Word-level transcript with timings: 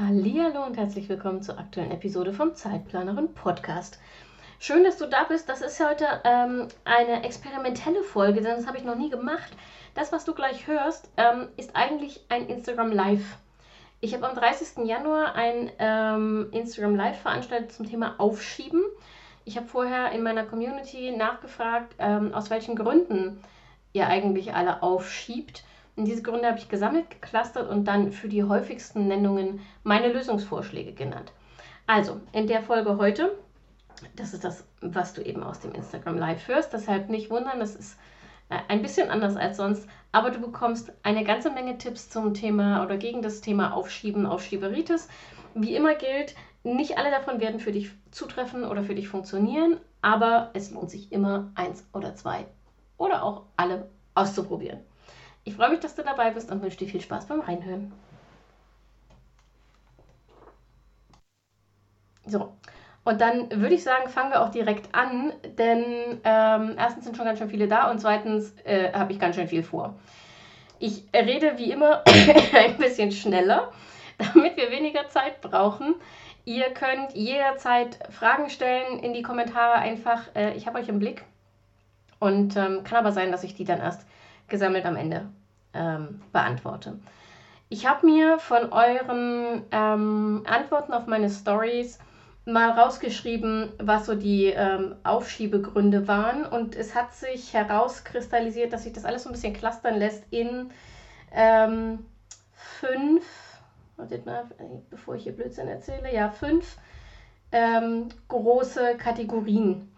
Hallo 0.00 0.64
und 0.64 0.76
herzlich 0.76 1.08
willkommen 1.08 1.42
zur 1.42 1.58
aktuellen 1.58 1.90
Episode 1.90 2.32
vom 2.32 2.54
Zeitplanerin 2.54 3.34
Podcast. 3.34 3.98
Schön, 4.60 4.84
dass 4.84 4.96
du 4.96 5.06
da 5.06 5.24
bist. 5.24 5.48
Das 5.48 5.60
ist 5.60 5.84
heute 5.84 6.06
ähm, 6.22 6.68
eine 6.84 7.24
experimentelle 7.24 8.04
Folge, 8.04 8.40
denn 8.40 8.54
das 8.54 8.68
habe 8.68 8.78
ich 8.78 8.84
noch 8.84 8.94
nie 8.94 9.10
gemacht. 9.10 9.50
Das, 9.94 10.12
was 10.12 10.24
du 10.24 10.34
gleich 10.34 10.68
hörst, 10.68 11.10
ähm, 11.16 11.48
ist 11.56 11.74
eigentlich 11.74 12.24
ein 12.28 12.46
Instagram 12.46 12.92
Live. 12.92 13.38
Ich 14.00 14.14
habe 14.14 14.28
am 14.28 14.36
30. 14.36 14.86
Januar 14.86 15.34
ein 15.34 15.72
ähm, 15.80 16.46
Instagram 16.52 16.94
Live 16.94 17.20
veranstaltet 17.22 17.72
zum 17.72 17.90
Thema 17.90 18.14
Aufschieben. 18.18 18.84
Ich 19.44 19.56
habe 19.56 19.66
vorher 19.66 20.12
in 20.12 20.22
meiner 20.22 20.44
Community 20.44 21.10
nachgefragt, 21.10 21.96
ähm, 21.98 22.32
aus 22.34 22.50
welchen 22.50 22.76
Gründen 22.76 23.42
ihr 23.94 24.06
eigentlich 24.06 24.54
alle 24.54 24.80
aufschiebt. 24.80 25.64
Und 25.98 26.04
diese 26.04 26.22
Gründe 26.22 26.46
habe 26.46 26.58
ich 26.58 26.68
gesammelt, 26.68 27.10
geclustert 27.10 27.68
und 27.68 27.86
dann 27.86 28.12
für 28.12 28.28
die 28.28 28.44
häufigsten 28.44 29.08
Nennungen 29.08 29.58
meine 29.82 30.12
Lösungsvorschläge 30.12 30.92
genannt. 30.92 31.32
Also, 31.88 32.20
in 32.30 32.46
der 32.46 32.62
Folge 32.62 32.98
heute, 32.98 33.36
das 34.14 34.32
ist 34.32 34.44
das, 34.44 34.64
was 34.80 35.12
du 35.12 35.22
eben 35.22 35.42
aus 35.42 35.58
dem 35.58 35.72
Instagram 35.72 36.16
Live 36.16 36.46
hörst, 36.46 36.72
deshalb 36.72 37.10
nicht 37.10 37.30
wundern, 37.30 37.58
das 37.58 37.74
ist 37.74 37.98
äh, 38.48 38.58
ein 38.68 38.80
bisschen 38.80 39.10
anders 39.10 39.34
als 39.34 39.56
sonst, 39.56 39.88
aber 40.12 40.30
du 40.30 40.38
bekommst 40.40 40.92
eine 41.02 41.24
ganze 41.24 41.50
Menge 41.50 41.78
Tipps 41.78 42.08
zum 42.08 42.32
Thema 42.32 42.84
oder 42.84 42.96
gegen 42.96 43.20
das 43.20 43.40
Thema 43.40 43.72
Aufschieben, 43.74 44.24
Aufschieberitis. 44.24 45.08
Wie 45.54 45.74
immer 45.74 45.96
gilt, 45.96 46.36
nicht 46.62 46.96
alle 46.96 47.10
davon 47.10 47.40
werden 47.40 47.58
für 47.58 47.72
dich 47.72 47.90
zutreffen 48.12 48.62
oder 48.64 48.84
für 48.84 48.94
dich 48.94 49.08
funktionieren, 49.08 49.80
aber 50.00 50.50
es 50.54 50.70
lohnt 50.70 50.90
sich 50.90 51.10
immer 51.10 51.50
eins 51.56 51.88
oder 51.92 52.14
zwei 52.14 52.46
oder 52.98 53.24
auch 53.24 53.46
alle 53.56 53.88
auszuprobieren. 54.14 54.78
Ich 55.48 55.54
freue 55.54 55.70
mich, 55.70 55.80
dass 55.80 55.94
du 55.94 56.02
dabei 56.02 56.30
bist 56.30 56.52
und 56.52 56.60
wünsche 56.60 56.76
dir 56.76 56.88
viel 56.88 57.00
Spaß 57.00 57.24
beim 57.24 57.40
Reinhören. 57.40 57.90
So, 62.26 62.52
und 63.02 63.22
dann 63.22 63.50
würde 63.50 63.74
ich 63.74 63.82
sagen, 63.82 64.10
fangen 64.10 64.30
wir 64.30 64.42
auch 64.42 64.50
direkt 64.50 64.94
an, 64.94 65.32
denn 65.56 66.20
ähm, 66.22 66.74
erstens 66.76 67.06
sind 67.06 67.16
schon 67.16 67.24
ganz 67.24 67.38
schön 67.38 67.48
viele 67.48 67.66
da 67.66 67.90
und 67.90 67.98
zweitens 67.98 68.54
äh, 68.64 68.92
habe 68.92 69.12
ich 69.12 69.18
ganz 69.18 69.36
schön 69.36 69.48
viel 69.48 69.62
vor. 69.62 69.94
Ich 70.80 71.04
rede 71.14 71.56
wie 71.56 71.72
immer 71.72 72.04
ein 72.52 72.76
bisschen 72.76 73.10
schneller, 73.10 73.72
damit 74.18 74.58
wir 74.58 74.70
weniger 74.70 75.08
Zeit 75.08 75.40
brauchen. 75.40 75.94
Ihr 76.44 76.74
könnt 76.74 77.14
jederzeit 77.14 77.98
Fragen 78.10 78.50
stellen 78.50 78.98
in 78.98 79.14
die 79.14 79.22
Kommentare 79.22 79.76
einfach. 79.76 80.24
Äh, 80.36 80.52
ich 80.58 80.66
habe 80.66 80.78
euch 80.78 80.90
im 80.90 80.98
Blick 80.98 81.24
und 82.18 82.54
ähm, 82.58 82.84
kann 82.84 82.98
aber 82.98 83.12
sein, 83.12 83.32
dass 83.32 83.44
ich 83.44 83.54
die 83.54 83.64
dann 83.64 83.80
erst 83.80 84.06
gesammelt 84.48 84.84
am 84.86 84.96
Ende 84.96 85.28
ähm, 85.74 86.20
beantworte. 86.32 86.98
Ich 87.68 87.86
habe 87.86 88.06
mir 88.06 88.38
von 88.38 88.72
euren 88.72 89.62
ähm, 89.70 90.42
Antworten 90.46 90.94
auf 90.94 91.06
meine 91.06 91.28
Stories 91.28 91.98
mal 92.46 92.70
rausgeschrieben, 92.70 93.72
was 93.78 94.06
so 94.06 94.14
die 94.14 94.46
ähm, 94.46 94.96
Aufschiebegründe 95.04 96.08
waren. 96.08 96.46
Und 96.46 96.74
es 96.74 96.94
hat 96.94 97.14
sich 97.14 97.52
herauskristallisiert, 97.52 98.72
dass 98.72 98.84
sich 98.84 98.94
das 98.94 99.04
alles 99.04 99.24
so 99.24 99.28
ein 99.28 99.32
bisschen 99.32 99.52
clustern 99.52 99.96
lässt 99.96 100.24
in 100.30 100.70
ähm, 101.32 102.06
fünf, 102.54 103.24
wartet 103.96 104.24
mal, 104.24 104.46
bevor 104.88 105.16
ich 105.16 105.24
hier 105.24 105.36
Blödsinn 105.36 105.68
erzähle, 105.68 106.12
ja, 106.12 106.30
fünf 106.30 106.78
ähm, 107.52 108.08
große 108.28 108.96
Kategorien. 108.96 109.92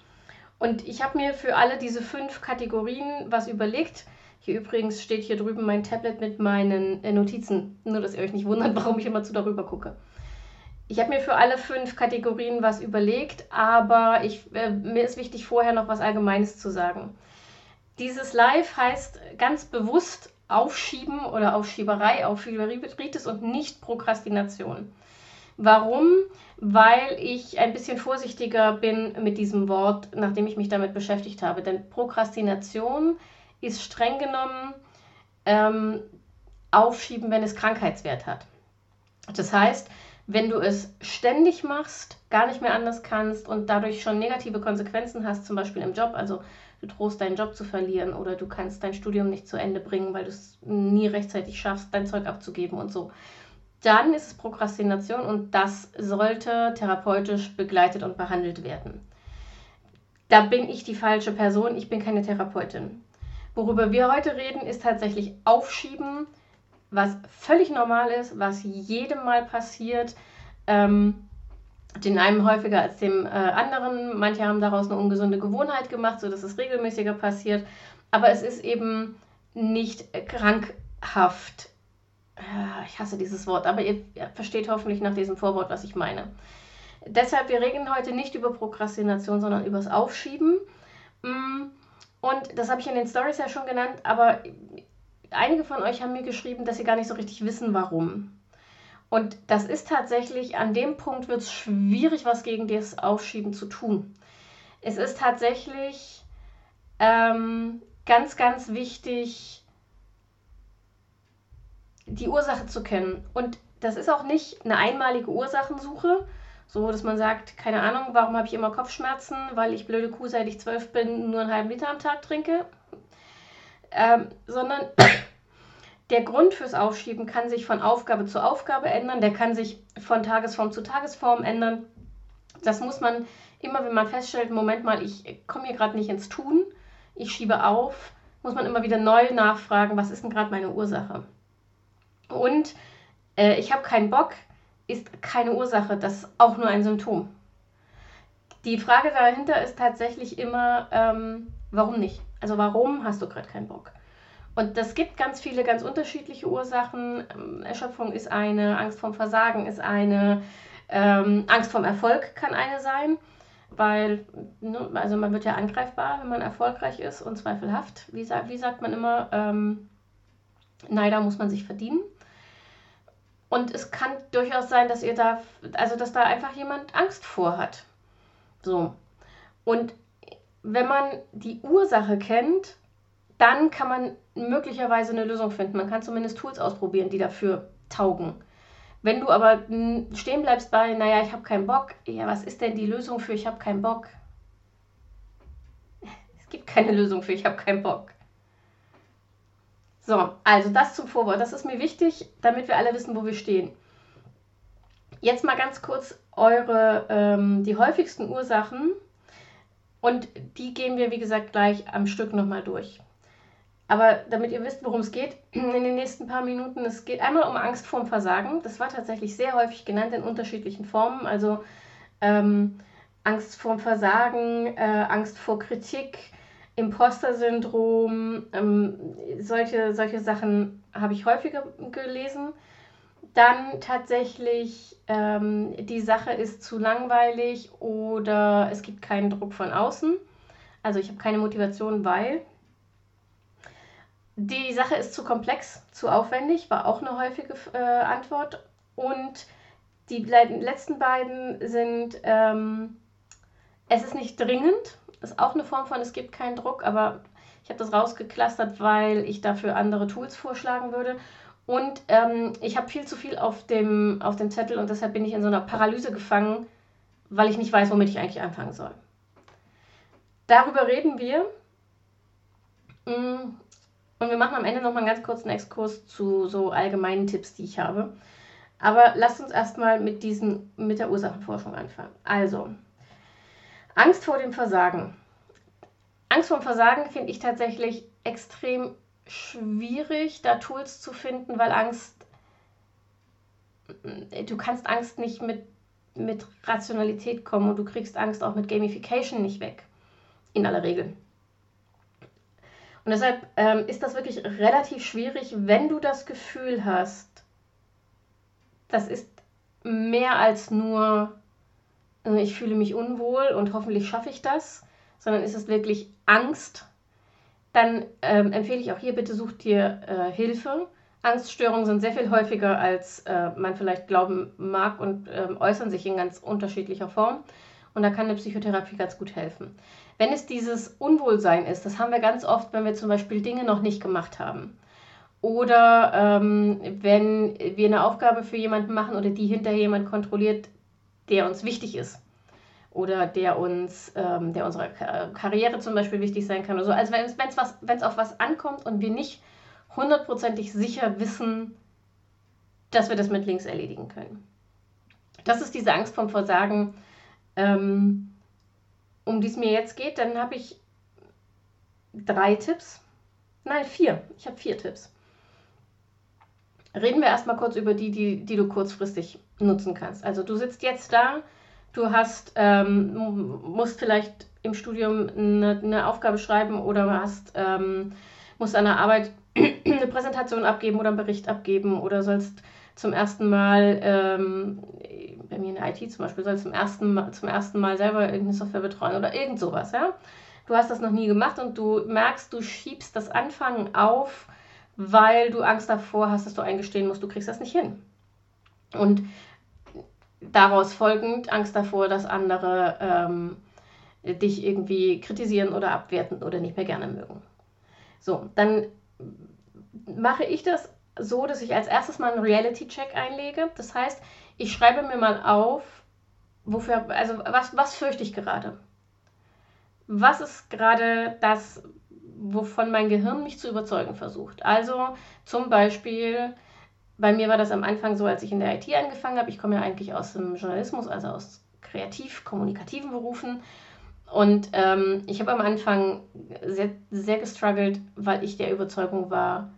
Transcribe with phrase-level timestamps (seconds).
[0.59, 4.05] Und ich habe mir für alle diese fünf Kategorien was überlegt.
[4.43, 7.79] Hier übrigens steht hier drüben mein Tablet mit meinen äh, Notizen.
[7.85, 9.97] Nur, dass ihr euch nicht wundert, warum ich immer zu darüber gucke.
[10.89, 15.47] Ich habe mir für alle fünf Kategorien was überlegt, aber ich, äh, mir ist wichtig,
[15.47, 17.15] vorher noch was Allgemeines zu sagen.
[17.99, 24.91] Dieses Live heißt ganz bewusst Aufschieben oder Aufschieberei, Aufschieberitis und nicht Prokrastination.
[25.59, 26.07] Warum?
[26.57, 31.63] Weil ich ein bisschen vorsichtiger bin mit diesem Wort, nachdem ich mich damit beschäftigt habe.
[31.63, 33.19] Denn Prokrastination ist
[33.69, 34.75] streng genommen
[35.47, 36.01] ähm,
[36.71, 38.47] Aufschieben, wenn es Krankheitswert hat.
[39.35, 39.89] Das heißt,
[40.27, 45.27] wenn du es ständig machst, gar nicht mehr anders kannst und dadurch schon negative Konsequenzen
[45.27, 46.43] hast, zum Beispiel im Job, also
[46.81, 50.15] du drohst deinen Job zu verlieren oder du kannst dein Studium nicht zu Ende bringen,
[50.15, 53.11] weil du es nie rechtzeitig schaffst, dein Zeug abzugeben und so,
[53.83, 59.01] dann ist es Prokrastination und das sollte therapeutisch begleitet und behandelt werden.
[60.29, 63.03] Da bin ich die falsche Person, ich bin keine Therapeutin.
[63.61, 66.27] Worüber wir heute reden, ist tatsächlich Aufschieben,
[66.91, 70.15] was völlig normal ist, was jedem mal passiert.
[70.67, 71.29] Ähm,
[72.03, 74.19] den einen häufiger als dem äh, anderen.
[74.19, 77.67] Manche haben daraus eine ungesunde Gewohnheit gemacht, sodass es regelmäßiger passiert.
[78.11, 79.17] Aber es ist eben
[79.53, 81.69] nicht krankhaft
[82.37, 86.29] äh, ich hasse dieses Wort, aber ihr versteht hoffentlich nach diesem Vorwort, was ich meine.
[87.05, 90.61] Deshalb, wir reden heute nicht über Prokrastination, sondern über das Aufschieben.
[91.21, 91.67] Mm,
[92.21, 94.43] und das habe ich in den Stories ja schon genannt, aber
[95.31, 98.39] einige von euch haben mir geschrieben, dass sie gar nicht so richtig wissen, warum.
[99.09, 103.67] Und das ist tatsächlich, an dem Punkt wird es schwierig, was gegen das Aufschieben zu
[103.67, 104.15] tun.
[104.83, 106.23] Es ist tatsächlich
[106.99, 109.65] ähm, ganz, ganz wichtig,
[112.07, 113.27] die Ursache zu kennen.
[113.35, 116.27] Und das ist auch nicht eine einmalige Ursachensuche,
[116.73, 120.29] so dass man sagt, keine Ahnung, warum habe ich immer Kopfschmerzen, weil ich blöde Kuh,
[120.29, 122.65] seit ich zwölf bin, nur einen halben Liter am Tag trinke.
[123.91, 124.83] Ähm, sondern
[126.11, 130.23] der Grund fürs Aufschieben kann sich von Aufgabe zu Aufgabe ändern, der kann sich von
[130.23, 131.87] Tagesform zu Tagesform ändern.
[132.63, 133.27] Das muss man
[133.59, 136.65] immer, wenn man feststellt, Moment mal, ich komme hier gerade nicht ins Tun,
[137.17, 138.13] ich schiebe auf,
[138.45, 141.25] muss man immer wieder neu nachfragen, was ist denn gerade meine Ursache?
[142.29, 142.77] Und
[143.37, 144.35] äh, ich habe keinen Bock,
[144.91, 147.29] ist keine Ursache, das ist auch nur ein Symptom.
[148.65, 152.21] Die Frage dahinter ist tatsächlich immer, ähm, warum nicht?
[152.41, 153.93] Also warum hast du gerade keinen Bock?
[154.55, 157.25] Und das gibt ganz viele ganz unterschiedliche Ursachen.
[157.35, 160.43] Ähm, Erschöpfung ist eine, Angst vorm Versagen ist eine,
[160.93, 163.17] Ähm, Angst vorm Erfolg kann eine sein,
[163.71, 164.27] weil
[164.61, 168.13] ne, also man wird ja angreifbar, wenn man erfolgreich ist und zweifelhaft.
[168.13, 169.89] Wie, wie sagt man immer, ähm,
[170.89, 172.01] Neider muss man sich verdienen.
[173.51, 175.43] Und es kann durchaus sein, dass ihr da,
[175.75, 177.83] also dass da einfach jemand Angst vor hat.
[178.63, 178.95] So.
[179.65, 179.93] Und
[180.63, 182.77] wenn man die Ursache kennt,
[183.39, 185.77] dann kann man möglicherweise eine Lösung finden.
[185.77, 188.35] Man kann zumindest Tools ausprobieren, die dafür taugen.
[189.03, 189.63] Wenn du aber
[190.15, 193.33] stehen bleibst bei, naja, ich habe keinen Bock, ja, was ist denn die Lösung für
[193.33, 194.07] ich habe keinen Bock?
[196.39, 198.11] Es gibt keine Lösung für ich habe keinen Bock.
[200.11, 201.39] So, also das zum Vorwort.
[201.39, 203.71] Das ist mir wichtig, damit wir alle wissen, wo wir stehen.
[205.21, 208.91] Jetzt mal ganz kurz eure, ähm, die häufigsten Ursachen.
[210.01, 210.27] Und
[210.59, 213.01] die gehen wir, wie gesagt, gleich am Stück nochmal durch.
[213.87, 217.49] Aber damit ihr wisst, worum es geht, in den nächsten paar Minuten, es geht einmal
[217.49, 218.63] um Angst vorm Versagen.
[218.65, 221.25] Das war tatsächlich sehr häufig genannt in unterschiedlichen Formen.
[221.25, 221.63] Also
[222.21, 222.81] ähm,
[223.23, 226.19] Angst vorm Versagen, äh, Angst vor Kritik,
[226.81, 232.53] Imposter-Syndrom, ähm, solche, solche Sachen habe ich häufiger gelesen.
[233.35, 240.17] Dann tatsächlich, ähm, die Sache ist zu langweilig oder es gibt keinen Druck von außen.
[240.83, 242.43] Also ich habe keine Motivation, weil
[244.37, 248.65] die Sache ist zu komplex, zu aufwendig, war auch eine häufige äh, Antwort.
[248.97, 249.47] Und
[250.09, 252.97] die letzten beiden sind, ähm,
[253.89, 257.21] es ist nicht dringend, ist auch eine Form von, es gibt keinen Druck, aber
[257.63, 261.17] ich habe das rausgeklustert, weil ich dafür andere Tools vorschlagen würde.
[261.67, 265.25] Und ähm, ich habe viel zu viel auf dem, auf dem Zettel und deshalb bin
[265.25, 266.67] ich in so einer Paralyse gefangen,
[267.29, 268.91] weil ich nicht weiß, womit ich eigentlich anfangen soll.
[270.47, 271.45] Darüber reden wir.
[273.07, 273.55] Mm,
[274.19, 277.55] und wir machen am Ende noch mal einen ganz kurzen Exkurs zu so allgemeinen Tipps,
[277.55, 278.13] die ich habe.
[278.81, 282.11] Aber lasst uns erstmal mit, diesen, mit der Ursachenforschung anfangen.
[282.25, 282.71] Also,
[283.95, 285.17] Angst vor dem Versagen.
[286.29, 288.95] Angst vor dem Versagen finde ich tatsächlich extrem
[289.27, 292.15] schwierig, da Tools zu finden, weil Angst,
[294.47, 295.65] du kannst Angst nicht mit,
[296.15, 299.85] mit Rationalität kommen und du kriegst Angst auch mit Gamification nicht weg.
[300.53, 301.17] In aller Regel.
[303.05, 307.45] Und deshalb ähm, ist das wirklich relativ schwierig, wenn du das Gefühl hast,
[308.89, 309.29] das ist
[309.83, 311.40] mehr als nur,
[312.25, 314.83] äh, ich fühle mich unwohl und hoffentlich schaffe ich das,
[315.19, 316.87] sondern ist es wirklich Angst,
[317.73, 320.89] dann ähm, empfehle ich auch hier, bitte such dir äh, Hilfe.
[321.23, 326.07] Angststörungen sind sehr viel häufiger, als äh, man vielleicht glauben mag und ähm, äußern sich
[326.07, 327.45] in ganz unterschiedlicher Form.
[327.93, 329.77] Und da kann eine Psychotherapie ganz gut helfen.
[330.17, 333.65] Wenn es dieses Unwohlsein ist, das haben wir ganz oft, wenn wir zum Beispiel Dinge
[333.65, 334.79] noch nicht gemacht haben.
[335.43, 340.69] Oder ähm, wenn wir eine Aufgabe für jemanden machen oder die hinterher jemand kontrolliert,
[341.31, 342.21] der uns wichtig ist.
[342.91, 346.77] Oder der uns, ähm, der unserer Karriere zum Beispiel wichtig sein kann.
[346.77, 346.93] Oder so.
[346.93, 349.41] Also wenn es auf was ankommt und wir nicht
[349.95, 351.77] hundertprozentig sicher wissen,
[352.91, 354.45] dass wir das mit links erledigen können.
[355.45, 356.95] Das ist diese Angst vom Versagen,
[357.57, 358.35] ähm,
[359.25, 360.77] um die es mir jetzt geht, dann habe ich
[362.13, 363.01] drei Tipps.
[363.65, 364.23] Nein, vier.
[364.37, 365.13] Ich habe vier Tipps.
[366.95, 370.25] Reden wir erstmal kurz über die, die, die du kurzfristig nutzen kannst.
[370.25, 371.43] Also du sitzt jetzt da,
[371.93, 373.15] du hast, ähm,
[373.63, 378.13] musst vielleicht im Studium eine, eine, Aufgabe schreiben oder hast, ähm,
[378.59, 382.63] musst an der Arbeit eine Präsentation abgeben oder einen Bericht abgeben oder sollst
[382.95, 384.83] zum ersten Mal ähm,
[385.49, 388.25] bei mir in der IT zum Beispiel, soll zum ersten, Mal, zum ersten Mal selber
[388.25, 390.13] irgendeine Software betreuen oder irgend sowas, ja.
[390.67, 394.47] Du hast das noch nie gemacht und du merkst, du schiebst das Anfangen auf,
[394.97, 398.01] weil du Angst davor hast, dass du eingestehen musst, du kriegst das nicht hin.
[398.93, 399.23] Und
[400.41, 403.57] daraus folgend Angst davor, dass andere ähm,
[404.23, 407.43] dich irgendwie kritisieren oder abwerten oder nicht mehr gerne mögen.
[408.21, 408.87] So, dann
[410.07, 413.71] mache ich das so, dass ich als erstes mal einen Reality-Check einlege.
[413.77, 414.23] Das heißt,
[414.57, 415.83] ich schreibe mir mal auf,
[416.65, 418.79] wofür, also was, was fürchte ich gerade?
[420.07, 421.83] Was ist gerade das,
[422.37, 424.65] wovon mein Gehirn mich zu überzeugen versucht?
[424.65, 426.55] Also zum Beispiel,
[427.21, 429.51] bei mir war das am Anfang so, als ich in der IT angefangen habe.
[429.51, 433.63] Ich komme ja eigentlich aus dem Journalismus, also aus kreativ-kommunikativen Berufen.
[434.33, 436.21] Und ähm, ich habe am Anfang
[436.65, 439.71] sehr, sehr gestruggelt, weil ich der Überzeugung war,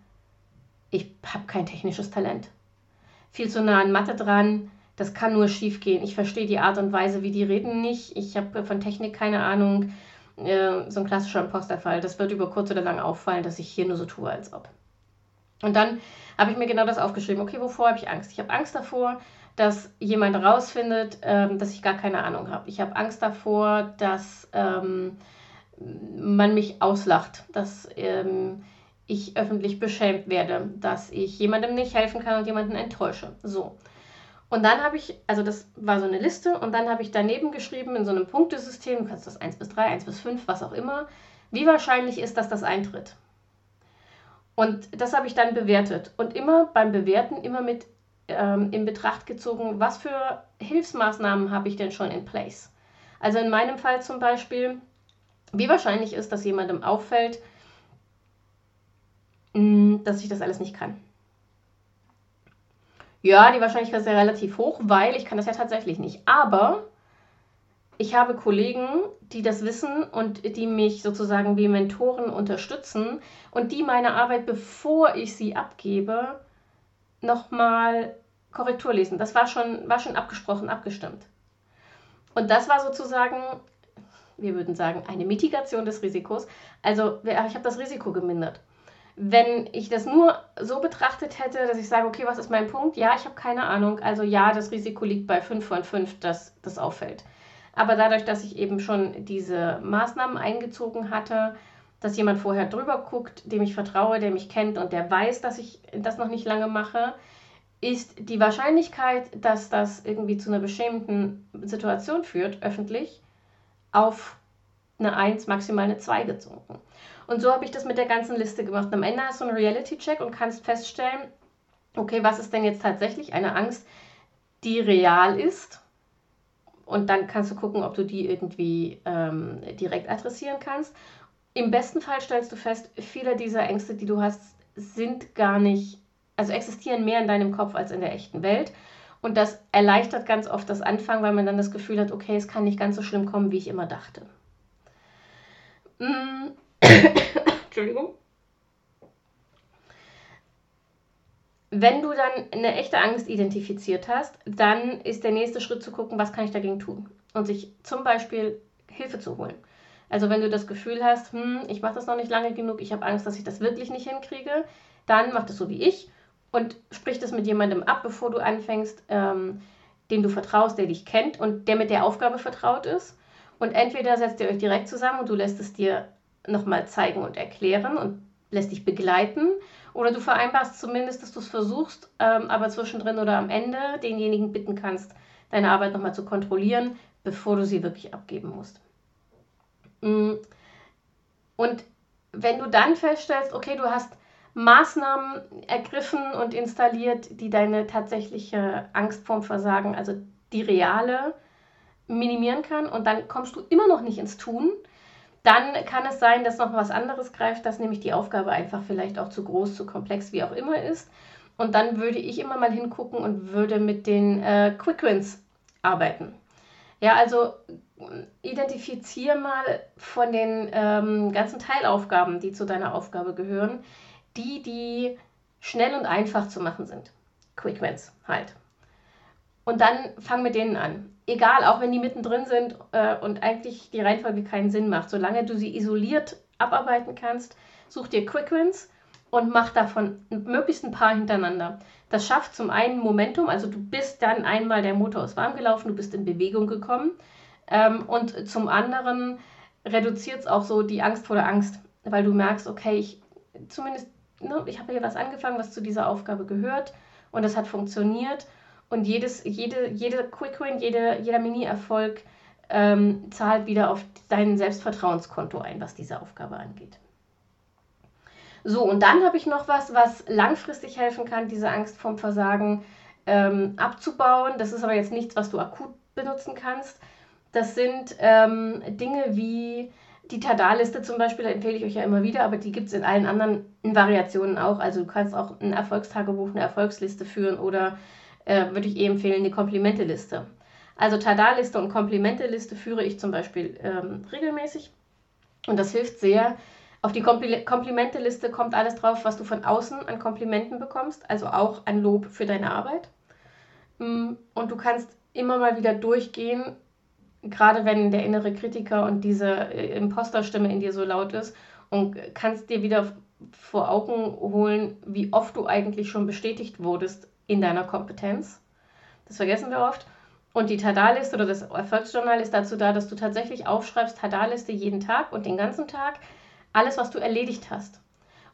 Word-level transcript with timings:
ich 0.91 1.11
habe 1.25 1.47
kein 1.47 1.67
technisches 1.67 2.11
Talent 2.11 2.51
viel 3.33 3.49
zu 3.49 3.63
nah 3.63 3.81
an 3.81 3.91
Mathe 3.91 4.15
dran. 4.15 4.71
Das 4.97 5.15
kann 5.15 5.33
nur 5.33 5.49
schief 5.49 5.81
gehen. 5.81 6.05
Ich 6.05 6.15
verstehe 6.15 6.47
die 6.47 6.59
Art 6.59 6.79
und 6.79 6.93
Weise, 6.93 7.23
wie 7.23 7.31
die 7.31 7.43
reden, 7.43 7.81
nicht. 7.81 8.17
Ich 8.17 8.37
habe 8.37 8.63
von 8.65 8.81
Technik 8.81 9.15
keine 9.15 9.43
Ahnung. 9.43 9.95
Äh, 10.37 10.91
so 10.91 11.01
ein 11.01 11.07
klassischer 11.07 11.41
Imposterfall. 11.41 12.01
Das 12.01 12.19
wird 12.19 12.31
über 12.31 12.51
kurz 12.51 12.71
oder 12.71 12.83
lang 12.83 13.01
auffallen, 13.01 13.43
dass 13.43 13.59
ich 13.59 13.69
hier 13.69 13.87
nur 13.87 13.97
so 13.97 14.05
tue, 14.05 14.31
als 14.31 14.53
ob. 14.53 14.69
Und 15.63 15.75
dann 15.75 16.01
habe 16.37 16.51
ich 16.51 16.59
mir 16.59 16.67
genau 16.67 16.85
das 16.85 16.99
aufgeschrieben. 16.99 17.43
Okay, 17.43 17.61
wovor 17.61 17.89
habe 17.89 17.99
ich 17.99 18.09
Angst? 18.09 18.33
Ich 18.33 18.39
habe 18.39 18.51
Angst 18.51 18.75
davor, 18.75 19.21
dass 19.57 19.91
jemand 19.99 20.37
rausfindet, 20.37 21.19
ähm, 21.23 21.59
dass 21.59 21.73
ich 21.73 21.83
gar 21.83 21.97
keine 21.97 22.23
Ahnung 22.25 22.51
habe. 22.51 22.69
Ich 22.69 22.81
habe 22.81 22.97
Angst 22.97 23.23
davor, 23.23 23.95
dass 23.99 24.49
ähm, 24.53 25.19
man 26.17 26.55
mich 26.55 26.81
auslacht, 26.81 27.45
dass 27.53 27.89
ähm, 27.97 28.65
ich 29.07 29.37
öffentlich 29.37 29.79
beschämt 29.79 30.29
werde, 30.29 30.71
dass 30.77 31.11
ich 31.11 31.39
jemandem 31.39 31.75
nicht 31.75 31.95
helfen 31.95 32.23
kann 32.23 32.39
und 32.39 32.47
jemanden 32.47 32.75
enttäusche. 32.75 33.33
So. 33.43 33.77
Und 34.49 34.63
dann 34.65 34.83
habe 34.83 34.97
ich, 34.97 35.19
also 35.27 35.43
das 35.43 35.67
war 35.77 35.99
so 35.99 36.07
eine 36.07 36.19
Liste, 36.19 36.59
und 36.59 36.73
dann 36.73 36.89
habe 36.89 37.03
ich 37.03 37.11
daneben 37.11 37.53
geschrieben 37.53 37.97
in 37.97 38.05
so 38.05 38.11
einem 38.11 38.27
Punktesystem, 38.27 38.99
du 38.99 39.05
kannst 39.07 39.27
das 39.27 39.41
1 39.41 39.57
bis 39.57 39.71
3, 39.71 39.83
1 39.83 40.05
bis 40.05 40.21
5, 40.21 40.47
was 40.47 40.63
auch 40.63 40.73
immer, 40.73 41.09
wie 41.51 41.67
wahrscheinlich 41.67 42.19
ist, 42.19 42.37
dass 42.37 42.49
das 42.49 42.63
eintritt. 42.63 43.17
Und 44.63 45.01
das 45.01 45.13
habe 45.13 45.27
ich 45.27 45.35
dann 45.35 45.55
bewertet. 45.55 46.13
Und 46.17 46.37
immer 46.37 46.67
beim 46.67 46.93
Bewerten, 46.93 47.43
immer 47.43 47.63
mit 47.63 47.85
ähm, 48.29 48.69
in 48.71 48.85
Betracht 48.85 49.27
gezogen, 49.27 49.81
was 49.81 49.97
für 49.97 50.45
Hilfsmaßnahmen 50.61 51.51
habe 51.51 51.69
ich 51.69 51.75
denn 51.75 51.91
schon 51.91 52.13
in 52.13 52.25
place. 52.25 52.71
Also 53.19 53.41
in 53.41 53.51
meinem 53.51 53.77
Fall 53.77 54.03
zum 54.03 54.21
Beispiel, 54.21 54.81
wie 55.53 55.69
wahrscheinlich 55.69 56.15
ist, 56.15 56.31
dass 56.31 56.45
jemandem 56.45 56.85
auffällt, 56.85 57.41
mh, 59.55 60.03
dass 60.05 60.23
ich 60.23 60.29
das 60.29 60.41
alles 60.41 60.61
nicht 60.61 60.77
kann. 60.77 60.97
Ja, 63.21 63.51
die 63.51 63.61
Wahrscheinlichkeit 63.61 64.03
ist 64.03 64.07
ja 64.07 64.13
relativ 64.17 64.59
hoch, 64.59 64.79
weil 64.85 65.17
ich 65.17 65.25
kann 65.25 65.39
das 65.39 65.47
ja 65.47 65.55
tatsächlich 65.55 65.99
nicht. 65.99 66.21
Aber 66.25 66.85
ich 67.99 68.15
habe 68.15 68.35
Kollegen, 68.35 68.89
die 69.21 69.43
das 69.43 69.65
wissen 69.65 70.05
und 70.05 70.57
die 70.57 70.67
mich 70.67 71.03
sozusagen 71.03 71.57
wie 71.57 71.69
Mentoren 71.69 72.31
unterstützen 72.31 73.21
und 73.51 73.73
die 73.73 73.83
meine 73.83 74.15
Arbeit, 74.15 74.47
bevor 74.47 75.15
ich 75.15 75.37
sie 75.37 75.57
abgebe, 75.57 76.41
nochmal 77.21 78.17
Korrektur 78.51 78.93
lesen. 78.93 79.19
Das 79.19 79.35
war 79.35 79.47
schon, 79.47 79.89
war 79.89 79.99
schon 79.99 80.17
abgesprochen, 80.17 80.69
abgestimmt. 80.69 81.25
Und 82.35 82.51
das 82.51 82.69
war 82.69 82.81
sozusagen, 82.81 83.37
wir 84.37 84.55
würden 84.55 84.75
sagen, 84.75 85.05
eine 85.09 85.25
Mitigation 85.25 85.85
des 85.85 86.03
Risikos. 86.03 86.47
Also 86.83 87.21
ich 87.25 87.37
habe 87.37 87.63
das 87.63 87.79
Risiko 87.79 88.13
gemindert. 88.13 88.61
Wenn 89.17 89.69
ich 89.73 89.91
das 89.91 90.07
nur 90.07 90.37
so 90.59 90.81
betrachtet 90.81 91.39
hätte, 91.39 91.67
dass 91.67 91.77
ich 91.77 91.89
sage, 91.89 92.09
okay, 92.09 92.25
was 92.27 92.39
ist 92.39 92.51
mein 92.51 92.69
Punkt? 92.69 92.97
Ja, 92.97 93.15
ich 93.15 93.27
habe 93.27 93.35
keine 93.35 93.65
Ahnung. 93.65 94.01
Also 94.01 94.23
ja, 94.23 94.53
das 94.53 94.71
Risiko 94.71 95.05
liegt 95.05 95.27
bei 95.27 95.43
5 95.43 95.65
von 95.65 95.85
5, 95.85 96.21
dass 96.21 96.55
das 96.63 96.79
auffällt. 96.79 97.23
Aber 97.75 97.97
dadurch, 97.97 98.25
dass 98.25 98.45
ich 98.45 98.59
eben 98.59 98.81
schon 98.81 99.25
diese 99.25 99.81
Maßnahmen 99.83 100.37
eingezogen 100.37 101.11
hatte, 101.11 101.57
dass 102.01 102.17
jemand 102.17 102.41
vorher 102.41 102.67
drüber 102.67 103.07
guckt, 103.09 103.51
dem 103.51 103.63
ich 103.63 103.75
vertraue, 103.75 104.19
der 104.19 104.31
mich 104.31 104.49
kennt 104.49 104.77
und 104.77 104.93
der 104.93 105.11
weiß, 105.11 105.41
dass 105.41 105.59
ich 105.59 105.81
das 105.97 106.19
noch 106.19 106.29
nicht 106.29 106.45
lange 106.45 106.67
mache, 106.67 107.15
ist 107.81 108.29
die 108.29 108.41
Wahrscheinlichkeit, 108.41 109.25
dass 109.45 109.71
das 109.71 110.05
irgendwie 110.05 110.37
zu 110.37 110.51
einer 110.51 110.61
beschämenden 110.61 111.49
Situation 111.63 112.25
führt, 112.25 112.63
öffentlich, 112.63 113.23
auf 113.91 114.37
eine 114.99 115.17
1, 115.17 115.47
maximal 115.47 115.85
eine 115.85 115.99
2 115.99 116.25
gesunken. 116.25 116.79
Und 117.27 117.41
so 117.41 117.53
habe 117.53 117.65
ich 117.65 117.71
das 117.71 117.85
mit 117.85 117.99
der 117.99 118.07
ganzen 118.07 118.37
Liste 118.37 118.65
gemacht. 118.65 118.89
am 118.93 119.03
Ende 119.03 119.23
hast 119.23 119.41
du 119.41 119.45
einen 119.45 119.57
Reality-Check 119.57 120.21
und 120.21 120.33
kannst 120.33 120.65
feststellen, 120.65 121.29
okay, 121.97 122.23
was 122.23 122.39
ist 122.39 122.53
denn 122.53 122.65
jetzt 122.65 122.83
tatsächlich 122.83 123.33
eine 123.33 123.55
Angst, 123.55 123.87
die 124.65 124.81
real 124.81 125.39
ist? 125.39 125.82
Und 126.93 127.09
dann 127.09 127.27
kannst 127.27 127.51
du 127.51 127.55
gucken, 127.55 127.83
ob 127.83 127.95
du 127.95 128.05
die 128.05 128.29
irgendwie 128.29 129.01
ähm, 129.07 129.63
direkt 129.81 130.11
adressieren 130.11 130.59
kannst. 130.61 130.95
Im 131.55 131.71
besten 131.71 132.01
Fall 132.01 132.21
stellst 132.21 132.53
du 132.53 132.57
fest, 132.57 132.91
viele 132.97 133.37
dieser 133.37 133.63
Ängste, 133.63 133.95
die 133.95 134.07
du 134.07 134.21
hast, 134.21 134.43
sind 134.75 135.35
gar 135.35 135.59
nicht, 135.59 135.99
also 136.37 136.53
existieren 136.53 137.05
mehr 137.05 137.21
in 137.21 137.29
deinem 137.29 137.53
Kopf 137.53 137.75
als 137.75 137.91
in 137.91 138.01
der 138.01 138.13
echten 138.15 138.43
Welt. 138.43 138.73
Und 139.23 139.37
das 139.37 139.59
erleichtert 139.71 140.27
ganz 140.27 140.49
oft 140.49 140.69
das 140.69 140.83
Anfangen, 140.83 141.23
weil 141.23 141.33
man 141.33 141.47
dann 141.47 141.57
das 141.57 141.71
Gefühl 141.71 141.99
hat, 142.01 142.13
okay, 142.13 142.37
es 142.37 142.49
kann 142.49 142.65
nicht 142.65 142.79
ganz 142.79 142.97
so 142.97 143.03
schlimm 143.03 143.27
kommen, 143.27 143.53
wie 143.53 143.59
ich 143.59 143.69
immer 143.69 143.87
dachte. 143.87 144.27
Mm. 145.99 146.51
Entschuldigung. 147.67 148.15
Wenn 151.75 152.03
du 152.03 152.11
dann 152.11 152.49
eine 152.53 152.75
echte 152.75 152.99
Angst 152.99 153.29
identifiziert 153.29 154.07
hast, 154.07 154.35
dann 154.45 155.01
ist 155.01 155.25
der 155.25 155.31
nächste 155.31 155.59
Schritt 155.59 155.83
zu 155.83 155.91
gucken, 155.91 156.19
was 156.19 156.35
kann 156.35 156.45
ich 156.45 156.51
dagegen 156.51 156.79
tun 156.79 157.09
und 157.33 157.47
sich 157.47 157.73
zum 157.83 158.05
Beispiel 158.05 158.61
Hilfe 158.91 159.19
zu 159.19 159.39
holen. 159.39 159.55
Also 160.11 160.29
wenn 160.29 160.43
du 160.43 160.51
das 160.51 160.67
Gefühl 160.67 161.03
hast, 161.03 161.33
hm, 161.33 161.63
ich 161.69 161.81
mache 161.81 161.95
das 161.95 162.07
noch 162.07 162.17
nicht 162.17 162.31
lange 162.31 162.53
genug, 162.53 162.83
ich 162.83 162.93
habe 162.93 163.07
Angst, 163.07 163.27
dass 163.27 163.39
ich 163.39 163.45
das 163.45 163.61
wirklich 163.61 163.89
nicht 163.89 164.07
hinkriege, 164.07 164.65
dann 165.07 165.33
mach 165.33 165.47
das 165.47 165.57
so 165.57 165.71
wie 165.71 165.81
ich 165.83 166.11
und 166.51 166.77
sprich 166.91 167.19
das 167.19 167.33
mit 167.33 167.47
jemandem 167.47 167.83
ab, 167.85 168.03
bevor 168.03 168.31
du 168.31 168.37
anfängst, 168.37 169.03
ähm, 169.09 169.63
dem 170.11 170.23
du 170.23 170.29
vertraust, 170.29 170.77
der 170.77 170.85
dich 170.85 171.07
kennt 171.07 171.41
und 171.41 171.69
der 171.69 171.77
mit 171.77 171.89
der 171.89 172.05
Aufgabe 172.05 172.37
vertraut 172.37 172.85
ist. 172.85 173.17
Und 173.59 173.73
entweder 173.73 174.19
setzt 174.19 174.41
ihr 174.41 174.49
euch 174.49 174.59
direkt 174.59 174.89
zusammen 174.89 175.21
und 175.21 175.31
du 175.31 175.35
lässt 175.35 175.59
es 175.59 175.73
dir 175.73 176.09
nochmal 176.47 176.87
zeigen 176.87 177.23
und 177.23 177.39
erklären 177.39 177.97
und 177.97 178.21
lässt 178.51 178.71
dich 178.71 178.85
begleiten. 178.85 179.49
Oder 179.95 180.13
du 180.13 180.21
vereinbarst 180.21 180.81
zumindest, 180.81 181.23
dass 181.23 181.33
du 181.33 181.41
es 181.41 181.49
versuchst, 181.49 182.11
ähm, 182.19 182.51
aber 182.51 182.69
zwischendrin 182.69 183.19
oder 183.19 183.37
am 183.39 183.51
Ende 183.51 183.79
denjenigen 184.03 184.53
bitten 184.53 184.75
kannst, 184.75 185.15
deine 185.51 185.71
Arbeit 185.71 185.93
nochmal 185.93 186.15
zu 186.15 186.25
kontrollieren, 186.25 186.99
bevor 187.25 187.57
du 187.57 187.65
sie 187.65 187.83
wirklich 187.83 188.15
abgeben 188.15 188.49
musst. 188.49 188.81
Mm. 190.01 190.35
Und 191.57 191.85
wenn 192.33 192.59
du 192.59 192.69
dann 192.69 192.97
feststellst, 192.97 193.53
okay, 193.53 193.77
du 193.77 193.85
hast 193.85 194.11
Maßnahmen 194.55 195.43
ergriffen 195.69 196.33
und 196.33 196.55
installiert, 196.55 197.41
die 197.41 197.51
deine 197.51 197.87
tatsächliche 197.87 198.89
Angst 198.93 199.27
vorm 199.27 199.43
Versagen, 199.43 199.95
also 199.95 200.15
die 200.53 200.63
reale, 200.63 201.35
minimieren 202.07 202.63
kann 202.63 202.87
und 202.87 203.07
dann 203.07 203.29
kommst 203.29 203.57
du 203.57 203.61
immer 203.69 203.87
noch 203.87 204.03
nicht 204.03 204.19
ins 204.19 204.37
Tun, 204.37 204.73
dann 205.43 205.85
kann 205.85 206.07
es 206.07 206.21
sein, 206.21 206.45
dass 206.45 206.59
noch 206.59 206.73
was 206.73 206.91
anderes 206.91 207.33
greift, 207.33 207.67
dass 207.67 207.79
nämlich 207.79 208.01
die 208.01 208.13
Aufgabe 208.13 208.51
einfach 208.51 208.83
vielleicht 208.87 209.19
auch 209.19 209.29
zu 209.29 209.45
groß, 209.45 209.75
zu 209.75 209.87
komplex, 209.87 210.33
wie 210.33 210.43
auch 210.43 210.53
immer 210.53 210.81
ist. 210.81 211.11
Und 211.57 211.75
dann 211.75 211.99
würde 211.99 212.19
ich 212.19 212.39
immer 212.39 212.57
mal 212.57 212.73
hingucken 212.73 213.19
und 213.19 213.53
würde 213.53 213.79
mit 213.79 214.07
den 214.07 214.43
äh, 214.43 214.75
Quick 214.79 215.03
Wins 215.03 215.43
arbeiten. 215.83 216.35
Ja, 217.01 217.17
also 217.17 217.55
identifiziere 218.43 219.37
mal 219.37 219.81
von 219.97 220.33
den 220.33 220.71
ähm, 220.73 221.33
ganzen 221.33 221.59
Teilaufgaben, 221.59 222.41
die 222.41 222.53
zu 222.53 222.65
deiner 222.65 222.95
Aufgabe 222.95 223.35
gehören, 223.35 223.85
die, 224.37 224.63
die 224.63 225.19
schnell 225.61 225.95
und 225.95 226.07
einfach 226.07 226.49
zu 226.49 226.61
machen 226.61 226.87
sind. 226.87 227.13
Quick 227.57 227.81
Wins 227.81 228.13
halt. 228.27 228.55
Und 229.65 229.81
dann 229.81 230.11
fang 230.19 230.43
mit 230.43 230.55
denen 230.55 230.77
an. 230.77 231.12
Egal, 231.27 231.65
auch 231.65 231.81
wenn 231.81 231.93
die 231.93 232.01
mittendrin 232.01 232.47
sind 232.47 232.77
äh, 232.93 233.17
und 233.17 233.43
eigentlich 233.43 233.91
die 233.91 234.01
Reihenfolge 234.01 234.43
keinen 234.43 234.71
Sinn 234.71 234.89
macht. 234.89 235.11
Solange 235.11 235.45
du 235.45 235.57
sie 235.57 235.77
isoliert 235.77 236.37
abarbeiten 236.59 237.15
kannst, 237.15 237.57
such 237.89 238.09
dir 238.09 238.27
Quick 238.27 238.51
Wins 238.51 238.91
und 239.31 239.51
mach 239.51 239.71
davon 239.71 240.27
möglichst 240.31 240.85
ein 240.85 240.91
paar 240.91 241.15
hintereinander. 241.15 241.79
Das 242.11 242.27
schafft 242.27 242.55
zum 242.55 242.71
einen 242.71 242.99
Momentum, 242.99 243.49
also 243.49 243.67
du 243.67 243.79
bist 243.79 244.21
dann 244.23 244.45
einmal, 244.45 244.83
der 244.83 244.95
Motor 244.95 245.25
ist 245.25 245.37
warm 245.37 245.57
gelaufen, 245.57 245.89
du 245.89 245.95
bist 245.95 246.13
in 246.13 246.25
Bewegung 246.25 246.67
gekommen. 246.67 247.13
Ähm, 247.69 248.03
und 248.07 248.49
zum 248.49 248.69
anderen 248.69 249.39
reduziert 249.87 250.41
es 250.41 250.47
auch 250.47 250.65
so 250.65 250.83
die 250.83 251.03
Angst 251.03 251.27
vor 251.27 251.37
der 251.37 251.49
Angst, 251.49 251.81
weil 252.05 252.25
du 252.25 252.35
merkst, 252.35 252.67
okay, 252.67 252.97
ich 252.97 253.23
zumindest, 253.69 254.09
ne, 254.41 254.63
ich 254.67 254.79
habe 254.79 254.93
hier 254.93 255.03
was 255.03 255.17
angefangen, 255.17 255.59
was 255.59 255.73
zu 255.73 255.81
dieser 255.81 256.09
Aufgabe 256.09 256.45
gehört 256.45 256.93
und 257.31 257.45
es 257.45 257.57
hat 257.57 257.67
funktioniert. 257.67 258.47
Und 258.93 259.05
jedes, 259.05 259.43
jede, 259.45 259.89
jede 259.89 260.25
Quick 260.25 260.61
Win, 260.61 260.79
jede, 260.79 261.19
jeder 261.23 261.39
Mini-Erfolg 261.39 262.21
ähm, 262.69 263.31
zahlt 263.31 263.65
wieder 263.65 263.91
auf 263.91 264.05
dein 264.29 264.59
Selbstvertrauenskonto 264.59 265.59
ein, 265.59 265.81
was 265.81 265.95
diese 265.95 266.21
Aufgabe 266.21 266.59
angeht. 266.59 266.99
So, 268.65 268.83
und 268.85 269.03
dann 269.03 269.25
habe 269.25 269.39
ich 269.39 269.47
noch 269.47 269.67
was, 269.67 269.95
was 269.95 270.25
langfristig 270.29 270.99
helfen 270.99 271.25
kann, 271.25 271.49
diese 271.49 271.71
Angst 271.71 271.97
vom 271.97 272.19
Versagen 272.19 272.85
ähm, 273.25 273.73
abzubauen. 273.79 274.53
Das 274.59 274.75
ist 274.75 274.85
aber 274.85 274.93
jetzt 274.93 275.11
nichts, 275.11 275.37
was 275.37 275.49
du 275.49 275.59
akut 275.59 275.95
benutzen 276.15 276.55
kannst. 276.55 277.01
Das 277.53 277.75
sind 277.75 278.15
ähm, 278.19 278.83
Dinge 278.89 279.25
wie 279.31 279.91
die 280.31 280.39
Tada-Liste 280.39 281.01
zum 281.01 281.17
Beispiel, 281.17 281.47
da 281.47 281.51
empfehle 281.51 281.79
ich 281.79 281.85
euch 281.87 281.95
ja 281.95 282.03
immer 282.03 282.23
wieder, 282.23 282.43
aber 282.43 282.59
die 282.59 282.73
gibt 282.73 282.89
es 282.89 282.93
in 282.93 283.05
allen 283.05 283.25
anderen 283.25 283.65
Variationen 283.83 284.59
auch. 284.59 284.81
Also 284.81 285.01
du 285.01 285.07
kannst 285.07 285.35
auch 285.35 285.59
ein 285.61 285.73
Erfolgstagebuch, 285.73 286.51
eine 286.51 286.61
Erfolgsliste 286.61 287.25
führen 287.25 287.59
oder 287.59 287.97
äh, 288.45 288.71
würde 288.71 288.89
ich 288.89 288.97
eh 288.97 289.07
empfehlen, 289.07 289.41
eine 289.41 289.51
Komplimente-Liste. 289.51 290.47
Also 290.97 291.19
Tada-Liste 291.19 291.79
und 291.79 291.89
Komplimente-Liste 291.89 292.77
führe 292.77 293.03
ich 293.05 293.19
zum 293.19 293.31
Beispiel 293.31 293.79
ähm, 293.83 294.25
regelmäßig 294.31 294.91
und 295.67 295.79
das 295.79 295.93
hilft 295.93 296.21
sehr, 296.21 296.57
auf 297.03 297.13
die 297.13 297.23
Kompli 297.23 297.65
Komplimente-Liste 297.65 298.51
kommt 298.51 298.75
alles 298.75 298.95
drauf, 298.95 299.25
was 299.25 299.37
du 299.37 299.45
von 299.45 299.65
außen 299.65 300.09
an 300.09 300.19
Komplimenten 300.21 300.79
bekommst, 300.79 301.29
also 301.29 301.47
auch 301.47 301.83
an 301.87 302.01
Lob 302.01 302.27
für 302.27 302.47
deine 302.47 302.71
Arbeit. 302.71 303.09
Mm, 303.99 304.35
und 304.55 304.71
du 304.71 304.77
kannst 304.77 305.09
immer 305.33 305.59
mal 305.59 305.77
wieder 305.77 305.95
durchgehen, 305.95 306.77
gerade 307.43 307.85
wenn 307.85 308.13
der 308.13 308.25
innere 308.25 308.55
Kritiker 308.55 309.05
und 309.07 309.23
diese 309.23 309.49
äh, 309.51 309.97
Imposterstimme 309.97 310.73
in 310.73 310.79
dir 310.79 310.93
so 310.93 311.05
laut 311.05 311.33
ist, 311.33 311.57
und 311.91 312.17
kannst 312.35 312.71
dir 312.71 312.83
wieder 312.83 313.13
vor 313.51 313.91
Augen 313.91 314.25
holen, 314.41 314.97
wie 315.05 315.31
oft 315.33 315.57
du 315.57 315.67
eigentlich 315.67 316.09
schon 316.09 316.27
bestätigt 316.27 316.83
wurdest 316.83 317.29
in 317.47 317.61
deiner 317.61 317.85
Kompetenz. 317.85 318.61
Das 319.27 319.37
vergessen 319.37 319.71
wir 319.71 319.81
oft. 319.81 320.07
Und 320.53 320.69
die 320.69 320.77
Tada-Liste 320.77 321.37
oder 321.37 321.47
das 321.47 321.63
Erfolgsjournal 321.63 322.41
ist 322.41 322.53
dazu 322.53 322.77
da, 322.77 322.93
dass 322.93 323.09
du 323.09 323.17
tatsächlich 323.17 323.67
aufschreibst, 323.67 324.19
Tada-Liste 324.19 324.73
jeden 324.73 325.01
Tag 325.01 325.33
und 325.33 325.47
den 325.47 325.57
ganzen 325.57 325.89
Tag, 325.89 326.19
alles, 326.73 326.99
was 326.99 327.11
du 327.11 327.19
erledigt 327.19 327.71
hast. 327.71 328.01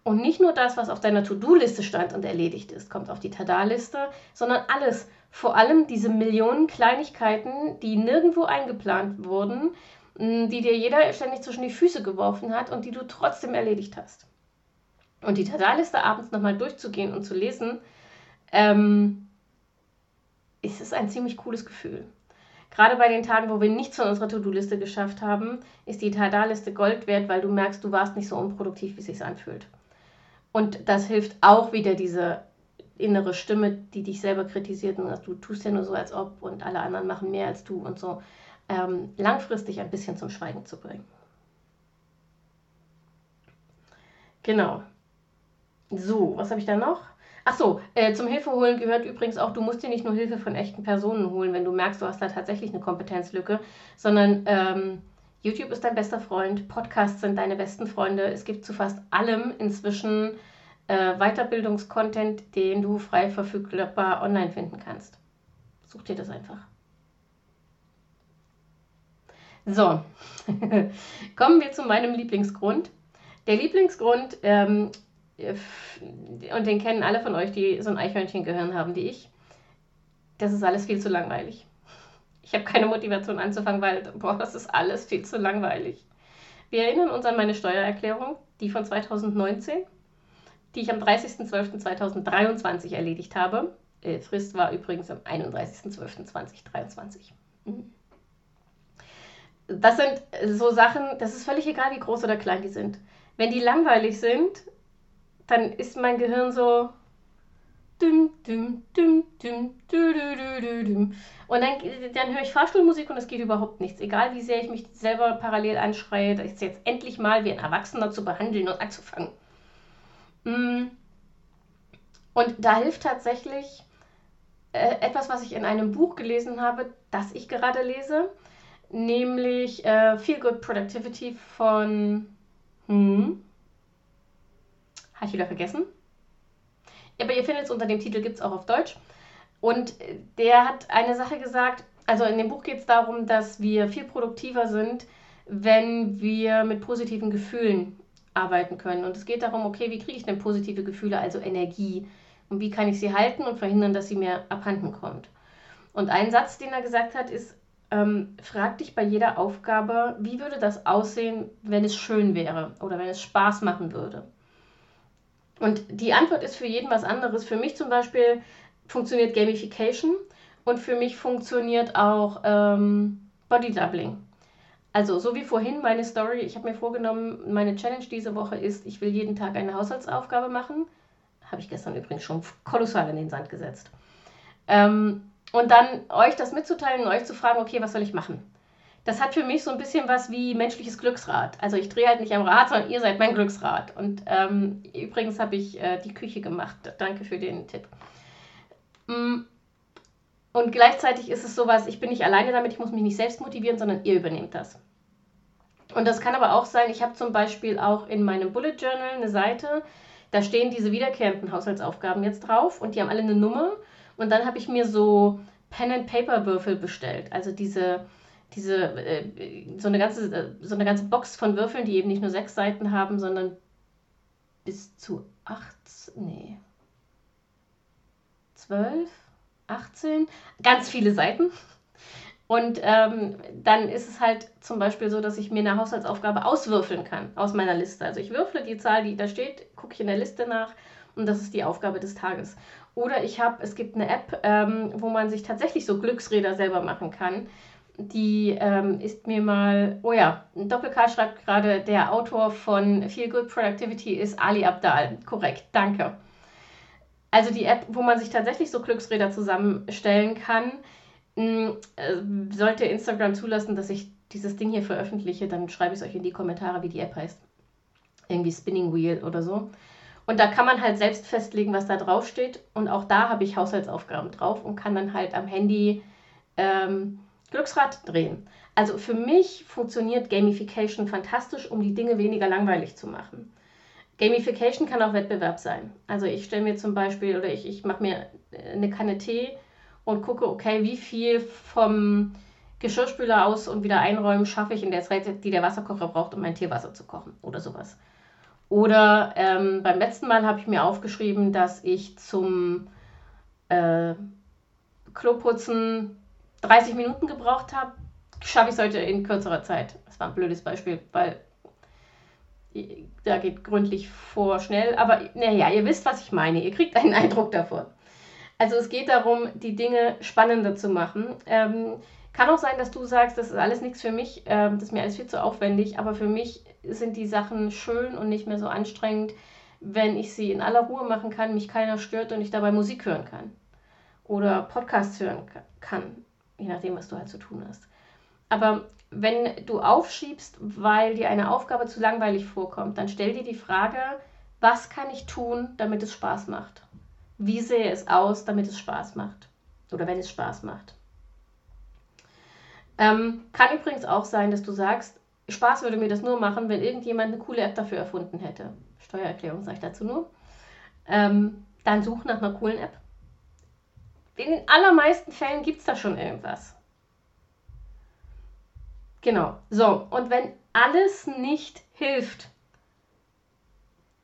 Und 0.04 0.23
nicht 0.23 0.40
nur 0.40 0.52
das, 0.52 0.76
was 0.76 0.90
auf 0.90 1.00
deiner 1.00 1.25
To-Do-Liste 1.25 1.83
stand 1.83 2.14
und 2.14 2.25
erledigt 2.25 2.73
ist, 2.73 2.88
kommt 2.88 3.11
auf 3.11 3.18
die 3.18 3.30
Tada-Liste, 3.30 4.09
sondern 4.33 4.62
alles. 4.73 5.09
Vor 5.30 5.57
allem 5.57 5.87
diese 5.87 6.09
Millionen 6.09 6.66
Kleinigkeiten, 6.66 7.78
die 7.80 7.97
nirgendwo 7.97 8.45
eingeplant 8.45 9.25
wurden, 9.25 9.75
die 10.16 10.61
dir 10.62 10.76
jeder 10.76 11.12
ständig 11.12 11.42
zwischen 11.42 11.62
die 11.62 11.71
Füße 11.71 12.02
geworfen 12.02 12.54
hat 12.54 12.71
und 12.71 12.85
die 12.85 12.90
du 12.90 13.07
trotzdem 13.07 13.54
erledigt 13.54 13.97
hast. 13.97 14.26
Und 15.21 15.37
die 15.37 15.45
Tada-Liste 15.45 16.02
abends 16.02 16.30
nochmal 16.30 16.57
durchzugehen 16.57 17.12
und 17.12 17.25
zu 17.25 17.35
lesen, 17.35 17.80
ähm, 18.52 19.28
ist 20.62 20.81
es 20.81 20.93
ein 20.93 21.09
ziemlich 21.09 21.37
cooles 21.37 21.64
Gefühl. 21.64 22.05
Gerade 22.71 22.97
bei 22.97 23.09
den 23.09 23.23
Tagen, 23.23 23.50
wo 23.50 23.61
wir 23.61 23.71
nichts 23.71 23.97
von 23.97 24.09
unserer 24.09 24.28
To-Do-Liste 24.28 24.78
geschafft 24.78 25.23
haben, 25.23 25.61
ist 25.87 26.02
die 26.02 26.11
Tada-Liste 26.11 26.73
Gold 26.73 27.07
wert, 27.07 27.28
weil 27.28 27.40
du 27.40 27.49
merkst, 27.49 27.83
du 27.83 27.90
warst 27.93 28.17
nicht 28.17 28.28
so 28.28 28.37
unproduktiv, 28.37 28.97
wie 28.97 29.00
es 29.00 29.07
sich 29.07 29.25
anfühlt. 29.25 29.67
Und 30.52 30.88
das 30.88 31.07
hilft 31.07 31.37
auch 31.40 31.73
wieder 31.73 31.95
diese 31.95 32.43
innere 32.99 33.33
Stimme, 33.33 33.73
die 33.73 34.02
dich 34.02 34.21
selber 34.21 34.45
kritisiert 34.45 34.99
und 34.99 35.09
sagt, 35.09 35.26
du 35.26 35.35
tust 35.35 35.64
ja 35.64 35.71
nur 35.71 35.85
so, 35.85 35.95
als 35.95 36.12
ob 36.12 36.43
und 36.43 36.64
alle 36.64 36.81
anderen 36.81 37.07
machen 37.07 37.31
mehr 37.31 37.47
als 37.47 37.64
du 37.64 37.78
und 37.78 37.99
so, 37.99 38.23
ähm, 38.69 39.14
langfristig 39.17 39.81
ein 39.81 39.90
bisschen 39.90 40.17
zum 40.17 40.31
Schweigen 40.31 40.67
zu 40.67 40.78
bringen. 40.78 41.05
Genau. 44.43 44.83
So, 45.90 46.37
was 46.37 46.50
habe 46.50 46.61
ich 46.61 46.67
da 46.67 46.76
noch? 46.76 47.02
Ach 47.50 47.57
so, 47.57 47.81
äh, 47.95 48.12
zum 48.12 48.26
Hilfeholen 48.26 48.78
gehört 48.78 49.07
übrigens 49.07 49.38
auch, 49.38 49.55
du 49.55 49.62
musst 49.62 49.83
dir 49.83 49.88
nicht 49.88 50.05
nur 50.05 50.12
Hilfe 50.12 50.37
von 50.37 50.55
echten 50.55 50.83
Personen 50.83 51.31
holen, 51.31 51.55
wenn 51.55 51.64
du 51.64 51.73
merkst, 51.73 52.02
du 52.02 52.05
hast 52.05 52.21
da 52.21 52.28
tatsächlich 52.28 52.75
eine 52.75 52.81
Kompetenzlücke, 52.81 53.59
sondern 53.97 54.43
ähm, 54.45 55.00
YouTube 55.40 55.71
ist 55.71 55.83
dein 55.83 55.95
bester 55.95 56.21
Freund, 56.21 56.69
Podcasts 56.69 57.23
sind 57.23 57.37
deine 57.37 57.57
besten 57.57 57.87
Freunde. 57.87 58.25
Es 58.25 58.45
gibt 58.45 58.67
zu 58.67 58.75
fast 58.75 58.99
allem 59.09 59.55
inzwischen 59.59 60.33
äh, 60.88 61.14
Weiterbildungskontent, 61.17 62.55
den 62.55 62.83
du 62.83 62.99
frei 62.99 63.31
verfügbar 63.31 64.21
online 64.21 64.50
finden 64.50 64.78
kannst. 64.78 65.19
Such 65.87 66.02
dir 66.02 66.17
das 66.17 66.28
einfach. 66.28 66.59
So, 69.64 70.02
kommen 71.35 71.62
wir 71.62 71.73
zu 71.73 71.83
meinem 71.85 72.12
Lieblingsgrund. 72.12 72.90
Der 73.47 73.57
Lieblingsgrund 73.57 74.37
ähm, 74.43 74.90
und 75.38 76.66
den 76.66 76.80
kennen 76.80 77.02
alle 77.02 77.21
von 77.21 77.35
euch, 77.35 77.52
die 77.52 77.80
so 77.83 77.90
ein 77.90 77.99
Eichhörnchen-Gehirn 77.99 78.75
haben 78.75 78.97
wie 78.97 79.09
ich. 79.09 79.28
Das 80.38 80.52
ist 80.52 80.64
alles 80.64 80.87
viel 80.87 81.00
zu 81.00 81.09
langweilig. 81.09 81.66
Ich 82.42 82.54
habe 82.54 82.64
keine 82.64 82.87
Motivation 82.87 83.38
anzufangen, 83.38 83.80
weil, 83.80 84.02
boah, 84.16 84.37
das 84.38 84.54
ist 84.54 84.73
alles 84.75 85.04
viel 85.04 85.25
zu 85.25 85.37
langweilig. 85.37 86.04
Wir 86.71 86.85
erinnern 86.85 87.11
uns 87.11 87.26
an 87.26 87.37
meine 87.37 87.54
Steuererklärung, 87.54 88.37
die 88.61 88.71
von 88.71 88.85
2019, 88.85 89.85
die 90.75 90.80
ich 90.80 90.90
am 90.90 90.99
30.12.2023 90.99 92.95
erledigt 92.95 93.37
habe. 93.37 93.76
Äh, 94.02 94.18
Frist 94.21 94.54
war 94.54 94.73
übrigens 94.73 95.11
am 95.11 95.18
31.12.2023. 95.18 97.33
Mhm. 97.64 97.92
Das 99.68 99.99
sind 99.99 100.23
so 100.57 100.71
Sachen, 100.71 101.18
das 101.18 101.35
ist 101.35 101.45
völlig 101.45 101.66
egal, 101.66 101.95
wie 101.95 102.00
groß 102.00 102.25
oder 102.25 102.37
klein 102.37 102.62
die 102.62 102.68
sind. 102.68 102.99
Wenn 103.37 103.50
die 103.50 103.61
langweilig 103.61 104.18
sind, 104.18 104.62
dann 105.49 105.73
ist 105.73 105.97
mein 105.97 106.19
Gehirn 106.19 106.52
so. 106.52 106.90
Düm, 108.00 108.31
düm, 108.47 108.85
düm, 108.97 109.25
düm, 109.43 109.75
dü, 109.90 110.14
dü, 110.14 110.61
dü, 110.61 110.85
düm. 110.85 111.14
Und 111.49 111.61
dann, 111.62 111.78
dann 112.14 112.33
höre 112.33 112.43
ich 112.43 112.52
Fahrstuhlmusik 112.52 113.11
und 113.11 113.17
es 113.17 113.26
geht 113.26 113.40
überhaupt 113.40 113.81
nichts. 113.81 114.00
Egal 114.00 114.37
wie 114.37 114.40
sehr 114.40 114.62
ich 114.62 114.71
mich 114.71 114.87
selber 114.92 115.33
parallel 115.33 115.79
anschreie, 115.79 116.37
das 116.37 116.46
ist 116.46 116.62
jetzt 116.62 116.81
endlich 116.85 117.18
mal 117.18 117.44
wie 117.44 117.51
ein 117.51 117.59
Erwachsener 117.59 118.12
zu 118.12 118.25
behandeln 118.25 118.68
und 118.68 118.81
anzufangen. 118.81 119.31
Mm. 120.44 120.90
Und 122.35 122.55
da 122.59 122.77
hilft 122.77 123.03
tatsächlich 123.03 123.83
äh, 124.72 125.01
etwas, 125.01 125.29
was 125.29 125.42
ich 125.42 125.55
in 125.55 125.64
einem 125.64 125.90
Buch 125.90 126.14
gelesen 126.14 126.61
habe, 126.61 126.92
das 127.11 127.33
ich 127.33 127.49
gerade 127.49 127.83
lese, 127.83 128.31
nämlich 128.90 129.85
äh, 129.85 130.18
Feel 130.18 130.38
Good 130.38 130.61
Productivity 130.61 131.37
von. 131.57 132.29
Hm, 132.87 133.42
habe 135.18 135.26
ich 135.26 135.33
wieder 135.35 135.46
vergessen. 135.46 135.85
Aber 137.20 137.35
ihr 137.35 137.44
findet 137.44 137.64
es 137.64 137.70
unter 137.70 137.87
dem 137.87 138.00
Titel, 138.00 138.22
gibt 138.22 138.37
es 138.37 138.42
auch 138.42 138.52
auf 138.52 138.66
Deutsch. 138.66 138.96
Und 139.61 139.94
der 140.38 140.68
hat 140.68 140.90
eine 140.90 141.16
Sache 141.16 141.38
gesagt, 141.38 141.85
also 142.07 142.24
in 142.24 142.38
dem 142.38 142.48
Buch 142.48 142.62
geht 142.62 142.78
es 142.78 142.87
darum, 142.87 143.26
dass 143.26 143.61
wir 143.61 143.88
viel 143.88 144.04
produktiver 144.04 144.68
sind, 144.68 145.07
wenn 145.46 146.20
wir 146.20 146.64
mit 146.64 146.81
positiven 146.81 147.31
Gefühlen 147.31 147.98
arbeiten 148.35 148.78
können. 148.78 149.04
Und 149.04 149.16
es 149.16 149.24
geht 149.24 149.42
darum, 149.42 149.66
okay, 149.66 149.90
wie 149.90 149.98
kriege 149.98 150.16
ich 150.16 150.22
denn 150.22 150.38
positive 150.38 150.85
Gefühle, 150.85 151.18
also 151.18 151.38
Energie? 151.38 152.07
Und 152.48 152.61
wie 152.61 152.70
kann 152.70 152.88
ich 152.88 153.00
sie 153.00 153.12
halten 153.12 153.42
und 153.42 153.59
verhindern, 153.59 153.92
dass 153.92 154.09
sie 154.09 154.16
mir 154.16 154.44
abhanden 154.48 154.92
kommt? 154.92 155.28
Und 155.92 156.09
ein 156.09 156.31
Satz, 156.31 156.59
den 156.59 156.68
er 156.68 156.83
gesagt 156.83 157.14
hat, 157.14 157.31
ist, 157.31 157.57
ähm, 157.90 158.37
frag 158.42 158.78
dich 158.78 158.94
bei 158.94 159.02
jeder 159.02 159.38
Aufgabe, 159.38 160.16
wie 160.20 160.40
würde 160.40 160.59
das 160.59 160.87
aussehen, 160.87 161.50
wenn 161.62 161.85
es 161.85 161.96
schön 161.96 162.35
wäre 162.35 162.74
oder 162.81 162.98
wenn 162.98 163.09
es 163.09 163.20
Spaß 163.20 163.62
machen 163.62 163.92
würde. 163.92 164.24
Und 165.61 165.83
die 165.88 166.12
Antwort 166.12 166.42
ist 166.42 166.57
für 166.57 166.66
jeden 166.66 166.90
was 166.90 167.05
anderes. 167.05 167.44
Für 167.44 167.57
mich 167.57 167.77
zum 167.77 167.88
Beispiel 167.88 168.42
funktioniert 168.87 169.35
Gamification 169.35 170.14
und 170.64 170.79
für 170.79 170.97
mich 170.97 171.16
funktioniert 171.16 171.97
auch 171.97 172.42
ähm, 172.44 173.29
Body 173.49 173.73
Doubling. 173.73 174.18
Also 174.92 175.18
so 175.18 175.35
wie 175.35 175.44
vorhin 175.44 175.81
meine 175.83 176.05
Story, 176.05 176.40
ich 176.40 176.57
habe 176.57 176.68
mir 176.68 176.75
vorgenommen, 176.75 177.53
meine 177.53 177.77
Challenge 177.77 178.05
diese 178.11 178.35
Woche 178.35 178.57
ist, 178.57 178.87
ich 178.87 179.01
will 179.01 179.11
jeden 179.11 179.37
Tag 179.37 179.57
eine 179.57 179.75
Haushaltsaufgabe 179.75 180.49
machen. 180.49 180.87
Habe 181.51 181.61
ich 181.61 181.68
gestern 181.68 181.97
übrigens 181.97 182.23
schon 182.23 182.42
kolossal 182.64 183.09
in 183.11 183.16
den 183.16 183.31
Sand 183.31 183.49
gesetzt. 183.49 183.90
Ähm, 184.66 185.23
und 185.53 185.71
dann 185.71 186.01
euch 186.11 186.37
das 186.37 186.53
mitzuteilen 186.53 187.03
und 187.03 187.09
euch 187.09 187.25
zu 187.25 187.35
fragen, 187.35 187.61
okay, 187.61 187.81
was 187.81 187.92
soll 187.92 188.03
ich 188.03 188.12
machen? 188.12 188.42
Das 189.04 189.20
hat 189.20 189.34
für 189.34 189.44
mich 189.44 189.64
so 189.64 189.70
ein 189.70 189.78
bisschen 189.78 190.06
was 190.06 190.30
wie 190.30 190.54
menschliches 190.54 190.98
Glücksrad. 190.98 191.56
Also 191.62 191.76
ich 191.76 191.88
drehe 191.88 192.06
halt 192.06 192.20
nicht 192.20 192.32
am 192.32 192.42
Rad, 192.42 192.68
sondern 192.68 192.90
ihr 192.90 193.00
seid 193.00 193.18
mein 193.18 193.34
Glücksrad. 193.34 193.96
Und 193.96 194.22
ähm, 194.26 194.82
übrigens 194.94 195.38
habe 195.38 195.56
ich 195.56 195.80
äh, 195.80 195.98
die 196.04 196.12
Küche 196.12 196.40
gemacht. 196.40 196.76
Danke 196.98 197.24
für 197.24 197.38
den 197.38 197.66
Tipp. 197.66 197.88
Mm. 199.06 199.40
Und 200.52 200.72
gleichzeitig 200.72 201.30
ist 201.30 201.44
es 201.44 201.54
sowas, 201.54 201.87
ich 201.87 202.00
bin 202.00 202.11
nicht 202.11 202.24
alleine 202.24 202.52
damit, 202.52 202.72
ich 202.72 202.78
muss 202.78 202.90
mich 202.90 203.02
nicht 203.02 203.16
selbst 203.16 203.40
motivieren, 203.40 203.78
sondern 203.78 204.04
ihr 204.04 204.14
übernehmt 204.14 204.54
das. 204.54 204.78
Und 205.94 206.06
das 206.06 206.20
kann 206.20 206.34
aber 206.34 206.54
auch 206.54 206.64
sein, 206.64 206.90
ich 206.90 207.02
habe 207.02 207.14
zum 207.14 207.32
Beispiel 207.32 207.78
auch 207.78 208.08
in 208.08 208.22
meinem 208.22 208.52
Bullet 208.52 208.74
Journal 208.78 209.11
eine 209.14 209.28
Seite, 209.28 209.82
da 210.30 210.42
stehen 210.42 210.70
diese 210.70 210.92
wiederkehrenden 210.92 211.52
Haushaltsaufgaben 211.52 212.22
jetzt 212.22 212.40
drauf 212.40 212.82
und 212.82 212.94
die 212.94 213.00
haben 213.00 213.08
alle 213.08 213.20
eine 213.20 213.34
Nummer. 213.34 213.72
Und 214.16 214.30
dann 214.30 214.44
habe 214.44 214.58
ich 214.58 214.68
mir 214.68 214.84
so 214.84 215.40
Pen-and-Paper-Würfel 215.70 216.76
bestellt. 216.76 217.32
Also 217.32 217.52
diese 217.52 218.06
diese, 218.54 218.76
äh, 218.76 219.66
so, 219.78 219.88
eine 219.88 219.98
ganze, 219.98 220.34
äh, 220.34 220.54
so 220.61 220.74
eine 220.74 220.84
ganze 220.84 221.04
Box 221.04 221.37
von 221.37 221.56
Würfeln, 221.56 221.84
die 221.84 221.96
eben 221.96 222.08
nicht 222.08 222.22
nur 222.22 222.30
sechs 222.30 222.54
Seiten 222.54 222.92
haben, 222.92 223.18
sondern 223.18 223.56
bis 224.64 224.96
zu 224.96 225.24
acht, 225.44 225.76
nee, 226.16 226.58
zwölf, 228.54 229.08
18, 229.66 230.26
ganz 230.62 230.88
viele 230.88 231.12
Seiten. 231.12 231.50
Und 232.46 232.80
ähm, 232.82 233.37
dann 233.62 233.90
ist 233.90 234.08
es 234.08 234.20
halt 234.20 234.48
zum 234.61 234.78
Beispiel 234.78 235.11
so, 235.11 235.20
dass 235.20 235.37
ich 235.37 235.50
mir 235.50 235.61
eine 235.61 235.76
Haushaltsaufgabe 235.76 236.46
auswürfeln 236.46 237.04
kann 237.04 237.30
aus 237.34 237.52
meiner 237.52 237.74
Liste. 237.74 238.06
Also 238.06 238.20
ich 238.20 238.30
würfle 238.30 238.64
die 238.64 238.78
Zahl, 238.78 239.04
die 239.04 239.16
da 239.16 239.28
steht, 239.28 239.76
gucke 239.76 239.92
ich 239.92 240.00
in 240.00 240.06
der 240.06 240.16
Liste 240.16 240.48
nach 240.48 240.72
und 241.14 241.26
das 241.26 241.42
ist 241.42 241.52
die 241.52 241.64
Aufgabe 241.64 242.00
des 242.00 242.14
Tages. 242.14 242.56
Oder 242.94 243.22
ich 243.22 243.38
habe, 243.38 243.62
es 243.62 243.74
gibt 243.74 243.96
eine 243.96 244.08
App, 244.08 244.40
ähm, 244.42 244.92
wo 244.96 245.11
man 245.11 245.28
sich 245.28 245.42
tatsächlich 245.42 245.84
so 245.84 246.00
Glücksräder 246.00 246.54
selber 246.54 246.80
machen 246.80 247.11
kann 247.11 247.48
die 247.98 248.56
ähm, 248.61 249.00
ist 249.00 249.26
mir 249.26 249.42
mal, 249.42 249.98
oh 250.02 250.12
ja, 250.12 250.44
Doppelk 250.54 250.94
schreibt 251.11 251.44
gerade, 251.44 251.80
der 251.80 252.12
Autor 252.12 252.52
von 252.52 253.08
Feel 253.08 253.28
Good 253.28 253.48
Productivity 253.48 254.14
ist 254.14 254.40
Ali 254.40 254.64
Abdal. 254.64 255.18
Korrekt, 255.26 255.64
danke. 255.72 256.16
Also 257.32 257.52
die 257.52 257.64
App, 257.64 257.87
wo 257.88 258.02
man 258.02 258.18
sich 258.18 258.30
tatsächlich 258.30 258.70
so 258.70 258.80
Glücksräder 258.80 259.32
zusammenstellen 259.32 260.37
kann, 260.37 260.72
mh, 261.34 261.72
äh, 261.96 262.52
sollte 262.52 262.84
Instagram 262.84 263.34
zulassen, 263.34 263.74
dass 263.74 263.90
ich 263.90 264.11
dieses 264.32 264.56
Ding 264.56 264.70
hier 264.70 264.82
veröffentliche, 264.82 265.48
dann 265.48 265.68
schreibe 265.68 265.94
ich 265.94 266.00
es 266.00 266.06
euch 266.06 266.14
in 266.14 266.22
die 266.22 266.30
Kommentare, 266.30 266.82
wie 266.82 266.88
die 266.88 267.00
App 267.00 267.16
heißt. 267.16 267.40
Irgendwie 268.28 268.52
Spinning 268.52 268.94
Wheel 268.94 269.24
oder 269.24 269.42
so. 269.42 269.70
Und 270.26 270.38
da 270.38 270.46
kann 270.46 270.66
man 270.66 270.80
halt 270.80 270.98
selbst 270.98 271.26
festlegen, 271.26 271.72
was 271.72 271.87
da 271.87 271.96
drauf 271.96 272.28
steht. 272.28 272.61
Und 272.74 272.88
auch 272.88 273.04
da 273.04 273.28
habe 273.28 273.44
ich 273.44 273.56
Haushaltsaufgaben 273.56 274.30
drauf 274.30 274.64
und 274.64 274.76
kann 274.76 274.94
dann 274.94 275.14
halt 275.14 275.34
am 275.34 275.46
Handy 275.46 276.02
ähm, 276.58 277.20
Glücksrad 277.50 278.06
drehen. 278.06 278.46
Also 278.74 278.98
für 278.98 279.14
mich 279.14 279.64
funktioniert 279.66 280.30
Gamification 280.30 281.08
fantastisch, 281.08 281.70
um 281.70 281.82
die 281.82 281.94
Dinge 281.94 282.18
weniger 282.18 282.48
langweilig 282.48 282.96
zu 282.96 283.06
machen. 283.06 283.52
Gamification 284.18 284.88
kann 284.88 285.02
auch 285.02 285.12
Wettbewerb 285.12 285.58
sein. 285.58 285.92
Also 286.06 286.26
ich 286.26 286.44
stelle 286.44 286.62
mir 286.62 286.76
zum 286.76 286.94
Beispiel 286.94 287.37
oder 287.37 287.52
ich, 287.52 287.66
ich 287.66 287.84
mache 287.84 288.02
mir 288.02 288.26
eine 288.72 288.90
Kanne 288.90 289.18
Tee 289.18 289.56
und 290.04 290.22
gucke, 290.22 290.48
okay, 290.48 290.82
wie 290.82 290.96
viel 290.96 291.40
vom 291.40 292.34
Geschirrspüler 292.80 293.46
aus 293.46 293.68
und 293.68 293.82
wieder 293.82 294.00
einräumen 294.00 294.46
schaffe 294.46 294.74
ich 294.74 294.82
in 294.82 294.90
der 294.90 295.02
Zeit, 295.02 295.44
die 295.44 295.50
der 295.50 295.62
Wasserkocher 295.62 296.08
braucht, 296.08 296.34
um 296.34 296.40
mein 296.40 296.54
Teewasser 296.54 296.94
zu 296.94 297.04
kochen 297.04 297.32
oder 297.42 297.61
sowas. 297.61 297.96
Oder 298.68 299.32
ähm, 299.37 299.82
beim 299.82 299.98
letzten 299.98 300.28
Mal 300.28 300.46
habe 300.46 300.61
ich 300.61 300.66
mir 300.66 300.84
aufgeschrieben, 300.84 301.52
dass 301.52 301.82
ich 301.84 302.18
zum 302.18 302.88
äh, 303.68 304.14
Kloputzen 305.14 306.16
30 306.62 306.94
Minuten 306.94 307.27
gebraucht 307.27 307.75
habe. 307.75 307.92
Schaffe 308.42 308.68
ich 308.68 308.75
es 308.75 308.81
heute 308.81 308.99
in 308.99 309.25
kürzerer 309.25 309.62
Zeit. 309.62 309.97
Das 310.07 310.21
war 310.21 310.29
ein 310.29 310.35
blödes 310.35 310.62
Beispiel, 310.62 311.01
weil 311.12 311.40
da 313.25 313.38
geht 313.38 313.64
gründlich 313.64 314.09
vor 314.09 314.61
schnell. 314.61 314.94
Aber 314.97 315.21
naja, 315.35 315.71
ihr 315.71 315.85
wisst, 315.85 316.05
was 316.05 316.23
ich 316.23 316.33
meine. 316.33 316.62
Ihr 316.62 316.71
kriegt 316.71 316.97
einen 316.97 317.14
Eindruck 317.14 317.53
davon. 317.53 317.87
Also 318.59 318.77
es 318.77 318.88
geht 318.88 319.09
darum, 319.09 319.49
die 319.55 319.77
Dinge 319.77 320.16
spannender 320.21 320.75
zu 320.75 320.88
machen. 320.88 321.37
Ähm, 321.47 321.97
kann 322.33 322.51
auch 322.51 322.59
sein, 322.59 322.79
dass 322.79 322.90
du 322.90 323.05
sagst, 323.05 323.38
das 323.38 323.49
ist 323.49 323.57
alles 323.57 323.81
nichts 323.81 324.01
für 324.01 324.12
mich, 324.12 324.44
ähm, 324.47 324.75
das 324.75 324.85
ist 324.85 324.92
mir 324.92 325.03
alles 325.03 325.16
viel 325.16 325.27
zu 325.27 325.42
aufwendig, 325.42 325.99
aber 325.99 326.14
für 326.14 326.29
mich 326.29 326.64
sind 326.85 327.16
die 327.16 327.27
Sachen 327.27 327.73
schön 327.73 328.16
und 328.16 328.29
nicht 328.29 328.47
mehr 328.47 328.59
so 328.59 328.68
anstrengend, 328.68 329.33
wenn 329.81 330.16
ich 330.16 330.33
sie 330.35 330.53
in 330.53 330.61
aller 330.61 330.83
Ruhe 330.83 331.05
machen 331.05 331.31
kann, 331.31 331.55
mich 331.55 331.68
keiner 331.68 331.99
stört 331.99 332.33
und 332.33 332.40
ich 332.40 332.51
dabei 332.51 332.71
Musik 332.71 333.07
hören 333.07 333.25
kann. 333.25 333.53
Oder 334.25 334.62
Podcasts 334.62 335.18
hören 335.21 335.51
kann, 335.81 336.25
je 336.59 336.68
nachdem, 336.68 336.97
was 336.97 337.09
du 337.09 337.16
halt 337.16 337.29
zu 337.29 337.38
tun 337.38 337.64
hast. 337.66 337.87
Aber 338.49 338.87
wenn 339.11 339.64
du 339.66 339.81
aufschiebst, 339.81 340.57
weil 340.61 341.14
dir 341.14 341.31
eine 341.31 341.51
Aufgabe 341.51 341.87
zu 341.87 342.01
langweilig 342.01 342.44
vorkommt, 342.44 342.99
dann 342.99 343.09
stell 343.09 343.33
dir 343.33 343.44
die 343.44 343.55
Frage, 343.55 343.99
was 344.61 344.90
kann 344.90 345.11
ich 345.11 345.27
tun, 345.27 345.71
damit 345.77 346.03
es 346.03 346.12
Spaß 346.12 346.49
macht? 346.49 346.83
Wie 347.38 347.61
sehe 347.61 347.90
es 347.90 348.09
aus, 348.09 348.44
damit 348.44 348.66
es 348.66 348.79
Spaß 348.79 349.14
macht? 349.14 349.49
Oder 349.92 350.07
wenn 350.07 350.18
es 350.18 350.29
Spaß 350.29 350.64
macht? 350.64 350.94
Ähm, 352.99 353.44
kann 353.53 353.77
übrigens 353.77 354.05
auch 354.05 354.25
sein, 354.25 354.51
dass 354.51 354.62
du 354.62 354.73
sagst, 354.73 355.18
Spaß 355.49 355.83
würde 355.83 355.97
mir 355.97 356.09
das 356.09 356.21
nur 356.21 356.38
machen, 356.38 356.68
wenn 356.68 356.83
irgendjemand 356.83 357.33
eine 357.33 357.42
coole 357.42 357.62
App 357.62 357.77
dafür 357.77 357.99
erfunden 357.99 358.38
hätte. 358.38 358.73
Steuererklärung 358.99 359.62
sage 359.62 359.77
ich 359.77 359.81
dazu 359.81 360.05
nur. 360.05 360.31
Ähm, 361.07 361.64
dann 361.85 362.03
such 362.03 362.25
nach 362.25 362.42
einer 362.42 362.53
coolen 362.53 362.79
App. 362.79 362.99
In 364.38 364.53
den 364.53 364.68
allermeisten 364.68 365.33
Fällen 365.33 365.64
gibt 365.64 365.81
es 365.81 365.85
da 365.85 365.96
schon 365.96 366.16
irgendwas. 366.16 366.77
Genau. 369.20 369.59
So, 369.68 370.07
und 370.11 370.31
wenn 370.31 370.53
alles 370.72 371.27
nicht 371.27 371.83
hilft, 371.92 372.48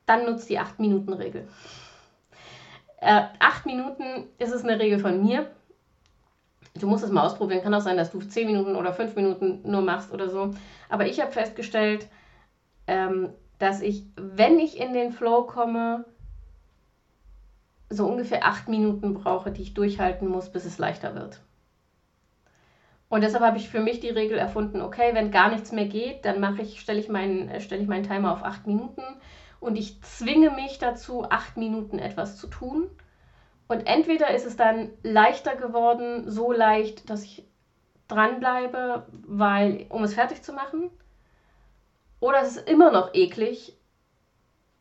dann 0.06 0.24
nutzt 0.24 0.48
die 0.48 0.60
8-Minuten-Regel. 0.60 1.48
Äh, 3.00 3.22
8 3.40 3.66
Minuten 3.66 4.28
ist 4.38 4.52
es 4.52 4.62
eine 4.62 4.78
Regel 4.78 5.00
von 5.00 5.20
mir. 5.20 5.50
Du 6.74 6.86
musst 6.86 7.02
es 7.02 7.10
mal 7.10 7.26
ausprobieren. 7.26 7.62
Kann 7.62 7.74
auch 7.74 7.80
sein, 7.80 7.96
dass 7.96 8.12
du 8.12 8.20
10 8.20 8.46
Minuten 8.46 8.76
oder 8.76 8.92
5 8.92 9.16
Minuten 9.16 9.62
nur 9.64 9.82
machst 9.82 10.12
oder 10.12 10.28
so. 10.28 10.54
Aber 10.88 11.06
ich 11.06 11.20
habe 11.20 11.32
festgestellt, 11.32 12.08
ähm, 12.86 13.30
dass 13.58 13.80
ich, 13.80 14.04
wenn 14.14 14.60
ich 14.60 14.78
in 14.78 14.92
den 14.92 15.10
Flow 15.10 15.42
komme, 15.42 16.04
so 17.90 18.06
ungefähr 18.06 18.44
8 18.44 18.68
Minuten 18.68 19.14
brauche, 19.14 19.50
die 19.50 19.62
ich 19.62 19.74
durchhalten 19.74 20.28
muss, 20.28 20.50
bis 20.50 20.64
es 20.64 20.78
leichter 20.78 21.14
wird. 21.14 21.40
Und 23.08 23.22
deshalb 23.22 23.44
habe 23.44 23.58
ich 23.58 23.68
für 23.68 23.80
mich 23.80 24.00
die 24.00 24.10
Regel 24.10 24.38
erfunden, 24.38 24.80
okay, 24.80 25.10
wenn 25.12 25.30
gar 25.30 25.50
nichts 25.50 25.70
mehr 25.70 25.86
geht, 25.86 26.24
dann 26.24 26.40
mache 26.40 26.62
ich, 26.62 26.80
stelle 26.80 26.98
ich 26.98 27.08
meinen, 27.08 27.60
stelle 27.60 27.82
ich 27.82 27.88
meinen 27.88 28.08
Timer 28.08 28.32
auf 28.32 28.42
8 28.42 28.66
Minuten 28.66 29.02
und 29.60 29.76
ich 29.76 30.02
zwinge 30.02 30.50
mich 30.50 30.78
dazu, 30.78 31.24
8 31.24 31.56
Minuten 31.56 31.98
etwas 31.98 32.38
zu 32.38 32.48
tun 32.48 32.90
und 33.68 33.86
entweder 33.86 34.34
ist 34.34 34.46
es 34.46 34.56
dann 34.56 34.90
leichter 35.02 35.56
geworden, 35.56 36.30
so 36.30 36.52
leicht, 36.52 37.08
dass 37.08 37.24
ich 37.24 37.46
dranbleibe, 38.08 39.06
weil, 39.26 39.86
um 39.88 40.02
es 40.02 40.14
fertig 40.14 40.42
zu 40.42 40.52
machen, 40.52 40.90
oder 42.20 42.40
es 42.42 42.56
ist 42.56 42.68
immer 42.68 42.90
noch 42.90 43.14
eklig 43.14 43.76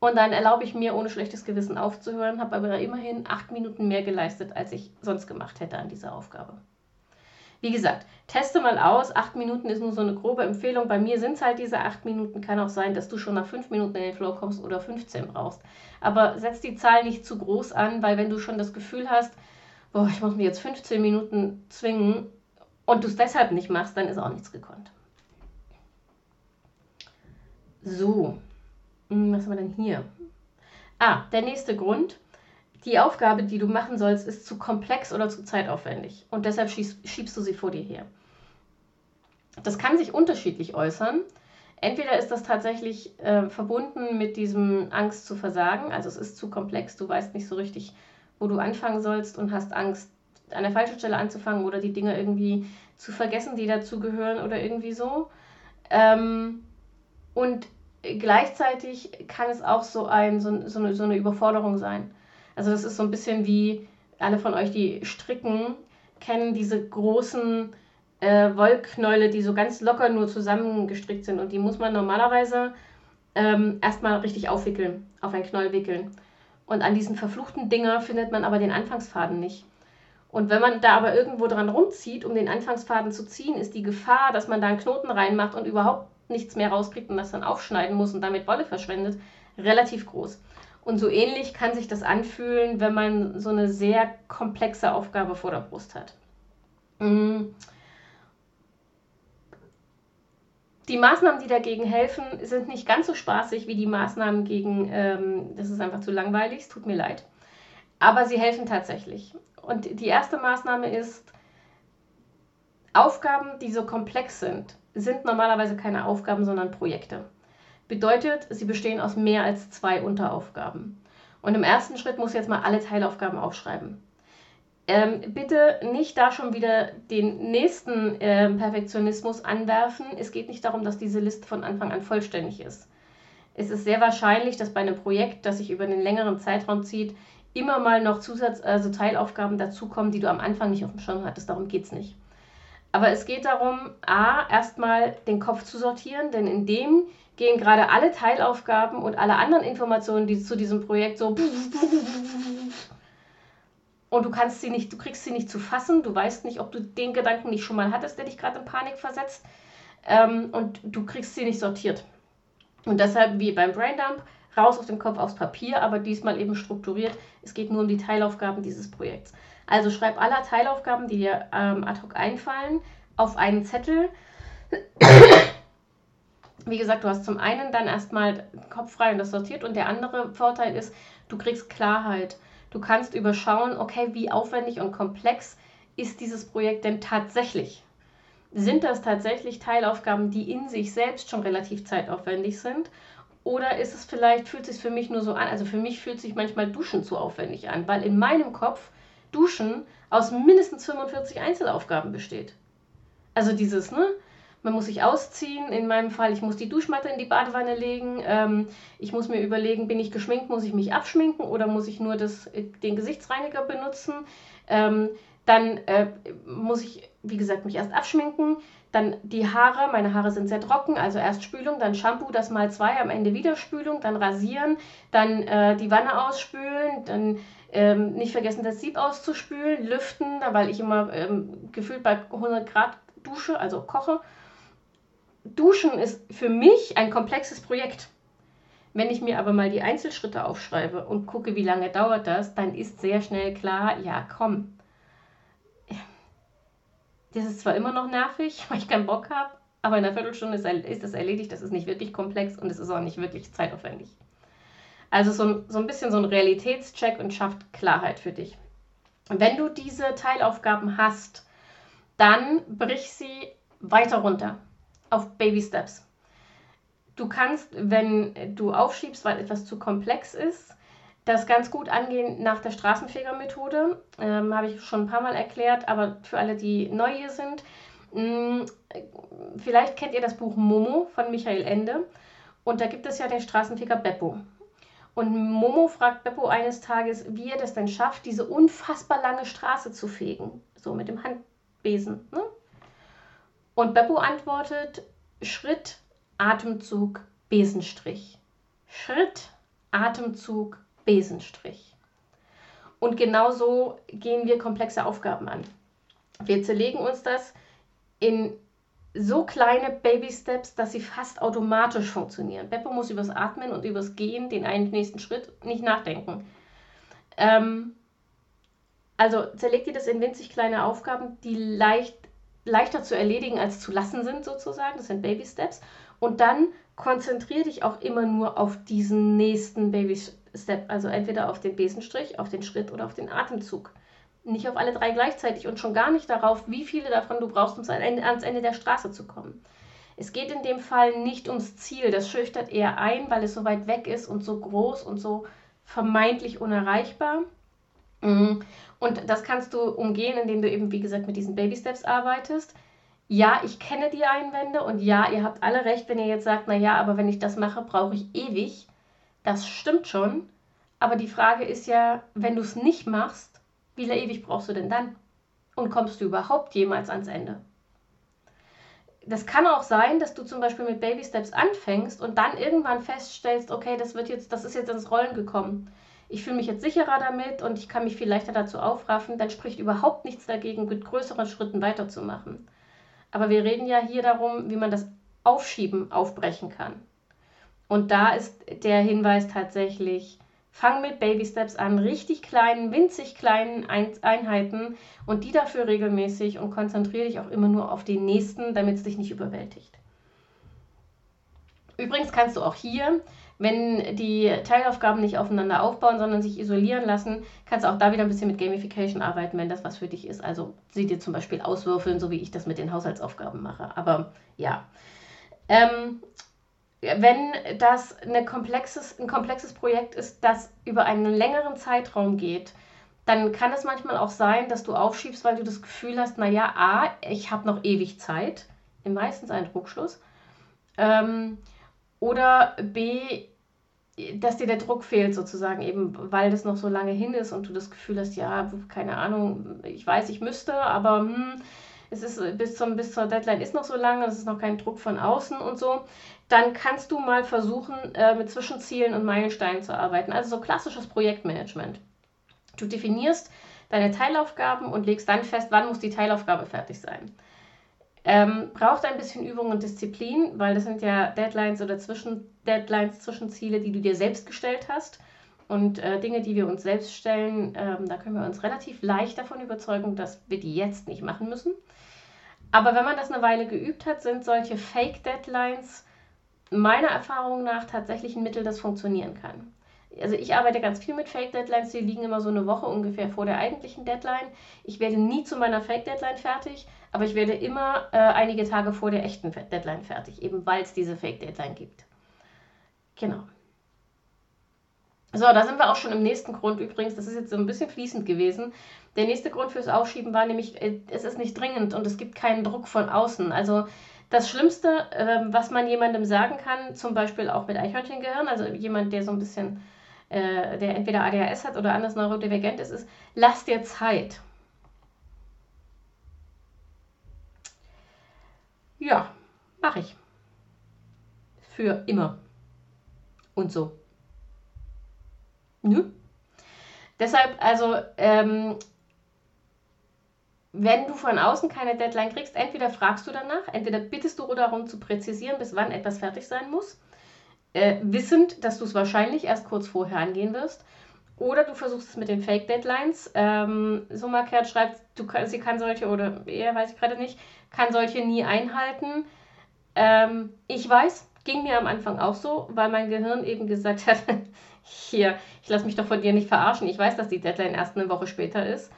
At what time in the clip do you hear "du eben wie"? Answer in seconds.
350.62-351.00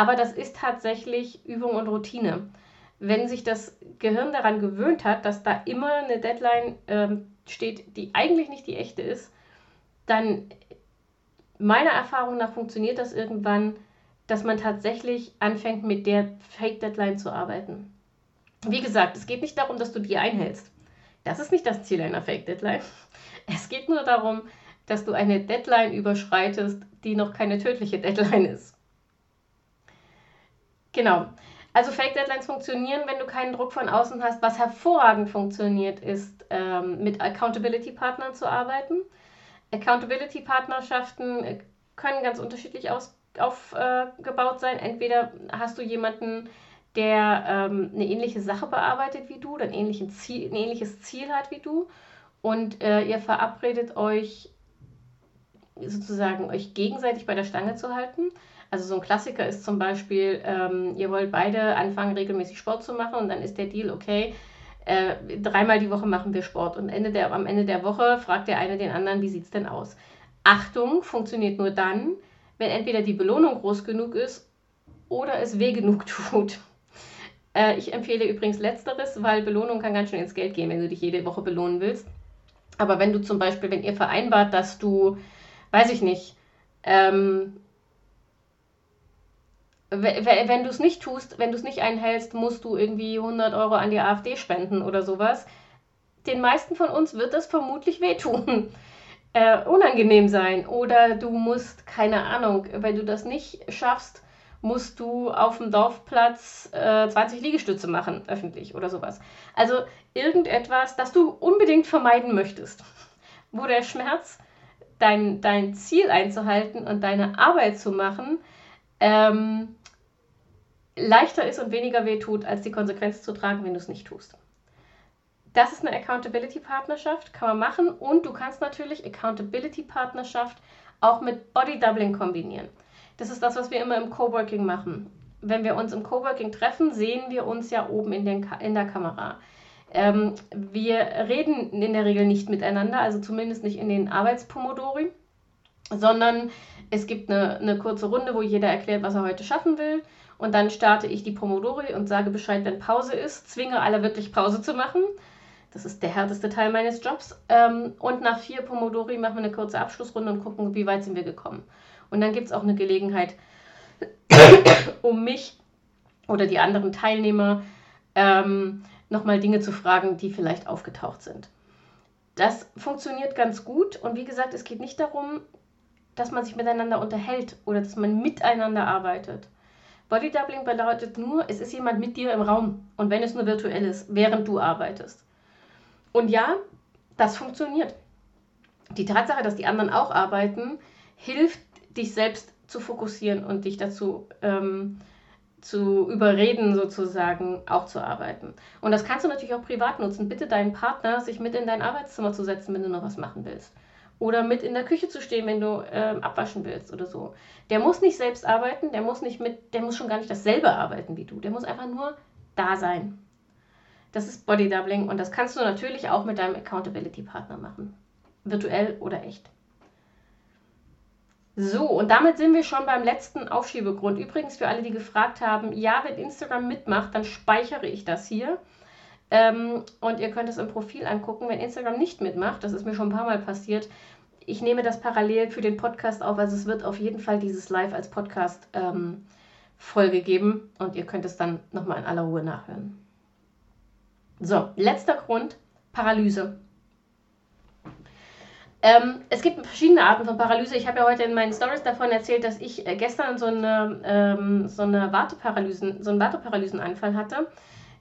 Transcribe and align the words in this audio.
Aber 0.00 0.16
das 0.16 0.32
ist 0.32 0.56
tatsächlich 0.56 1.44
Übung 1.44 1.72
und 1.72 1.86
Routine. 1.86 2.48
Wenn 3.00 3.28
sich 3.28 3.44
das 3.44 3.76
Gehirn 3.98 4.32
daran 4.32 4.58
gewöhnt 4.58 5.04
hat, 5.04 5.26
dass 5.26 5.42
da 5.42 5.60
immer 5.66 5.92
eine 5.92 6.18
Deadline 6.20 6.76
ähm, 6.86 7.36
steht, 7.46 7.98
die 7.98 8.14
eigentlich 8.14 8.48
nicht 8.48 8.66
die 8.66 8.78
echte 8.78 9.02
ist, 9.02 9.30
dann 10.06 10.48
meiner 11.58 11.90
Erfahrung 11.90 12.38
nach 12.38 12.54
funktioniert 12.54 12.96
das 12.96 13.12
irgendwann, 13.12 13.76
dass 14.26 14.42
man 14.42 14.56
tatsächlich 14.56 15.34
anfängt, 15.38 15.84
mit 15.84 16.06
der 16.06 16.30
Fake-Deadline 16.48 17.18
zu 17.18 17.30
arbeiten. 17.30 17.92
Wie 18.66 18.80
gesagt, 18.80 19.18
es 19.18 19.26
geht 19.26 19.42
nicht 19.42 19.58
darum, 19.58 19.76
dass 19.76 19.92
du 19.92 20.00
die 20.00 20.16
einhältst. 20.16 20.72
Das 21.24 21.40
ist 21.40 21.52
nicht 21.52 21.66
das 21.66 21.82
Ziel 21.82 22.00
einer 22.00 22.22
Fake-Deadline. 22.22 22.80
Es 23.46 23.68
geht 23.68 23.90
nur 23.90 24.02
darum, 24.04 24.40
dass 24.86 25.04
du 25.04 25.12
eine 25.12 25.40
Deadline 25.40 25.92
überschreitest, 25.92 26.80
die 27.04 27.16
noch 27.16 27.34
keine 27.34 27.58
tödliche 27.58 27.98
Deadline 27.98 28.46
ist. 28.46 28.79
Genau. 30.92 31.26
Also 31.72 31.92
Fake 31.92 32.14
Deadlines 32.14 32.46
funktionieren, 32.46 33.02
wenn 33.06 33.18
du 33.18 33.26
keinen 33.26 33.52
Druck 33.52 33.72
von 33.72 33.88
außen 33.88 34.22
hast. 34.22 34.42
Was 34.42 34.58
hervorragend 34.58 35.30
funktioniert, 35.30 36.00
ist 36.00 36.44
ähm, 36.50 37.02
mit 37.02 37.20
Accountability 37.20 37.92
Partnern 37.92 38.34
zu 38.34 38.48
arbeiten. 38.48 39.02
Accountability 39.72 40.40
Partnerschaften 40.40 41.60
können 41.94 42.24
ganz 42.24 42.40
unterschiedlich 42.40 42.90
aufgebaut 42.90 44.56
äh, 44.56 44.58
sein. 44.58 44.78
Entweder 44.78 45.32
hast 45.52 45.78
du 45.78 45.82
jemanden, 45.82 46.48
der 46.96 47.44
ähm, 47.46 47.92
eine 47.94 48.04
ähnliche 48.04 48.40
Sache 48.40 48.66
bearbeitet 48.66 49.28
wie 49.28 49.38
du, 49.38 49.56
ein, 49.56 50.10
Ziel, 50.10 50.50
ein 50.50 50.56
ähnliches 50.56 51.02
Ziel 51.02 51.30
hat 51.30 51.52
wie 51.52 51.60
du 51.60 51.86
und 52.42 52.82
äh, 52.82 53.02
ihr 53.02 53.20
verabredet 53.20 53.96
euch 53.96 54.50
sozusagen 55.76 56.50
euch 56.50 56.74
gegenseitig 56.74 57.26
bei 57.26 57.34
der 57.34 57.44
Stange 57.44 57.76
zu 57.76 57.94
halten. 57.94 58.30
Also 58.70 58.84
so 58.86 58.94
ein 58.94 59.00
Klassiker 59.00 59.46
ist 59.46 59.64
zum 59.64 59.78
Beispiel, 59.78 60.40
ähm, 60.44 60.94
ihr 60.96 61.10
wollt 61.10 61.32
beide 61.32 61.76
anfangen, 61.76 62.16
regelmäßig 62.16 62.58
Sport 62.58 62.84
zu 62.84 62.92
machen 62.94 63.16
und 63.16 63.28
dann 63.28 63.42
ist 63.42 63.58
der 63.58 63.66
Deal, 63.66 63.90
okay, 63.90 64.34
äh, 64.86 65.16
dreimal 65.40 65.80
die 65.80 65.90
Woche 65.90 66.06
machen 66.06 66.32
wir 66.34 66.42
Sport 66.42 66.76
und 66.76 66.88
Ende 66.88 67.10
der, 67.10 67.32
am 67.32 67.46
Ende 67.46 67.64
der 67.64 67.82
Woche 67.82 68.18
fragt 68.18 68.48
der 68.48 68.58
eine 68.58 68.78
den 68.78 68.90
anderen, 68.90 69.22
wie 69.22 69.28
sieht 69.28 69.44
es 69.44 69.50
denn 69.50 69.66
aus? 69.66 69.96
Achtung, 70.44 71.02
funktioniert 71.02 71.58
nur 71.58 71.70
dann, 71.70 72.12
wenn 72.58 72.70
entweder 72.70 73.02
die 73.02 73.12
Belohnung 73.12 73.60
groß 73.60 73.84
genug 73.84 74.14
ist 74.14 74.48
oder 75.08 75.40
es 75.40 75.58
weh 75.58 75.72
genug 75.72 76.06
tut. 76.30 76.58
Äh, 77.54 77.76
ich 77.76 77.92
empfehle 77.92 78.24
übrigens 78.26 78.58
letzteres, 78.58 79.22
weil 79.22 79.42
Belohnung 79.42 79.80
kann 79.80 79.94
ganz 79.94 80.10
schön 80.10 80.20
ins 80.20 80.34
Geld 80.34 80.54
gehen, 80.54 80.70
wenn 80.70 80.80
du 80.80 80.88
dich 80.88 81.00
jede 81.00 81.24
Woche 81.24 81.42
belohnen 81.42 81.80
willst. 81.80 82.06
Aber 82.78 82.98
wenn 82.98 83.12
du 83.12 83.20
zum 83.20 83.38
Beispiel, 83.38 83.70
wenn 83.70 83.82
ihr 83.82 83.94
vereinbart, 83.94 84.54
dass 84.54 84.78
du, 84.78 85.18
weiß 85.70 85.92
ich 85.92 86.00
nicht, 86.00 86.36
ähm, 86.84 87.56
wenn 89.90 90.62
du 90.62 90.70
es 90.70 90.78
nicht 90.78 91.02
tust, 91.02 91.38
wenn 91.38 91.50
du 91.50 91.56
es 91.56 91.64
nicht 91.64 91.82
einhältst, 91.82 92.32
musst 92.32 92.64
du 92.64 92.76
irgendwie 92.76 93.18
100 93.18 93.54
Euro 93.54 93.74
an 93.74 93.90
die 93.90 93.98
AfD 93.98 94.36
spenden 94.36 94.82
oder 94.82 95.02
sowas. 95.02 95.46
Den 96.26 96.40
meisten 96.40 96.76
von 96.76 96.90
uns 96.90 97.14
wird 97.14 97.34
das 97.34 97.46
vermutlich 97.46 98.00
wehtun, 98.00 98.72
äh, 99.32 99.64
unangenehm 99.64 100.28
sein. 100.28 100.66
Oder 100.66 101.16
du 101.16 101.30
musst, 101.30 101.86
keine 101.86 102.24
Ahnung, 102.24 102.66
wenn 102.72 102.96
du 102.96 103.04
das 103.04 103.24
nicht 103.24 103.72
schaffst, 103.72 104.22
musst 104.62 105.00
du 105.00 105.30
auf 105.30 105.58
dem 105.58 105.70
Dorfplatz 105.70 106.68
äh, 106.72 107.08
20 107.08 107.40
Liegestütze 107.40 107.88
machen, 107.88 108.22
öffentlich 108.28 108.74
oder 108.74 108.90
sowas. 108.90 109.18
Also 109.54 109.74
irgendetwas, 110.14 110.96
das 110.96 111.12
du 111.12 111.30
unbedingt 111.30 111.86
vermeiden 111.86 112.34
möchtest, 112.34 112.84
wo 113.52 113.66
der 113.66 113.82
Schmerz, 113.82 114.38
dein, 114.98 115.40
dein 115.40 115.74
Ziel 115.74 116.10
einzuhalten 116.10 116.86
und 116.86 117.02
deine 117.02 117.38
Arbeit 117.38 117.78
zu 117.78 117.90
machen, 117.90 118.38
ähm, 119.00 119.74
leichter 120.96 121.46
ist 121.46 121.58
und 121.58 121.70
weniger 121.70 122.04
weh 122.04 122.18
tut, 122.18 122.44
als 122.44 122.62
die 122.62 122.70
Konsequenz 122.70 123.22
zu 123.22 123.32
tragen, 123.32 123.64
wenn 123.64 123.74
du 123.74 123.78
es 123.80 123.88
nicht 123.88 124.06
tust. 124.06 124.36
Das 125.52 125.72
ist 125.72 125.84
eine 125.84 125.96
Accountability-Partnerschaft, 125.96 127.32
kann 127.32 127.48
man 127.48 127.58
machen 127.58 127.88
und 127.88 128.24
du 128.24 128.32
kannst 128.32 128.60
natürlich 128.60 129.04
Accountability-Partnerschaft 129.04 130.58
auch 131.00 131.20
mit 131.20 131.52
Body 131.52 131.80
Doubling 131.80 132.12
kombinieren. 132.12 132.68
Das 133.16 133.30
ist 133.30 133.42
das, 133.42 133.56
was 133.56 133.70
wir 133.70 133.82
immer 133.82 133.96
im 133.96 134.10
Coworking 134.10 134.64
machen. 134.64 135.10
Wenn 135.40 135.64
wir 135.64 135.74
uns 135.74 135.92
im 135.92 136.02
Coworking 136.02 136.52
treffen, 136.52 136.92
sehen 136.92 137.30
wir 137.30 137.46
uns 137.46 137.70
ja 137.70 137.88
oben 137.88 138.12
in, 138.12 138.24
den, 138.24 138.48
in 138.60 138.74
der 138.74 138.86
Kamera. 138.86 139.40
Ähm, 139.92 140.34
wir 140.54 140.98
reden 141.28 141.70
in 141.70 141.92
der 141.92 142.04
Regel 142.04 142.26
nicht 142.26 142.48
miteinander, 142.48 143.00
also 143.00 143.20
zumindest 143.20 143.64
nicht 143.64 143.78
in 143.78 143.88
den 143.88 144.08
Arbeitspomodori, 144.08 145.10
sondern 145.90 146.50
es 146.90 147.06
gibt 147.06 147.28
eine, 147.28 147.58
eine 147.58 147.78
kurze 147.78 148.06
Runde, 148.06 148.34
wo 148.34 148.42
jeder 148.42 148.68
erklärt, 148.68 149.02
was 149.02 149.14
er 149.14 149.22
heute 149.22 149.42
schaffen 149.42 149.78
will. 149.78 150.02
Und 150.40 150.54
dann 150.54 150.70
starte 150.70 151.06
ich 151.06 151.22
die 151.22 151.32
Pomodori 151.32 151.92
und 151.92 152.06
sage 152.06 152.30
Bescheid, 152.30 152.64
wenn 152.64 152.78
Pause 152.78 153.12
ist, 153.12 153.50
zwinge 153.50 153.78
alle 153.78 154.02
wirklich 154.02 154.32
Pause 154.32 154.62
zu 154.62 154.72
machen. 154.72 155.02
Das 155.70 155.84
ist 155.84 156.02
der 156.02 156.14
härteste 156.14 156.48
Teil 156.48 156.72
meines 156.72 157.04
Jobs. 157.04 157.38
Ähm, 157.50 157.92
und 157.98 158.22
nach 158.22 158.38
vier 158.38 158.62
Pomodori 158.62 159.18
machen 159.18 159.34
wir 159.36 159.44
eine 159.44 159.52
kurze 159.52 159.78
Abschlussrunde 159.78 160.32
und 160.32 160.42
gucken, 160.42 160.74
wie 160.74 160.86
weit 160.86 161.04
sind 161.04 161.14
wir 161.14 161.24
gekommen. 161.24 161.62
Und 162.08 162.22
dann 162.22 162.32
gibt 162.32 162.46
es 162.46 162.52
auch 162.52 162.62
eine 162.62 162.74
Gelegenheit, 162.74 163.34
um 165.02 165.24
mich 165.24 165.58
oder 166.26 166.46
die 166.46 166.58
anderen 166.58 166.90
Teilnehmer 166.90 167.62
ähm, 168.14 168.84
nochmal 169.10 169.40
Dinge 169.40 169.60
zu 169.60 169.72
fragen, 169.72 170.16
die 170.16 170.30
vielleicht 170.30 170.66
aufgetaucht 170.66 171.20
sind. 171.20 171.50
Das 172.34 172.66
funktioniert 172.78 173.34
ganz 173.34 173.66
gut 173.66 173.96
und 173.96 174.16
wie 174.16 174.24
gesagt, 174.24 174.54
es 174.54 174.64
geht 174.64 174.80
nicht 174.80 174.98
darum, 174.98 175.42
dass 176.14 176.30
man 176.30 176.46
sich 176.46 176.56
miteinander 176.56 176.98
unterhält 176.98 177.56
oder 177.66 177.80
dass 177.82 177.96
man 177.96 178.22
miteinander 178.22 178.86
arbeitet. 178.86 179.46
Bodydoubling 180.10 180.64
bedeutet 180.64 181.16
nur, 181.16 181.48
es 181.48 181.60
ist 181.60 181.72
jemand 181.72 182.00
mit 182.00 182.16
dir 182.16 182.32
im 182.34 182.42
Raum 182.42 182.86
und 182.96 183.10
wenn 183.10 183.22
es 183.22 183.34
nur 183.34 183.46
virtuell 183.46 183.84
ist, 183.84 184.14
während 184.14 184.46
du 184.46 184.60
arbeitest. 184.60 185.24
Und 186.12 186.28
ja, 186.28 186.56
das 187.16 187.36
funktioniert. 187.36 187.94
Die 188.90 189.04
Tatsache, 189.04 189.42
dass 189.42 189.54
die 189.54 189.66
anderen 189.66 189.88
auch 189.88 190.10
arbeiten, 190.10 190.78
hilft, 191.16 191.60
dich 191.96 192.12
selbst 192.12 192.52
zu 192.66 192.80
fokussieren 192.80 193.44
und 193.44 193.64
dich 193.64 193.76
dazu 193.76 194.28
ähm, 194.42 195.00
zu 195.60 196.10
überreden, 196.10 196.74
sozusagen 196.74 197.62
auch 197.68 197.86
zu 197.86 198.02
arbeiten. 198.02 198.54
Und 198.80 198.90
das 198.90 199.04
kannst 199.04 199.24
du 199.24 199.28
natürlich 199.28 199.54
auch 199.54 199.62
privat 199.62 200.00
nutzen. 200.00 200.28
Bitte 200.28 200.46
deinen 200.46 200.72
Partner, 200.72 201.20
sich 201.20 201.38
mit 201.38 201.54
in 201.54 201.66
dein 201.66 201.82
Arbeitszimmer 201.82 202.32
zu 202.32 202.42
setzen, 202.42 202.74
wenn 202.74 202.82
du 202.82 202.88
noch 202.88 203.02
was 203.02 203.16
machen 203.16 203.44
willst. 203.44 203.72
Oder 204.20 204.44
mit 204.44 204.62
in 204.62 204.74
der 204.74 204.84
Küche 204.84 205.08
zu 205.08 205.20
stehen, 205.20 205.46
wenn 205.46 205.60
du 205.60 205.82
ähm, 205.90 206.22
abwaschen 206.22 206.64
willst 206.64 206.92
oder 206.92 207.06
so. 207.06 207.34
Der 207.70 207.80
muss 207.80 208.02
nicht 208.02 208.16
selbst 208.16 208.46
arbeiten, 208.46 208.92
der 208.92 209.02
muss 209.02 209.22
nicht 209.22 209.40
mit, 209.40 209.74
der 209.74 209.80
muss 209.80 209.96
schon 209.96 210.08
gar 210.08 210.18
nicht 210.18 210.30
dasselbe 210.30 210.70
arbeiten 210.70 211.16
wie 211.16 211.24
du. 211.24 211.40
Der 211.40 211.50
muss 211.50 211.64
einfach 211.64 211.86
nur 211.86 212.16
da 212.54 212.76
sein. 212.76 213.18
Das 214.12 214.28
ist 214.28 214.44
Body 214.44 214.68
Doubling 214.68 215.08
und 215.08 215.18
das 215.18 215.32
kannst 215.32 215.56
du 215.56 215.60
natürlich 215.60 216.10
auch 216.10 216.24
mit 216.24 216.38
deinem 216.38 216.54
Accountability 216.54 217.22
Partner 217.22 217.56
machen. 217.56 217.94
Virtuell 218.44 218.96
oder 219.00 219.24
echt. 219.24 219.48
So, 221.56 221.86
und 221.86 222.10
damit 222.10 222.38
sind 222.38 222.54
wir 222.54 222.62
schon 222.62 222.86
beim 222.86 223.02
letzten 223.02 223.48
Aufschiebegrund. 223.48 224.18
Übrigens 224.18 224.56
für 224.56 224.68
alle, 224.68 224.82
die 224.82 224.90
gefragt 224.90 225.40
haben, 225.40 225.72
ja, 225.72 226.02
wenn 226.04 226.16
Instagram 226.16 226.68
mitmacht, 226.68 227.14
dann 227.14 227.24
speichere 227.24 227.86
ich 227.86 228.04
das 228.04 228.26
hier. 228.26 228.58
Ähm, 229.30 229.84
und 230.00 230.20
ihr 230.20 230.30
könnt 230.30 230.48
es 230.48 230.58
im 230.58 230.68
Profil 230.68 231.06
angucken. 231.06 231.48
Wenn 231.48 231.60
Instagram 231.60 231.98
nicht 231.98 232.20
mitmacht, 232.20 232.64
das 232.64 232.72
ist 232.72 232.84
mir 232.84 232.94
schon 232.94 233.08
ein 233.08 233.16
paar 233.16 233.26
Mal 233.26 233.38
passiert, 233.38 233.88
ich 234.46 234.62
nehme 234.62 234.82
das 234.82 235.00
parallel 235.00 235.50
für 235.50 235.60
den 235.60 235.76
Podcast 235.76 236.22
auf. 236.22 236.38
Also 236.38 236.56
es 236.56 236.66
wird 236.66 236.84
auf 236.84 236.98
jeden 236.98 237.20
Fall 237.20 237.38
dieses 237.38 237.68
Live 237.68 237.92
als 237.92 238.10
Podcast 238.10 238.68
ähm, 238.72 239.24
Folge 239.76 240.22
geben 240.22 240.70
und 240.78 240.96
ihr 240.96 241.06
könnt 241.06 241.24
es 241.24 241.36
dann 241.36 241.60
nochmal 241.72 241.98
in 241.98 242.04
aller 242.04 242.22
Ruhe 242.22 242.42
nachhören. 242.42 242.98
So, 244.40 244.70
letzter 244.76 245.14
Grund, 245.14 245.56
Paralyse. 245.92 246.58
Ähm, 248.82 249.20
es 249.28 249.42
gibt 249.42 249.64
verschiedene 249.66 250.02
Arten 250.02 250.24
von 250.24 250.38
Paralyse. 250.38 250.74
Ich 250.74 250.88
habe 250.88 251.00
ja 251.00 251.06
heute 251.06 251.22
in 251.22 251.34
meinen 251.34 251.52
Stories 251.52 251.82
davon 251.82 252.10
erzählt, 252.10 252.44
dass 252.44 252.58
ich 252.60 252.86
äh, 252.86 252.96
gestern 252.96 253.36
so, 253.36 253.46
eine, 253.46 254.00
ähm, 254.04 254.68
so, 254.68 254.82
eine 254.82 255.12
Warteparalysen, 255.12 256.02
so 256.02 256.10
einen 256.10 256.20
Warteparalysenanfall 256.20 257.14
hatte. 257.14 257.46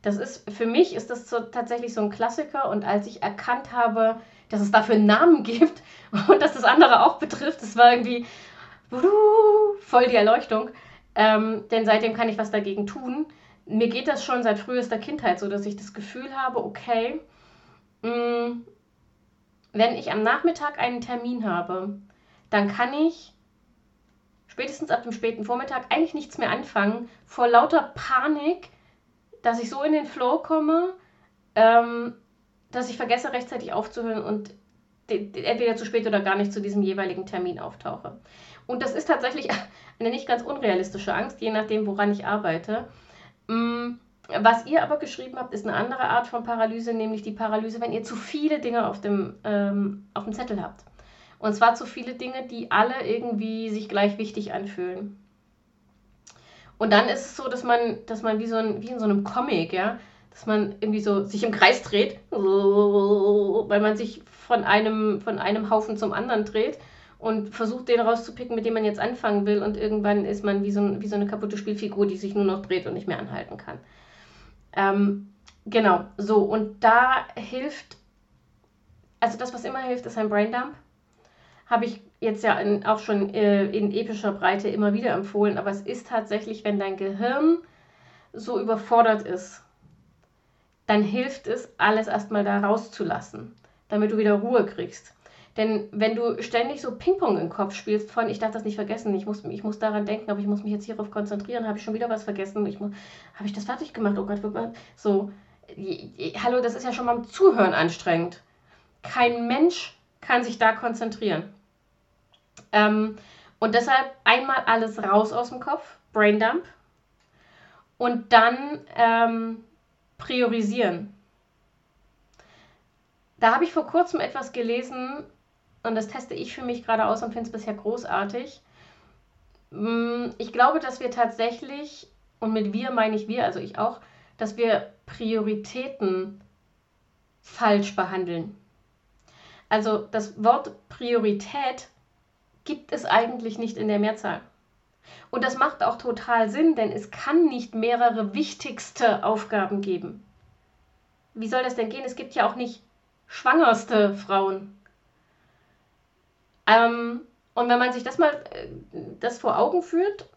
Das 0.01 0.17
ist, 0.17 0.49
für 0.49 0.65
mich 0.65 0.95
ist 0.95 1.09
das 1.09 1.29
so, 1.29 1.39
tatsächlich 1.41 1.93
so 1.93 2.01
ein 2.01 2.09
Klassiker 2.09 2.69
und 2.69 2.85
als 2.85 3.05
ich 3.05 3.21
erkannt 3.21 3.73
habe, 3.73 4.15
dass 4.49 4.61
es 4.61 4.71
dafür 4.71 4.95
einen 4.95 5.05
Namen 5.05 5.43
gibt 5.43 5.81
und 6.27 6.41
dass 6.41 6.53
das 6.53 6.63
andere 6.63 7.05
auch 7.05 7.19
betrifft, 7.19 7.61
das 7.61 7.75
war 7.75 7.91
irgendwie 7.91 8.25
voll 9.81 10.07
die 10.07 10.15
Erleuchtung. 10.15 10.69
Ähm, 11.15 11.65
denn 11.69 11.85
seitdem 11.85 12.13
kann 12.13 12.29
ich 12.29 12.37
was 12.37 12.51
dagegen 12.51 12.87
tun. 12.87 13.25
Mir 13.65 13.89
geht 13.89 14.07
das 14.07 14.23
schon 14.23 14.41
seit 14.41 14.57
frühester 14.57 14.97
Kindheit 14.97 15.39
so, 15.39 15.49
dass 15.49 15.65
ich 15.65 15.75
das 15.75 15.93
Gefühl 15.93 16.35
habe, 16.35 16.63
okay, 16.63 17.19
mh, 18.01 18.09
mm, 18.09 18.65
wenn 19.73 19.95
ich 19.95 20.11
am 20.11 20.23
Nachmittag 20.23 20.79
einen 20.79 21.01
Termin 21.01 21.47
habe, 21.47 21.99
dann 22.49 22.67
kann 22.67 22.93
ich 22.93 23.33
spätestens 24.47 24.89
ab 24.89 25.03
dem 25.03 25.11
späten 25.11 25.45
Vormittag 25.45 25.85
eigentlich 25.89 26.15
nichts 26.15 26.37
mehr 26.37 26.49
anfangen 26.49 27.07
vor 27.25 27.47
lauter 27.47 27.93
Panik, 27.93 28.69
dass 29.41 29.61
ich 29.61 29.69
so 29.69 29.83
in 29.83 29.93
den 29.93 30.05
Flow 30.05 30.39
komme, 30.39 30.93
ähm, 31.55 32.15
dass 32.71 32.89
ich 32.89 32.97
vergesse 32.97 33.33
rechtzeitig 33.33 33.73
aufzuhören 33.73 34.23
und 34.23 34.53
entweder 35.07 35.75
zu 35.75 35.85
spät 35.85 36.05
oder 36.05 36.21
gar 36.21 36.35
nicht 36.35 36.53
zu 36.53 36.61
diesem 36.61 36.83
jeweiligen 36.83 37.25
Termin 37.25 37.59
auftauche. 37.59 38.19
Und 38.67 38.83
das 38.83 38.93
ist 38.93 39.07
tatsächlich 39.07 39.49
eine 39.99 40.09
nicht 40.09 40.27
ganz 40.27 40.43
unrealistische 40.43 41.13
Angst, 41.13 41.41
je 41.41 41.51
nachdem, 41.51 41.87
woran 41.87 42.11
ich 42.11 42.25
arbeite. 42.25 42.87
Mm, 43.47 43.93
was 44.27 44.67
ihr 44.67 44.83
aber 44.83 44.97
geschrieben 44.97 45.37
habt, 45.37 45.53
ist 45.53 45.65
eine 45.65 45.75
andere 45.75 46.03
Art 46.03 46.27
von 46.27 46.43
Paralyse, 46.43 46.93
nämlich 46.93 47.23
die 47.23 47.31
Paralyse, 47.31 47.81
wenn 47.81 47.91
ihr 47.91 48.03
zu 48.03 48.15
viele 48.15 48.59
Dinge 48.59 48.87
auf 48.87 49.01
dem, 49.01 49.39
ähm, 49.43 50.07
auf 50.13 50.25
dem 50.25 50.33
Zettel 50.33 50.61
habt. 50.61 50.83
Und 51.39 51.53
zwar 51.53 51.73
zu 51.73 51.85
viele 51.85 52.13
Dinge, 52.13 52.45
die 52.47 52.69
alle 52.69 53.07
irgendwie 53.07 53.69
sich 53.69 53.89
gleich 53.89 54.17
wichtig 54.17 54.53
anfühlen. 54.53 55.17
Und 56.79 56.91
dann 56.91 57.09
ist 57.09 57.25
es 57.25 57.37
so, 57.37 57.49
dass 57.49 57.63
man, 57.63 57.97
dass 58.07 58.23
man 58.23 58.39
wie, 58.39 58.47
so 58.47 58.55
ein, 58.55 58.81
wie 58.81 58.87
in 58.87 58.99
so 58.99 59.05
einem 59.05 59.23
Comic, 59.23 59.73
ja, 59.73 59.99
dass 60.31 60.45
man 60.45 60.75
irgendwie 60.79 61.01
so 61.01 61.25
sich 61.25 61.43
im 61.43 61.51
Kreis 61.51 61.83
dreht, 61.83 62.17
weil 62.31 63.81
man 63.81 63.97
sich 63.97 64.21
von 64.47 64.63
einem, 64.63 65.19
von 65.19 65.39
einem 65.39 65.69
Haufen 65.69 65.97
zum 65.97 66.13
anderen 66.13 66.45
dreht 66.45 66.79
und 67.19 67.53
versucht, 67.53 67.89
den 67.89 67.99
rauszupicken, 67.99 68.55
mit 68.55 68.65
dem 68.65 68.73
man 68.73 68.85
jetzt 68.85 68.99
anfangen 68.99 69.45
will. 69.45 69.61
Und 69.61 69.75
irgendwann 69.75 70.23
ist 70.23 70.45
man 70.45 70.63
wie 70.63 70.71
so, 70.71 71.01
wie 71.01 71.07
so 71.07 71.15
eine 71.15 71.27
kaputte 71.27 71.57
Spielfigur, 71.57 72.07
die 72.07 72.15
sich 72.15 72.33
nur 72.33 72.45
noch 72.45 72.61
dreht 72.61 72.87
und 72.87 72.93
nicht 72.93 73.09
mehr 73.09 73.19
anhalten 73.19 73.57
kann. 73.57 73.79
Ähm, 74.71 75.33
genau, 75.65 76.05
so. 76.15 76.37
Und 76.37 76.81
da 76.81 77.27
hilft, 77.35 77.97
also 79.19 79.37
das, 79.37 79.53
was 79.53 79.65
immer 79.65 79.79
hilft, 79.79 80.05
ist 80.05 80.17
ein 80.17 80.29
Braindump. 80.29 80.75
Habe 81.65 81.85
ich 81.85 82.01
jetzt 82.19 82.43
ja 82.43 82.59
in, 82.59 82.85
auch 82.85 82.99
schon 82.99 83.33
äh, 83.33 83.65
in 83.65 83.91
epischer 83.91 84.31
Breite 84.31 84.69
immer 84.69 84.93
wieder 84.93 85.11
empfohlen. 85.11 85.57
Aber 85.57 85.69
es 85.69 85.81
ist 85.81 86.07
tatsächlich, 86.07 86.63
wenn 86.63 86.79
dein 86.79 86.97
Gehirn 86.97 87.59
so 88.33 88.59
überfordert 88.59 89.23
ist, 89.23 89.63
dann 90.85 91.03
hilft 91.03 91.47
es, 91.47 91.69
alles 91.77 92.07
erstmal 92.07 92.43
da 92.43 92.59
rauszulassen, 92.59 93.55
damit 93.89 94.11
du 94.11 94.17
wieder 94.17 94.33
Ruhe 94.33 94.65
kriegst. 94.65 95.13
Denn 95.57 95.87
wenn 95.91 96.15
du 96.15 96.41
ständig 96.41 96.81
so 96.81 96.95
Ping-Pong 96.95 97.37
im 97.37 97.49
Kopf 97.49 97.73
spielst 97.73 98.11
von, 98.11 98.29
ich 98.29 98.39
darf 98.39 98.51
das 98.51 98.63
nicht 98.63 98.75
vergessen, 98.75 99.13
ich 99.13 99.25
muss, 99.25 99.43
ich 99.43 99.63
muss 99.63 99.79
daran 99.79 100.05
denken, 100.05 100.31
aber 100.31 100.39
ich 100.39 100.47
muss 100.47 100.63
mich 100.63 100.71
jetzt 100.71 100.85
hierauf 100.85 101.11
konzentrieren, 101.11 101.67
habe 101.67 101.77
ich 101.77 101.83
schon 101.83 101.93
wieder 101.93 102.09
was 102.09 102.23
vergessen, 102.23 102.65
habe 102.65 103.45
ich 103.45 103.53
das 103.53 103.65
fertig 103.65 103.93
gemacht, 103.93 104.17
oh 104.17 104.25
Gott, 104.25 104.39
so, 104.95 105.31
hallo, 106.43 106.61
das 106.61 106.75
ist 106.75 106.85
ja 106.85 106.93
schon 106.93 107.07
beim 107.07 107.25
Zuhören 107.25 107.73
anstrengend. 107.73 108.41
Kein 109.01 109.47
Mensch 109.47 109.97
kann 110.21 110.43
sich 110.43 110.59
da 110.59 110.71
konzentrieren. 110.71 111.43
Ähm, 112.71 113.17
und 113.59 113.75
deshalb 113.75 114.15
einmal 114.23 114.63
alles 114.65 115.01
raus 115.01 115.33
aus 115.33 115.49
dem 115.49 115.59
Kopf, 115.59 115.97
Braindump, 116.13 116.63
und 117.97 118.31
dann 118.31 118.79
ähm, 118.95 119.63
priorisieren. 120.17 121.13
Da 123.37 123.53
habe 123.53 123.65
ich 123.65 123.73
vor 123.73 123.87
kurzem 123.87 124.19
etwas 124.19 124.51
gelesen, 124.51 125.23
und 125.83 125.95
das 125.95 126.07
teste 126.07 126.33
ich 126.33 126.53
für 126.53 126.63
mich 126.63 126.85
gerade 126.85 127.05
aus 127.05 127.23
und 127.23 127.33
finde 127.33 127.47
es 127.47 127.51
bisher 127.51 127.73
großartig. 127.73 128.61
Mm, 129.71 130.27
ich 130.37 130.51
glaube, 130.51 130.79
dass 130.79 130.99
wir 130.99 131.11
tatsächlich, 131.11 132.07
und 132.39 132.53
mit 132.53 132.73
wir 132.73 132.91
meine 132.91 133.15
ich 133.15 133.27
wir, 133.27 133.45
also 133.45 133.59
ich 133.59 133.77
auch, 133.77 133.99
dass 134.37 134.57
wir 134.57 134.93
Prioritäten 135.05 136.41
falsch 137.41 137.95
behandeln. 137.95 138.55
Also 139.69 139.99
das 140.11 140.43
Wort 140.43 140.71
Priorität 140.89 141.89
gibt 142.69 142.91
es 142.91 143.03
eigentlich 143.03 143.57
nicht 143.57 143.77
in 143.77 143.87
der 143.87 143.97
Mehrzahl. 143.97 144.41
Und 145.31 145.43
das 145.43 145.57
macht 145.57 145.81
auch 145.81 145.97
total 145.97 146.51
Sinn, 146.51 146.75
denn 146.75 146.91
es 146.91 147.09
kann 147.09 147.45
nicht 147.45 147.73
mehrere 147.73 148.35
wichtigste 148.35 149.23
Aufgaben 149.25 149.81
geben. 149.81 150.23
Wie 151.33 151.47
soll 151.47 151.63
das 151.63 151.73
denn 151.73 151.89
gehen? 151.89 152.03
Es 152.05 152.15
gibt 152.15 152.35
ja 152.35 152.47
auch 152.47 152.55
nicht 152.55 152.83
schwangerste 153.25 154.13
Frauen. 154.13 154.79
Ähm, 156.67 157.21
und 157.55 157.69
wenn 157.69 157.79
man 157.79 157.91
sich 157.91 158.03
das 158.03 158.19
mal 158.19 158.33
äh, 158.51 158.67
das 159.19 159.39
vor 159.39 159.57
Augen 159.57 159.81
führt, 159.81 160.29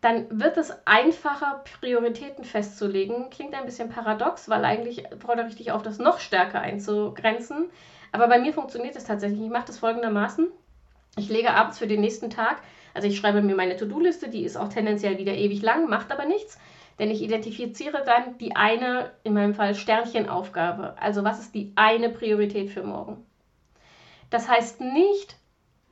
dann 0.00 0.26
wird 0.40 0.56
es 0.56 0.74
einfacher, 0.84 1.62
Prioritäten 1.80 2.44
festzulegen. 2.44 3.30
Klingt 3.30 3.54
ein 3.54 3.66
bisschen 3.66 3.88
paradox, 3.88 4.48
weil 4.48 4.64
eigentlich 4.64 5.04
fordere 5.20 5.46
ich 5.46 5.54
dich 5.54 5.70
auf, 5.70 5.82
das 5.82 5.98
noch 5.98 6.18
stärker 6.18 6.60
einzugrenzen. 6.60 7.70
Aber 8.10 8.26
bei 8.26 8.40
mir 8.40 8.52
funktioniert 8.52 8.96
es 8.96 9.04
tatsächlich. 9.04 9.42
Ich 9.42 9.50
mache 9.50 9.66
das 9.66 9.78
folgendermaßen. 9.78 10.50
Ich 11.16 11.28
lege 11.28 11.52
abends 11.52 11.78
für 11.78 11.86
den 11.86 12.00
nächsten 12.00 12.30
Tag, 12.30 12.62
also 12.94 13.08
ich 13.08 13.16
schreibe 13.16 13.42
mir 13.42 13.54
meine 13.54 13.76
To-Do-Liste, 13.76 14.28
die 14.28 14.44
ist 14.44 14.56
auch 14.56 14.68
tendenziell 14.68 15.18
wieder 15.18 15.34
ewig 15.34 15.62
lang, 15.62 15.88
macht 15.88 16.10
aber 16.10 16.24
nichts, 16.24 16.58
denn 16.98 17.10
ich 17.10 17.22
identifiziere 17.22 18.02
dann 18.04 18.38
die 18.38 18.56
eine, 18.56 19.12
in 19.24 19.34
meinem 19.34 19.54
Fall 19.54 19.74
Sternchenaufgabe. 19.74 20.96
Also 20.98 21.24
was 21.24 21.40
ist 21.40 21.54
die 21.54 21.72
eine 21.74 22.08
Priorität 22.10 22.70
für 22.70 22.82
morgen? 22.82 23.26
Das 24.30 24.48
heißt 24.48 24.80
nicht, 24.80 25.36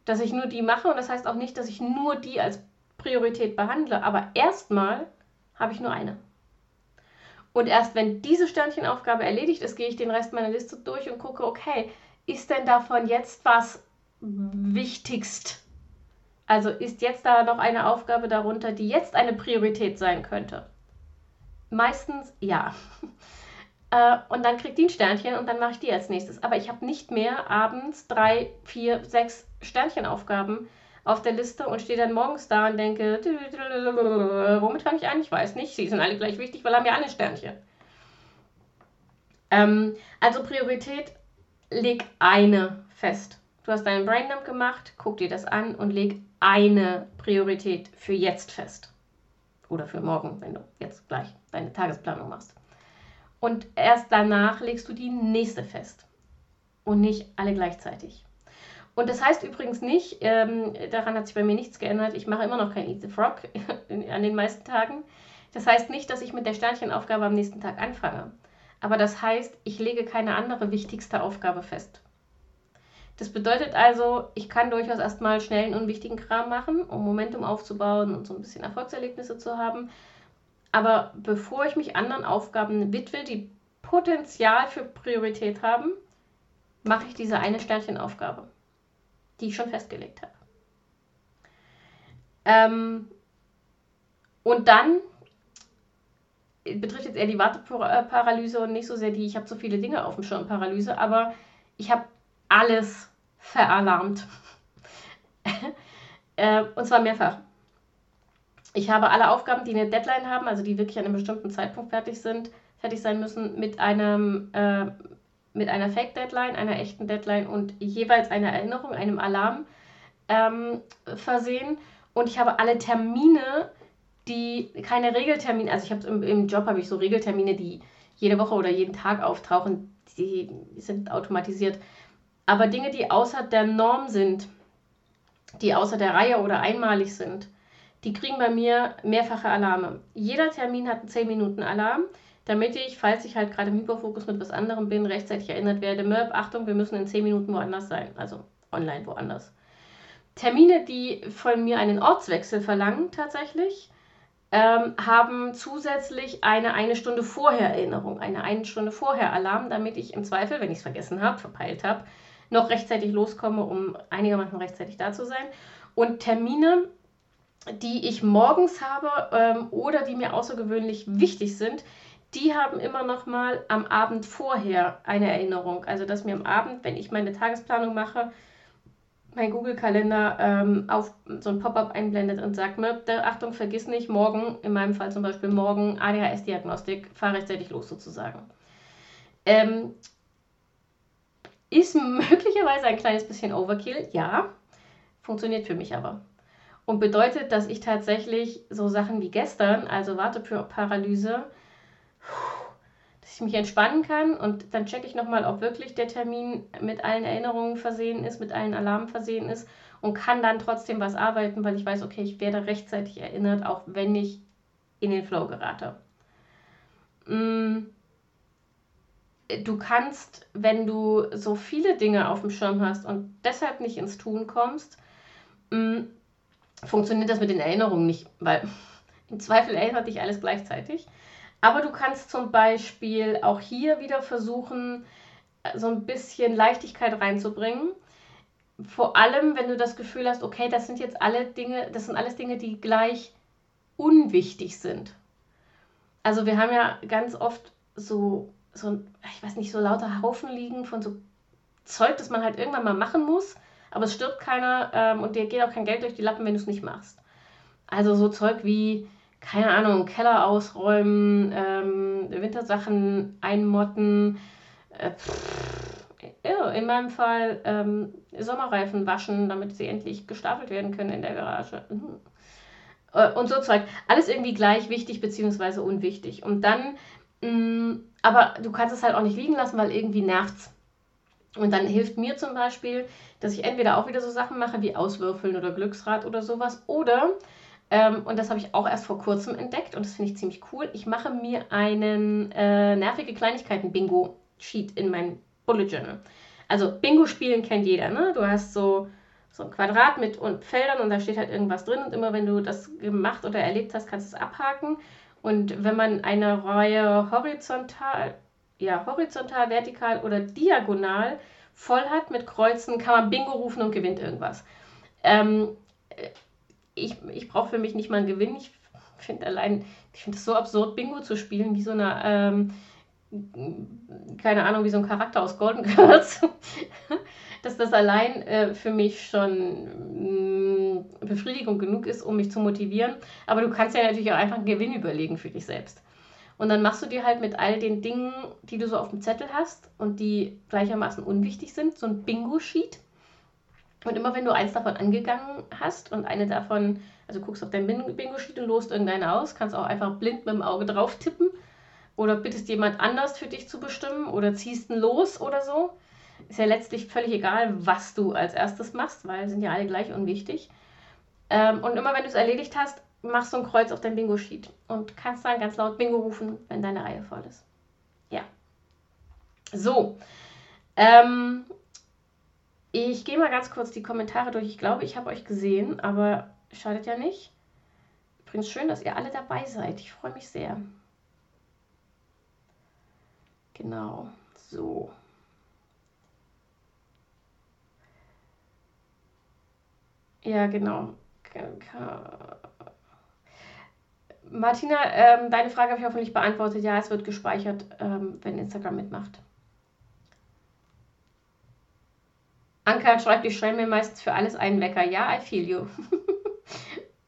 dass 0.05 0.21
ich 0.21 0.33
nur 0.33 0.47
die 0.47 0.63
mache 0.63 0.89
und 0.89 0.97
das 0.97 1.09
heißt 1.09 1.27
auch 1.27 1.35
nicht, 1.35 1.59
dass 1.59 1.69
ich 1.69 1.81
nur 1.81 2.17
die 2.17 2.41
als 2.41 2.63
Priorität 2.97 3.57
behandle, 3.57 4.03
aber 4.03 4.31
erstmal 4.35 5.07
habe 5.55 5.73
ich 5.73 5.81
nur 5.81 5.91
eine. 5.91 6.17
Und 7.53 7.67
erst 7.67 7.95
wenn 7.95 8.23
diese 8.23 8.47
Sternchenaufgabe 8.47 9.25
erledigt 9.25 9.63
ist, 9.63 9.77
gehe 9.77 9.89
ich 9.89 9.97
den 9.97 10.11
Rest 10.11 10.33
meiner 10.33 10.51
Liste 10.51 10.77
durch 10.77 11.11
und 11.11 11.19
gucke, 11.19 11.45
okay, 11.45 11.91
ist 12.27 12.49
denn 12.49 12.65
davon 12.65 13.09
jetzt 13.09 13.45
was 13.45 13.83
wichtigst? 14.21 15.63
Also 16.47 16.71
ist 16.71 17.01
jetzt 17.01 17.25
da 17.25 17.43
noch 17.45 17.59
eine 17.59 17.87
Aufgabe 17.87 18.29
darunter, 18.29 18.73
die 18.73 18.89
jetzt 18.89 19.15
eine 19.15 19.33
Priorität 19.33 19.99
sein 19.99 20.23
könnte? 20.23 20.69
Meistens 21.71 22.35
ja. 22.41 22.75
Äh, 23.93 24.19
und 24.29 24.45
dann 24.45 24.57
kriegt 24.57 24.79
die 24.79 24.85
ein 24.85 24.89
Sternchen 24.89 25.35
und 25.35 25.49
dann 25.49 25.59
mache 25.59 25.73
ich 25.73 25.79
die 25.81 25.93
als 25.93 26.09
nächstes. 26.09 26.41
Aber 26.45 26.57
ich 26.57 26.69
habe 26.69 26.87
nicht 26.87 27.11
mehr 27.11 27.51
abends 27.51 28.07
drei, 28.07 28.53
vier, 28.63 29.05
sechs 29.05 29.49
Sternchenaufgaben 29.63 30.69
auf 31.05 31.23
der 31.23 31.33
Liste 31.33 31.67
und 31.67 31.83
stehe 31.83 31.99
dann 31.99 32.13
morgens 32.13 32.47
da 32.47 32.69
und 32.69 32.77
denke, 32.77 33.19
womit 34.61 34.83
fange 34.83 34.99
ich 34.99 35.09
an? 35.09 35.21
Ich 35.21 35.33
weiß 35.33 35.57
nicht. 35.57 35.75
Sie 35.75 35.89
sind 35.89 35.99
alle 35.99 36.17
gleich 36.17 36.39
wichtig, 36.39 36.63
weil 36.63 36.77
haben 36.77 36.87
ja 36.87 36.95
alle 36.95 37.09
Sternchen. 37.09 37.55
Ähm, 39.51 39.97
also 40.21 40.45
Priorität, 40.45 41.13
leg 41.71 42.05
eine 42.21 42.85
fest. 42.95 43.40
Du 43.71 43.75
hast 43.75 43.87
deinen 43.87 44.05
Braindump 44.05 44.45
gemacht, 44.45 44.95
guck 44.99 45.19
dir 45.19 45.29
das 45.29 45.45
an 45.45 45.77
und 45.77 45.93
leg 45.93 46.21
eine 46.41 47.07
Priorität 47.19 47.87
für 47.97 48.13
jetzt 48.13 48.51
fest. 48.51 48.93
Oder 49.69 49.87
für 49.87 50.01
morgen, 50.01 50.41
wenn 50.41 50.55
du 50.55 50.65
jetzt 50.81 51.07
gleich 51.07 51.29
deine 51.53 51.73
Tagesplanung 51.73 52.29
machst. 52.29 52.53
Und 53.39 53.69
erst 53.77 54.11
danach 54.11 54.59
legst 54.59 54.89
du 54.89 54.93
die 54.93 55.09
nächste 55.09 55.63
fest. 55.63 56.05
Und 56.83 57.01
nicht 57.01 57.29
alle 57.37 57.55
gleichzeitig. 57.55 58.25
Und 58.97 59.09
das 59.09 59.25
heißt 59.25 59.45
übrigens 59.45 59.83
nicht, 59.83 60.17
ähm, 60.23 60.75
daran 60.91 61.15
hat 61.15 61.29
sich 61.29 61.37
bei 61.37 61.45
mir 61.45 61.55
nichts 61.55 61.79
geändert, 61.79 62.15
ich 62.15 62.27
mache 62.27 62.43
immer 62.43 62.57
noch 62.57 62.75
kein 62.75 62.89
Eat 62.89 63.03
the 63.03 63.09
Frog 63.09 63.37
an 63.89 64.23
den 64.25 64.35
meisten 64.35 64.65
Tagen. 64.65 65.05
Das 65.55 65.69
heißt 65.69 65.91
nicht, 65.91 66.11
dass 66.11 66.23
ich 66.23 66.33
mit 66.33 66.45
der 66.45 66.55
Sternchenaufgabe 66.55 67.27
am 67.27 67.35
nächsten 67.37 67.61
Tag 67.61 67.81
anfange. 67.81 68.33
Aber 68.81 68.97
das 68.97 69.23
heißt, 69.23 69.57
ich 69.63 69.79
lege 69.79 70.05
keine 70.05 70.35
andere 70.35 70.73
wichtigste 70.73 71.23
Aufgabe 71.23 71.63
fest. 71.63 72.03
Das 73.21 73.29
bedeutet 73.29 73.75
also, 73.75 74.31
ich 74.35 74.49
kann 74.49 74.71
durchaus 74.71 74.99
erstmal 74.99 75.43
schnell 75.43 75.67
einen 75.67 75.75
unwichtigen 75.75 76.17
Kram 76.17 76.49
machen, 76.49 76.85
um 76.85 77.05
Momentum 77.05 77.45
aufzubauen 77.45 78.15
und 78.15 78.27
so 78.27 78.35
ein 78.35 78.41
bisschen 78.41 78.65
Erfolgserlebnisse 78.65 79.37
zu 79.37 79.59
haben. 79.59 79.91
Aber 80.73 81.13
bevor 81.15 81.67
ich 81.67 81.77
mich 81.77 81.97
anderen 81.97 82.25
Aufgaben 82.25 82.95
widme, 82.95 83.23
die 83.25 83.51
Potenzial 83.83 84.69
für 84.69 84.85
Priorität 84.85 85.61
haben, 85.61 85.93
mache 86.83 87.09
ich 87.09 87.15
diese 87.15 87.39
eine 87.39 87.61
Sternchenaufgabe, 87.61 88.49
die 89.41 89.49
ich 89.49 89.57
schon 89.57 89.69
festgelegt 89.69 90.23
habe. 90.23 90.33
Ähm, 92.47 93.11
und 94.45 94.67
dann 94.67 94.99
betrifft 96.65 97.05
jetzt 97.05 97.17
eher 97.17 97.27
die 97.27 97.39
Warteparalyse 97.39 98.61
und 98.61 98.73
nicht 98.73 98.87
so 98.87 98.97
sehr 98.97 99.11
die, 99.11 99.27
ich 99.27 99.37
habe 99.37 99.47
so 99.47 99.57
viele 99.57 99.77
Dinge 99.77 100.07
auf 100.07 100.15
dem 100.15 100.25
Schirm 100.25 100.47
Paralyse, 100.47 100.97
aber 100.97 101.35
ich 101.77 101.91
habe 101.91 102.07
alles 102.49 103.10
veralarmt. 103.41 104.27
äh, 106.37 106.63
und 106.75 106.85
zwar 106.87 107.01
mehrfach. 107.01 107.39
Ich 108.73 108.89
habe 108.89 109.11
alle 109.11 109.31
Aufgaben, 109.31 109.65
die 109.65 109.75
eine 109.75 109.91
Deadline 109.91 110.31
haben, 110.31 110.47
also 110.47 110.63
die 110.63 110.79
wirklich 110.79 110.99
an 110.99 111.05
einem 111.05 111.15
bestimmten 111.15 111.51
Zeitpunkt 111.51 111.91
fertig 111.91 112.21
sind, 112.21 112.51
fertig 112.79 113.03
sein 113.03 113.19
müssen, 113.19 113.59
mit 113.59 113.81
einem 113.81 114.51
äh, 114.53 114.87
mit 115.53 115.69
einer 115.69 115.91
Fake-Deadline, 115.91 116.55
einer 116.55 116.79
echten 116.79 117.07
Deadline 117.07 117.47
und 117.47 117.75
jeweils 117.81 118.31
einer 118.31 118.51
Erinnerung, 118.51 118.93
einem 118.93 119.19
Alarm 119.19 119.67
ähm, 120.29 120.81
versehen. 121.17 121.79
Und 122.15 122.29
ich 122.29 122.39
habe 122.39 122.59
alle 122.59 122.79
Termine, 122.79 123.71
die 124.29 124.71
keine 124.83 125.15
Regeltermine, 125.15 125.73
also 125.73 125.87
ich 125.87 125.93
habe 125.93 126.07
im, 126.07 126.23
im 126.23 126.47
Job 126.47 126.67
habe 126.67 126.79
ich 126.79 126.89
so 126.89 126.97
Regeltermine, 126.97 127.57
die 127.57 127.81
jede 128.17 128.39
Woche 128.39 128.55
oder 128.55 128.71
jeden 128.71 128.93
Tag 128.93 129.23
auftauchen, 129.23 129.95
die 130.19 130.51
sind 130.77 131.11
automatisiert. 131.11 131.79
Aber 132.51 132.67
Dinge, 132.67 132.91
die 132.91 133.13
außer 133.13 133.45
der 133.45 133.63
Norm 133.63 134.09
sind, 134.09 134.49
die 135.63 135.73
außer 135.73 135.97
der 135.97 136.15
Reihe 136.15 136.41
oder 136.41 136.59
einmalig 136.59 137.15
sind, 137.15 137.47
die 138.03 138.13
kriegen 138.13 138.39
bei 138.39 138.51
mir 138.51 138.97
mehrfache 139.05 139.49
Alarme. 139.49 140.01
Jeder 140.15 140.51
Termin 140.51 140.89
hat 140.89 140.99
einen 140.99 141.09
10 141.09 141.29
Minuten 141.29 141.63
Alarm, 141.63 142.07
damit 142.47 142.75
ich, 142.75 142.99
falls 142.99 143.25
ich 143.25 143.37
halt 143.37 143.53
gerade 143.53 143.71
im 143.71 143.79
Hyperfokus 143.79 144.27
mit 144.27 144.41
was 144.41 144.51
anderem 144.51 144.89
bin, 144.89 145.07
rechtzeitig 145.07 145.49
erinnert 145.49 145.81
werde, 145.81 146.03
Mörb, 146.03 146.35
Achtung, 146.35 146.67
wir 146.67 146.75
müssen 146.75 146.97
in 146.97 147.07
10 147.07 147.23
Minuten 147.23 147.55
woanders 147.55 147.87
sein, 147.87 148.09
also 148.17 148.41
online 148.73 149.07
woanders. 149.07 149.53
Termine, 150.35 150.85
die 150.85 151.23
von 151.31 151.63
mir 151.63 151.79
einen 151.79 152.03
Ortswechsel 152.03 152.63
verlangen 152.63 153.13
tatsächlich, 153.13 153.91
ähm, 154.51 154.97
haben 155.01 155.55
zusätzlich 155.55 156.43
eine 156.43 156.75
eine 156.75 156.97
Stunde 156.97 157.23
vorher 157.23 157.69
Erinnerung, 157.69 158.19
eine 158.19 158.43
eine 158.43 158.65
Stunde 158.65 158.91
vorher 158.91 159.33
Alarm, 159.33 159.71
damit 159.71 159.97
ich 159.97 160.15
im 160.15 160.25
Zweifel, 160.25 160.61
wenn 160.61 160.73
ich 160.73 160.79
es 160.79 160.83
vergessen 160.83 161.23
habe, 161.23 161.39
verpeilt 161.39 161.85
habe, 161.85 162.03
noch 162.51 162.69
rechtzeitig 162.69 163.13
loskomme, 163.13 163.65
um 163.65 163.97
einigermaßen 164.11 164.59
rechtzeitig 164.59 164.97
da 164.97 165.13
zu 165.13 165.25
sein. 165.25 165.47
Und 165.95 166.21
Termine, 166.21 166.89
die 167.81 168.09
ich 168.09 168.23
morgens 168.23 168.81
habe 168.81 169.11
ähm, 169.33 169.69
oder 169.71 170.03
die 170.03 170.17
mir 170.17 170.35
außergewöhnlich 170.35 171.05
wichtig 171.07 171.57
sind, 171.57 171.85
die 172.35 172.55
haben 172.55 172.79
immer 172.79 173.03
noch 173.03 173.27
mal 173.27 173.65
am 173.69 173.87
Abend 173.87 174.25
vorher 174.25 175.01
eine 175.05 175.31
Erinnerung. 175.31 175.85
Also 175.85 176.05
dass 176.05 176.25
mir 176.25 176.35
am 176.35 176.45
Abend, 176.45 176.85
wenn 176.85 176.97
ich 176.97 177.11
meine 177.11 177.33
Tagesplanung 177.33 177.95
mache, 177.95 178.33
mein 179.35 179.51
Google-Kalender 179.51 180.37
ähm, 180.41 180.85
auf 180.89 181.15
so 181.27 181.51
ein 181.51 181.61
Pop-up 181.61 181.93
einblendet 181.93 182.43
und 182.43 182.55
sagt, 182.55 182.79
Achtung, 183.09 183.53
vergiss 183.53 183.87
nicht, 183.87 184.09
morgen, 184.09 184.59
in 184.63 184.73
meinem 184.73 184.95
Fall 184.95 185.13
zum 185.13 185.23
Beispiel 185.23 185.51
morgen 185.51 185.99
ADHS-Diagnostik, 186.01 187.11
fahr 187.15 187.35
rechtzeitig 187.35 187.71
los 187.71 187.89
sozusagen. 187.89 188.41
Ähm, 189.47 189.95
ist 191.71 191.95
möglicherweise 191.95 192.87
ein 192.87 192.97
kleines 192.97 193.27
bisschen 193.27 193.53
Overkill, 193.53 194.09
ja. 194.13 194.53
Funktioniert 195.23 195.67
für 195.67 195.75
mich 195.75 195.95
aber. 195.95 196.23
Und 196.85 196.99
bedeutet, 196.99 197.53
dass 197.53 197.69
ich 197.69 197.81
tatsächlich 197.81 198.65
so 198.69 198.89
Sachen 198.89 199.21
wie 199.21 199.31
gestern, 199.31 199.87
also 199.87 200.17
Warteparalyse, 200.17 201.47
dass 203.21 203.35
ich 203.35 203.41
mich 203.41 203.55
entspannen 203.55 204.03
kann 204.03 204.35
und 204.35 204.75
dann 204.75 204.87
checke 204.87 205.07
ich 205.07 205.15
nochmal, 205.15 205.45
ob 205.45 205.61
wirklich 205.61 205.95
der 205.95 206.09
Termin 206.09 206.65
mit 206.81 207.05
allen 207.05 207.25
Erinnerungen 207.25 207.77
versehen 207.77 208.25
ist, 208.25 208.41
mit 208.41 208.51
allen 208.51 208.75
Alarmen 208.75 209.07
versehen 209.07 209.49
ist 209.49 209.69
und 210.01 210.15
kann 210.15 210.43
dann 210.43 210.59
trotzdem 210.59 210.99
was 210.99 211.15
arbeiten, 211.15 211.63
weil 211.63 211.77
ich 211.77 211.87
weiß, 211.87 212.03
okay, 212.03 212.23
ich 212.23 212.41
werde 212.41 212.67
rechtzeitig 212.67 213.21
erinnert, 213.21 213.65
auch 213.65 213.83
wenn 213.87 214.15
ich 214.17 214.41
in 214.99 215.11
den 215.13 215.25
Flow 215.25 215.47
gerate. 215.47 216.01
Mm 217.27 218.00
du 219.59 219.77
kannst, 219.79 220.47
wenn 220.53 220.87
du 220.87 221.27
so 221.37 221.55
viele 221.55 221.97
Dinge 221.97 222.29
auf 222.29 222.41
dem 222.41 222.51
Schirm 222.51 222.81
hast 222.81 223.05
und 223.05 223.35
deshalb 223.45 223.81
nicht 223.81 223.97
ins 223.97 224.19
Tun 224.19 224.47
kommst, 224.47 224.99
mh, 225.71 225.79
mm, 225.79 226.11
funktioniert 226.85 227.31
das 227.31 227.41
mit 227.41 227.51
den 227.51 227.61
Erinnerungen 227.61 228.07
nicht, 228.07 228.27
weil 228.41 228.63
im 229.31 229.41
Zweifel 229.41 229.75
erinnert 229.75 230.09
dich 230.09 230.21
alles 230.21 230.41
gleichzeitig. 230.41 231.07
Aber 231.61 231.83
du 231.83 231.93
kannst 231.93 232.31
zum 232.31 232.51
Beispiel 232.51 233.39
auch 233.43 233.61
hier 233.61 234.01
wieder 234.01 234.23
versuchen, 234.23 235.05
so 235.75 235.89
ein 235.89 236.07
bisschen 236.07 236.57
Leichtigkeit 236.57 237.21
reinzubringen. 237.21 237.91
Vor 238.83 239.17
allem, 239.17 239.57
wenn 239.57 239.69
du 239.69 239.77
das 239.77 239.95
Gefühl 239.95 240.27
hast, 240.27 240.43
okay, 240.43 240.71
das 240.71 240.87
sind 240.87 240.99
jetzt 240.99 241.21
alle 241.21 241.45
Dinge, 241.45 241.91
das 241.93 242.07
sind 242.07 242.17
alles 242.17 242.37
Dinge, 242.37 242.57
die 242.57 242.81
gleich 242.81 243.35
unwichtig 243.99 244.79
sind. 244.79 245.15
Also 246.23 246.47
wir 246.47 246.57
haben 246.57 246.73
ja 246.73 246.99
ganz 247.07 247.35
oft 247.35 247.73
so 247.95 248.55
so 248.73 249.01
ich 249.35 249.43
weiß 249.43 249.57
nicht, 249.57 249.73
so 249.73 249.81
lauter 249.81 250.23
Haufen 250.23 250.51
liegen 250.51 250.85
von 250.85 251.03
so 251.03 251.17
Zeug, 251.85 252.17
das 252.17 252.31
man 252.31 252.45
halt 252.45 252.59
irgendwann 252.59 252.85
mal 252.85 252.95
machen 252.95 253.25
muss, 253.25 253.57
aber 253.91 254.05
es 254.05 254.15
stirbt 254.15 254.41
keiner 254.41 254.91
ähm, 254.95 255.23
und 255.23 255.37
dir 255.37 255.47
geht 255.47 255.63
auch 255.63 255.73
kein 255.73 255.85
Geld 255.85 256.03
durch 256.03 256.15
die 256.15 256.23
Lappen, 256.23 256.45
wenn 256.45 256.55
du 256.55 256.61
es 256.61 256.67
nicht 256.67 256.83
machst. 256.83 257.19
Also 257.87 258.15
so 258.15 258.29
Zeug 258.29 258.63
wie, 258.63 259.09
keine 259.41 259.71
Ahnung, 259.71 260.07
Keller 260.07 260.47
ausräumen, 260.47 261.53
ähm, 261.55 262.29
Wintersachen 262.31 263.39
einmotten, 263.41 264.39
äh, 264.97 265.11
ja, 266.45 266.71
in 266.71 266.87
meinem 266.87 267.11
Fall 267.11 267.61
ähm, 267.65 268.15
Sommerreifen 268.39 269.07
waschen, 269.07 269.49
damit 269.49 269.75
sie 269.75 269.87
endlich 269.87 270.27
gestapelt 270.27 270.71
werden 270.71 270.95
können 270.97 271.11
in 271.11 271.23
der 271.23 271.35
Garage. 271.35 271.85
Mhm. 271.89 272.21
Äh, 273.13 273.33
und 273.33 273.49
so 273.49 273.61
Zeug. 273.61 273.83
Alles 274.07 274.29
irgendwie 274.29 274.55
gleich 274.55 274.89
wichtig 274.89 275.21
bzw. 275.21 275.81
unwichtig. 275.81 276.45
Und 276.45 276.63
dann 276.63 276.97
aber 277.43 278.55
du 278.63 278.71
kannst 278.71 278.95
es 278.95 279.03
halt 279.03 279.15
auch 279.15 279.23
nicht 279.23 279.37
liegen 279.37 279.55
lassen, 279.55 279.79
weil 279.79 279.93
irgendwie 279.93 280.23
nervt's. 280.23 280.73
Und 281.57 281.73
dann 281.73 281.87
hilft 281.87 282.17
mir 282.17 282.37
zum 282.37 282.55
Beispiel, 282.55 283.07
dass 283.41 283.55
ich 283.55 283.65
entweder 283.65 283.99
auch 283.99 284.07
wieder 284.07 284.21
so 284.21 284.31
Sachen 284.31 284.59
mache 284.59 284.83
wie 284.83 284.95
Auswürfeln 284.95 285.57
oder 285.57 285.73
Glücksrad 285.73 286.25
oder 286.25 286.43
sowas. 286.43 286.83
Oder, 286.87 287.31
ähm, 287.91 288.23
und 288.25 288.39
das 288.39 288.51
habe 288.51 288.61
ich 288.61 288.75
auch 288.75 288.89
erst 288.89 289.07
vor 289.07 289.19
kurzem 289.19 289.57
entdeckt 289.57 289.97
und 289.97 290.05
das 290.05 290.15
finde 290.15 290.31
ich 290.31 290.37
ziemlich 290.37 290.61
cool, 290.73 290.89
ich 290.93 291.07
mache 291.07 291.31
mir 291.31 291.73
einen 291.73 292.53
äh, 292.53 292.95
nervige 292.95 293.35
Kleinigkeiten-Bingo-Sheet 293.35 294.97
in 294.97 295.11
mein 295.11 295.41
Bullet 295.67 295.87
Journal. 295.87 296.21
Also 296.69 296.93
Bingo 297.01 297.27
spielen 297.27 297.63
kennt 297.63 297.85
jeder, 297.85 298.11
ne? 298.11 298.33
Du 298.33 298.47
hast 298.47 298.73
so, 298.73 299.09
so 299.51 299.65
ein 299.65 299.73
Quadrat 299.73 300.19
mit 300.19 300.39
und 300.39 300.65
Feldern 300.65 301.01
und 301.01 301.11
da 301.11 301.19
steht 301.19 301.37
halt 301.37 301.51
irgendwas 301.51 301.85
drin 301.85 301.99
und 302.07 302.15
immer 302.15 302.33
wenn 302.33 302.47
du 302.47 302.61
das 302.61 302.97
gemacht 302.99 303.45
oder 303.45 303.59
erlebt 303.59 303.93
hast, 303.93 304.07
kannst 304.07 304.33
du 304.33 304.37
es 304.37 304.41
abhaken. 304.41 304.99
Und 305.43 305.83
wenn 305.83 305.97
man 305.97 306.25
eine 306.25 306.65
Reihe 306.65 307.31
horizontal, 307.31 308.35
ja, 308.79 309.05
horizontal, 309.07 309.71
vertikal 309.71 310.21
oder 310.21 310.41
diagonal 310.41 311.39
voll 311.75 312.03
hat 312.11 312.31
mit 312.31 312.47
Kreuzen, 312.47 312.99
kann 312.99 313.15
man 313.15 313.31
Bingo 313.31 313.53
rufen 313.53 313.83
und 313.83 313.93
gewinnt 313.93 314.19
irgendwas. 314.19 314.65
Ähm, 315.23 315.69
ich 316.95 317.17
ich 317.33 317.49
brauche 317.49 317.71
für 317.71 317.79
mich 317.79 317.95
nicht 317.95 318.11
mal 318.11 318.19
einen 318.19 318.27
Gewinn. 318.27 318.57
Ich 318.57 318.73
finde 319.19 319.47
allein, 319.47 319.85
ich 320.13 320.23
finde 320.23 320.37
es 320.37 320.45
so 320.45 320.55
absurd, 320.55 320.97
Bingo 320.97 321.21
zu 321.21 321.37
spielen, 321.37 321.75
wie 321.75 321.83
so 321.83 321.93
eine, 321.93 322.21
ähm, 322.25 322.75
keine 324.43 324.65
Ahnung, 324.65 324.85
wie 324.85 324.91
so 324.91 324.99
ein 324.99 325.07
Charakter 325.07 325.43
aus 325.43 325.59
Golden 325.59 325.83
Girls. 325.83 326.41
dass 327.63 327.77
das 327.77 327.93
allein 327.93 328.43
äh, 328.43 328.75
für 328.75 328.91
mich 328.91 329.29
schon 329.29 329.85
mh, 329.85 331.01
mm, 331.01 331.05
Befriedigung 331.21 331.79
genug 331.79 332.07
ist, 332.07 332.23
um 332.23 332.37
mich 332.37 332.51
zu 332.51 332.61
motivieren. 332.61 333.17
Aber 333.47 333.61
du 333.61 333.71
kannst 333.71 333.97
ja 333.97 334.03
natürlich 334.03 334.33
auch 334.33 334.37
einfach 334.37 334.57
einen 334.57 334.67
Gewinn 334.67 334.95
überlegen 334.95 335.39
für 335.39 335.51
dich 335.51 335.67
selbst. 335.67 336.03
Und 336.59 336.69
dann 336.69 336.83
machst 336.83 337.03
du 337.03 337.07
dir 337.07 337.25
halt 337.25 337.41
mit 337.41 337.59
all 337.59 337.79
den 337.79 338.03
Dingen, 338.03 338.33
die 338.65 338.77
du 338.77 338.87
so 338.87 338.99
auf 338.99 339.11
dem 339.11 339.23
Zettel 339.23 339.49
hast 339.53 339.89
und 339.97 340.21
die 340.21 340.59
gleichermaßen 340.69 341.25
unwichtig 341.25 341.73
sind, 341.73 341.97
so 341.97 342.07
ein 342.07 342.23
Bingo-Sheet. 342.23 342.99
Und 344.05 344.17
immer 344.17 344.35
wenn 344.35 344.45
du 344.45 344.53
eins 344.53 344.73
davon 344.73 344.97
angegangen 344.97 345.63
hast 345.79 346.13
und 346.13 346.27
eine 346.27 346.47
davon, 346.47 347.01
also 347.29 347.41
guckst 347.41 347.63
auf 347.63 347.71
dein 347.71 347.87
Bingo-Sheet 347.87 348.59
und 348.59 348.67
lost 348.67 348.91
irgendeine 348.91 349.33
aus, 349.33 349.55
kannst 349.55 349.75
auch 349.75 349.85
einfach 349.85 350.17
blind 350.17 350.47
mit 350.47 350.55
dem 350.55 350.63
Auge 350.63 350.87
drauf 350.87 351.17
tippen 351.17 351.49
oder 352.17 352.37
bittest 352.37 352.69
jemand 352.69 353.01
anders 353.01 353.39
für 353.39 353.47
dich 353.47 353.69
zu 353.69 353.81
bestimmen 353.81 354.27
oder 354.27 354.55
ziehst 354.55 354.91
ein 354.91 354.99
Los 354.99 355.41
oder 355.41 355.63
so 355.63 355.91
Ist 356.49 356.59
ja 356.59 356.65
letztlich 356.65 357.07
völlig 357.07 357.33
egal, 357.33 357.87
was 357.87 358.15
du 358.15 358.33
als 358.33 358.55
erstes 358.55 358.93
machst, 358.93 359.27
weil 359.27 359.49
sind 359.49 359.63
ja 359.63 359.73
alle 359.73 359.87
gleich 359.87 360.13
unwichtig. 360.13 360.71
Ähm, 361.49 361.83
und 361.83 361.97
immer 361.97 362.15
wenn 362.15 362.23
du 362.23 362.29
es 362.29 362.35
erledigt 362.35 362.77
hast, 362.77 363.03
machst 363.23 363.53
du 363.53 363.59
ein 363.59 363.65
Kreuz 363.65 363.93
auf 363.93 364.01
dein 364.01 364.15
Bingo-Sheet 364.15 364.71
und 364.89 365.17
kannst 365.17 365.45
dann 365.45 365.61
ganz 365.61 365.77
laut 365.77 365.99
Bingo 365.99 366.19
rufen, 366.19 366.59
wenn 366.69 366.83
deine 366.83 367.05
Reihe 367.05 367.23
voll 367.23 367.43
ist. 367.49 367.65
Ja. 368.31 368.43
So. 369.73 370.19
Ähm, 370.97 371.65
ich 372.93 373.25
gehe 373.25 373.39
mal 373.39 373.51
ganz 373.51 373.71
kurz 373.71 373.91
die 373.91 374.03
Kommentare 374.03 374.51
durch. 374.51 374.67
Ich 374.67 374.79
glaube, 374.79 375.05
ich 375.05 375.17
habe 375.17 375.31
euch 375.31 375.45
gesehen, 375.45 376.01
aber 376.01 376.51
schadet 376.73 377.07
ja 377.07 377.17
nicht. 377.17 377.53
Übrigens 378.47 378.69
schön, 378.69 378.89
dass 378.89 379.03
ihr 379.03 379.17
alle 379.17 379.31
dabei 379.31 379.65
seid. 379.65 380.01
Ich 380.01 380.13
freue 380.13 380.33
mich 380.33 380.49
sehr. 380.49 380.81
Genau. 383.75 384.29
So. 384.57 385.11
Ja, 390.45 390.67
genau. 390.67 391.15
Martina, 394.51 394.97
ähm, 395.13 395.51
deine 395.51 395.71
Frage 395.71 395.91
habe 395.91 396.01
ich 396.01 396.07
hoffentlich 396.07 396.33
beantwortet. 396.33 396.83
Ja, 396.83 396.99
es 396.99 397.11
wird 397.11 397.25
gespeichert, 397.25 397.85
ähm, 398.01 398.39
wenn 398.43 398.59
Instagram 398.59 398.97
mitmacht. 398.97 399.39
Anka 402.85 403.19
schreibt, 403.19 403.45
ich 403.45 403.57
stelle 403.57 403.77
mir 403.77 403.87
meistens 403.87 404.23
für 404.23 404.33
alles 404.33 404.57
einen 404.57 404.81
Wecker. 404.81 405.05
Ja, 405.05 405.37
I 405.37 405.41
feel 405.41 405.69
you. 405.69 405.87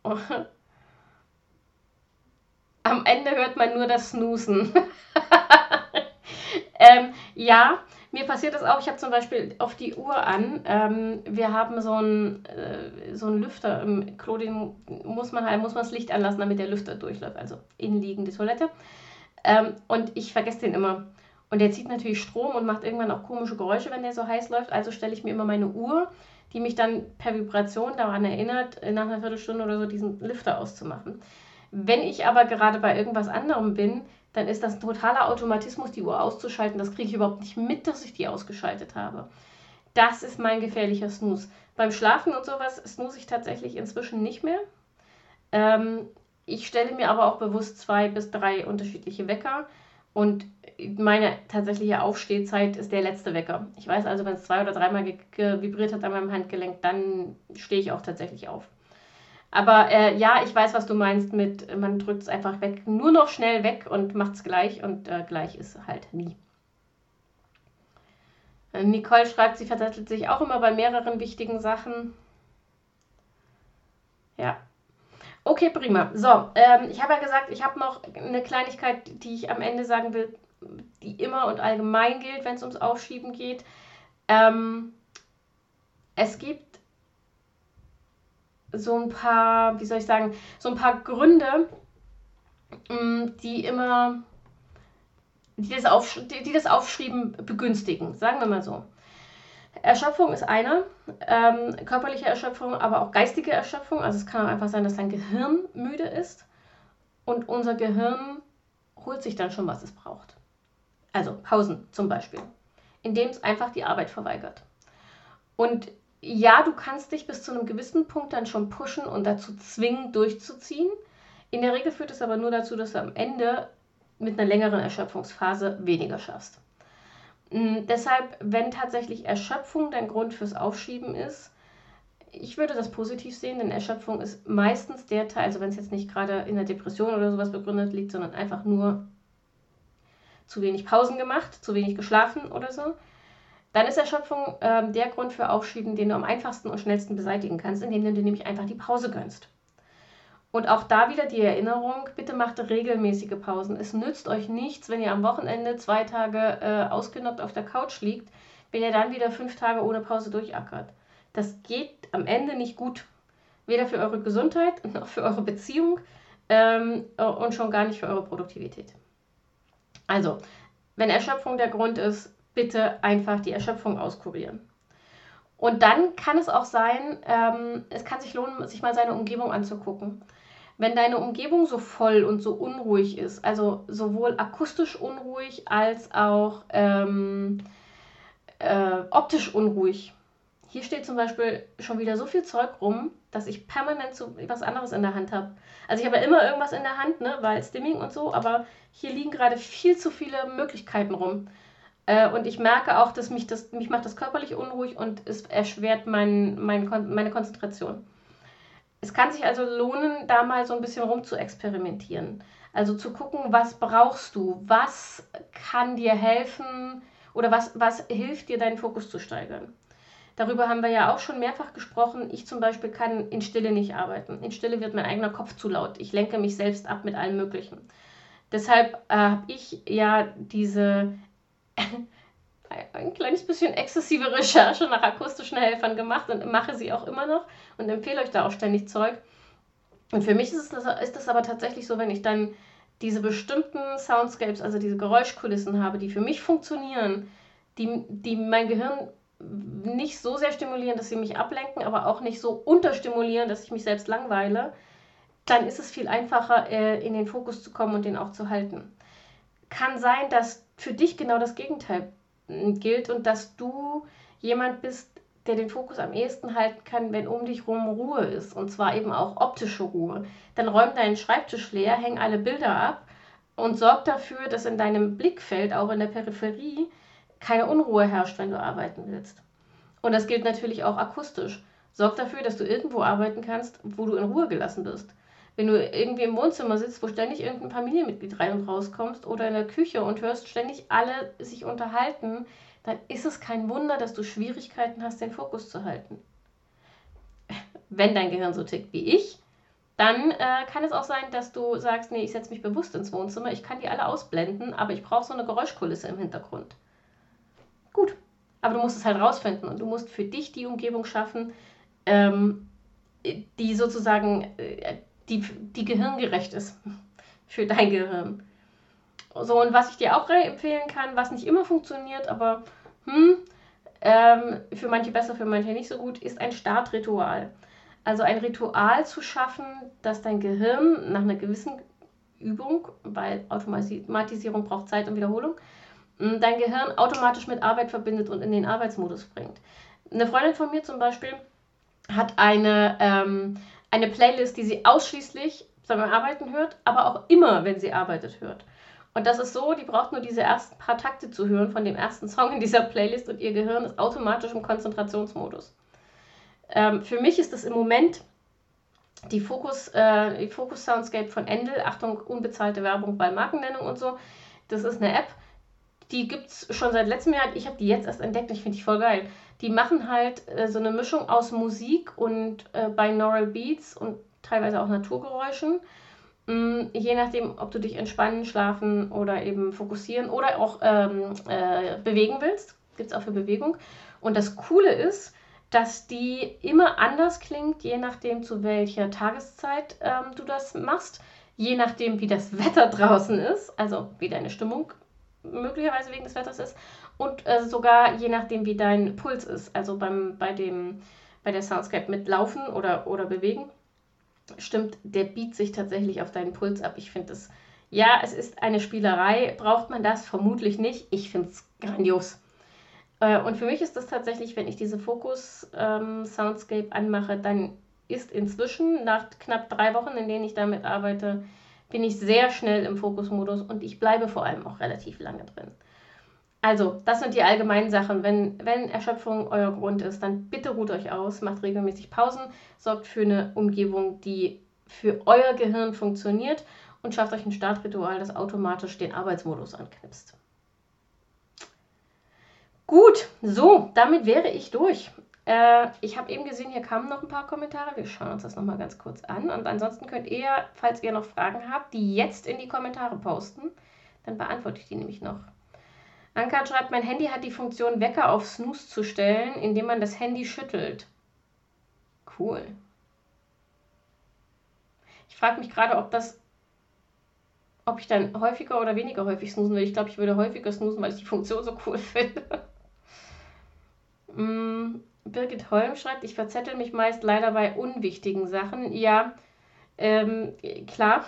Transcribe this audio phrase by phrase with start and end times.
[2.82, 4.72] Am Ende hört man nur das Snoosen.
[6.80, 7.78] ähm, ja,
[8.12, 8.78] mir passiert das auch.
[8.78, 10.60] Ich habe zum Beispiel auf die Uhr an.
[10.66, 15.74] Ähm, wir haben so einen äh, so Lüfter im Klo, den muss man halt, muss
[15.74, 17.36] man das Licht anlassen, damit der Lüfter durchläuft.
[17.36, 18.68] Also innenliegende Toilette.
[19.44, 21.06] Ähm, und ich vergesse den immer.
[21.48, 24.50] Und der zieht natürlich Strom und macht irgendwann auch komische Geräusche, wenn der so heiß
[24.50, 24.72] läuft.
[24.72, 26.10] Also stelle ich mir immer meine Uhr,
[26.52, 31.22] die mich dann per Vibration daran erinnert, nach einer Viertelstunde oder so diesen Lüfter auszumachen.
[31.70, 34.02] Wenn ich aber gerade bei irgendwas anderem bin,
[34.32, 36.78] dann ist das ein totaler Automatismus, die Uhr auszuschalten.
[36.78, 39.28] Das kriege ich überhaupt nicht mit, dass ich die ausgeschaltet habe.
[39.94, 41.48] Das ist mein gefährlicher Snooze.
[41.76, 44.58] Beim Schlafen und sowas snooze ich tatsächlich inzwischen nicht mehr.
[45.52, 46.08] Ähm,
[46.46, 49.66] ich stelle mir aber auch bewusst zwei bis drei unterschiedliche Wecker
[50.14, 50.46] und
[50.98, 53.66] meine tatsächliche Aufstehzeit ist der letzte Wecker.
[53.78, 57.80] Ich weiß also, wenn es zwei oder dreimal vibriert hat an meinem Handgelenk, dann stehe
[57.80, 58.68] ich auch tatsächlich auf.
[59.52, 63.12] Aber äh, ja, ich weiß, was du meinst mit, man drückt es einfach weg, nur
[63.12, 66.36] noch schnell weg und macht es gleich und äh, gleich ist halt nie.
[68.72, 72.14] Äh, Nicole schreibt, sie verzettelt sich auch immer bei mehreren wichtigen Sachen.
[74.38, 74.56] Ja,
[75.44, 76.10] Okay, prima.
[76.14, 79.84] So, ähm, ich habe ja gesagt, ich habe noch eine Kleinigkeit, die ich am Ende
[79.84, 80.32] sagen will,
[81.02, 83.64] die immer und allgemein gilt, wenn es ums Aufschieben geht.
[84.28, 84.92] Ähm,
[86.14, 86.71] es gibt
[88.72, 91.68] so ein paar, wie soll ich sagen, so ein paar Gründe,
[92.88, 94.22] mm, die immer,
[95.56, 98.84] die das, Auf, die, die das Aufschrieben begünstigen, sagen wir mal so.
[99.80, 100.84] Erschöpfung ist eine,
[101.26, 104.00] ähm, körperliche Erschöpfung, aber auch geistige Erschöpfung.
[104.00, 106.44] Also es kann auch einfach sein, dass dein Gehirn müde ist
[107.24, 108.42] und unser Gehirn
[109.04, 110.36] holt sich dann schon, was es braucht.
[111.12, 112.40] Also Pausen zum Beispiel,
[113.02, 114.62] indem es einfach die Arbeit verweigert.
[115.56, 115.90] Und
[116.22, 120.12] ja, du kannst dich bis zu einem gewissen Punkt dann schon pushen und dazu zwingen,
[120.12, 120.90] durchzuziehen.
[121.50, 123.68] In der Regel führt es aber nur dazu, dass du am Ende
[124.20, 126.60] mit einer längeren Erschöpfungsphase weniger schaffst.
[127.50, 131.50] Mm, deshalb, wenn tatsächlich Erschöpfung dein Grund fürs Aufschieben ist,
[132.30, 135.92] ich würde das positiv sehen, denn Erschöpfung ist meistens der Teil, also wenn es jetzt
[135.92, 139.08] nicht gerade in der Depression oder sowas begründet liegt, sondern einfach nur
[140.46, 142.94] zu wenig Pausen gemacht, zu wenig geschlafen oder so,
[143.72, 147.58] dann ist Erschöpfung äh, der Grund für Aufschieben, den du am einfachsten und schnellsten beseitigen
[147.58, 149.48] kannst, indem du dir nämlich einfach die Pause gönnst.
[150.50, 153.76] Und auch da wieder die Erinnerung, bitte macht regelmäßige Pausen.
[153.76, 158.02] Es nützt euch nichts, wenn ihr am Wochenende zwei Tage äh, ausgenockt auf der Couch
[158.02, 158.28] liegt,
[158.70, 160.90] wenn ihr dann wieder fünf Tage ohne Pause durchackert.
[161.32, 163.06] Das geht am Ende nicht gut.
[163.66, 166.00] Weder für eure Gesundheit noch für eure Beziehung
[166.50, 168.92] ähm, und schon gar nicht für eure Produktivität.
[170.06, 170.36] Also,
[170.96, 174.60] wenn Erschöpfung der Grund ist, bitte einfach die Erschöpfung auskurieren.
[175.56, 179.52] Und dann kann es auch sein, ähm, es kann sich lohnen, sich mal seine Umgebung
[179.52, 180.22] anzugucken
[180.82, 186.64] wenn deine Umgebung so voll und so unruhig ist, also sowohl akustisch unruhig als auch
[186.70, 187.58] ähm,
[188.58, 190.12] äh, optisch unruhig.
[190.68, 194.62] Hier steht zum Beispiel schon wieder so viel Zeug rum, dass ich permanent so was
[194.62, 195.54] anderes in der Hand habe.
[195.86, 198.66] Also ich habe ja immer irgendwas in der Hand, ne, weil Stimming und so, aber
[198.90, 201.46] hier liegen gerade viel zu viele Möglichkeiten rum.
[202.12, 205.42] Äh, und ich merke auch, dass mich das, mich macht das körperlich unruhig und es
[205.46, 208.06] erschwert mein, mein, meine Konzentration.
[209.00, 212.44] Es kann sich also lohnen, da mal so ein bisschen rum zu experimentieren.
[212.74, 215.26] Also zu gucken, was brauchst du, was
[215.70, 217.00] kann dir helfen
[217.32, 219.72] oder was, was hilft dir, deinen Fokus zu steigern.
[220.36, 222.28] Darüber haben wir ja auch schon mehrfach gesprochen.
[222.30, 224.42] Ich zum Beispiel kann in Stille nicht arbeiten.
[224.42, 225.98] In Stille wird mein eigener Kopf zu laut.
[225.98, 227.78] Ich lenke mich selbst ab mit allem Möglichen.
[228.50, 231.14] Deshalb äh, habe ich ja diese
[232.92, 237.44] ein kleines bisschen exzessive Recherche nach akustischen Helfern gemacht und mache sie auch immer noch
[237.78, 239.14] und empfehle euch da auch ständig Zeug.
[240.12, 242.54] Und für mich ist, es, ist das aber tatsächlich so, wenn ich dann
[243.00, 247.30] diese bestimmten Soundscapes, also diese Geräuschkulissen habe, die für mich funktionieren,
[247.78, 249.08] die, die mein Gehirn
[249.40, 253.72] nicht so sehr stimulieren, dass sie mich ablenken, aber auch nicht so unterstimulieren, dass ich
[253.72, 254.72] mich selbst langweile,
[255.46, 258.48] dann ist es viel einfacher, äh, in den Fokus zu kommen und den auch zu
[258.48, 258.92] halten.
[259.72, 262.12] Kann sein, dass für dich genau das Gegenteil
[262.46, 264.06] hm, gilt und dass du
[264.40, 265.08] jemand bist,
[265.46, 268.54] der den Fokus am ehesten halten kann, wenn um dich rum Ruhe ist.
[268.54, 270.26] Und zwar eben auch optische Ruhe.
[270.54, 273.06] Dann räum deinen Schreibtisch leer, häng alle Bilder ab
[273.56, 276.88] und sorg dafür, dass in deinem Blickfeld, auch in der Peripherie,
[277.40, 279.42] keine Unruhe herrscht, wenn du arbeiten willst.
[280.02, 281.64] Und das gilt natürlich auch akustisch.
[281.92, 285.14] Sorg dafür, dass du irgendwo arbeiten kannst, wo du in Ruhe gelassen bist.
[285.56, 289.54] Wenn du irgendwie im Wohnzimmer sitzt, wo ständig irgendein Familienmitglied rein und rauskommst oder in
[289.54, 292.46] der Küche und hörst ständig alle sich unterhalten,
[292.84, 296.18] dann ist es kein Wunder, dass du Schwierigkeiten hast, den Fokus zu halten.
[297.90, 299.38] Wenn dein Gehirn so tickt wie ich,
[299.96, 303.12] dann äh, kann es auch sein, dass du sagst, nee, ich setze mich bewusst ins
[303.12, 306.74] Wohnzimmer, ich kann die alle ausblenden, aber ich brauche so eine Geräuschkulisse im Hintergrund.
[307.92, 308.16] Gut,
[308.62, 311.52] aber du musst es halt rausfinden und du musst für dich die Umgebung schaffen,
[312.06, 312.68] ähm,
[313.58, 314.96] die sozusagen äh,
[315.28, 316.78] die, die gehirngerecht ist
[317.46, 318.42] für dein Gehirn.
[319.34, 322.62] So, und was ich dir auch empfehlen kann, was nicht immer funktioniert, aber
[323.06, 323.36] hm,
[324.02, 327.50] ähm, für manche besser, für manche nicht so gut, ist ein Startritual.
[328.04, 329.64] Also ein Ritual zu schaffen,
[330.02, 331.80] dass dein Gehirn nach einer gewissen
[332.40, 335.54] Übung, weil Automatisierung braucht Zeit und Wiederholung,
[336.18, 339.60] hm, dein Gehirn automatisch mit Arbeit verbindet und in den Arbeitsmodus bringt.
[340.10, 341.32] Eine Freundin von mir zum Beispiel
[342.10, 343.56] hat eine, ähm,
[343.92, 348.64] eine Playlist, die sie ausschließlich beim Arbeiten hört, aber auch immer, wenn sie arbeitet, hört.
[349.14, 351.94] Und das ist so, die braucht nur diese ersten paar Takte zu hören von dem
[351.94, 355.76] ersten Song in dieser Playlist und ihr Gehirn ist automatisch im Konzentrationsmodus.
[356.70, 358.22] Ähm, für mich ist das im Moment
[359.30, 364.18] die Fokus, äh, die Focus Soundscape von Endel, Achtung, unbezahlte Werbung bei Markennennung und so.
[364.68, 365.28] Das ist eine App,
[366.12, 367.54] die gibt es schon seit letztem Jahr.
[367.54, 369.26] Ich habe die jetzt erst entdeckt ich finde die voll geil.
[369.60, 374.80] Die machen halt äh, so eine Mischung aus Musik und äh, Binaural Beats und teilweise
[374.80, 375.80] auch Naturgeräuschen.
[376.46, 381.98] Mm, je nachdem, ob du dich entspannen, schlafen oder eben fokussieren oder auch ähm, äh,
[382.02, 382.76] bewegen willst.
[382.96, 383.76] Gibt es auch für Bewegung.
[384.20, 385.34] Und das Coole ist,
[385.70, 391.22] dass die immer anders klingt, je nachdem, zu welcher Tageszeit ähm, du das machst,
[391.56, 394.92] je nachdem, wie das Wetter draußen ist, also wie deine Stimmung
[395.42, 396.76] möglicherweise wegen des Wetters ist
[397.18, 401.02] und äh, sogar je nachdem, wie dein Puls ist, also beim, bei, dem,
[401.44, 403.70] bei der Soundscape mit Laufen oder, oder Bewegen
[404.58, 406.94] stimmt der Beat sich tatsächlich auf deinen Puls ab.
[406.96, 407.48] Ich finde es,
[407.90, 409.54] ja, es ist eine Spielerei.
[409.56, 410.26] Braucht man das?
[410.26, 411.06] Vermutlich nicht.
[411.10, 412.40] Ich finde es grandios.
[413.20, 417.76] Äh, und für mich ist das tatsächlich, wenn ich diese Fokus-Soundscape ähm, anmache, dann
[418.08, 421.44] ist inzwischen nach knapp drei Wochen, in denen ich damit arbeite,
[421.92, 425.70] bin ich sehr schnell im Fokusmodus und ich bleibe vor allem auch relativ lange drin.
[426.62, 428.22] Also, das sind die allgemeinen Sachen.
[428.22, 432.42] Wenn, wenn Erschöpfung euer Grund ist, dann bitte ruht euch aus, macht regelmäßig Pausen,
[432.78, 436.64] sorgt für eine Umgebung, die für euer Gehirn funktioniert
[437.02, 440.34] und schafft euch ein Startritual, das automatisch den Arbeitsmodus anknipst.
[442.86, 445.10] Gut, so, damit wäre ich durch.
[445.44, 447.96] Äh, ich habe eben gesehen, hier kamen noch ein paar Kommentare.
[447.96, 449.50] Wir schauen uns das nochmal ganz kurz an.
[449.50, 453.70] Und ansonsten könnt ihr, falls ihr noch Fragen habt, die jetzt in die Kommentare posten.
[454.24, 455.40] Dann beantworte ich die nämlich noch.
[456.34, 460.18] Anka schreibt, mein Handy hat die Funktion, Wecker auf Snooze zu stellen, indem man das
[460.18, 461.06] Handy schüttelt.
[462.38, 462.64] Cool.
[465.28, 466.40] Ich frage mich gerade, ob das,
[467.84, 469.82] ob ich dann häufiger oder weniger häufig snoosen will.
[469.82, 472.42] Ich glaube, ich würde häufiger snoosen, weil ich die Funktion so cool finde.
[474.34, 478.92] mm, Birgit Holm schreibt, ich verzettel mich meist leider bei unwichtigen Sachen.
[478.92, 479.34] Ja,
[479.98, 480.54] ähm,
[480.86, 481.24] klar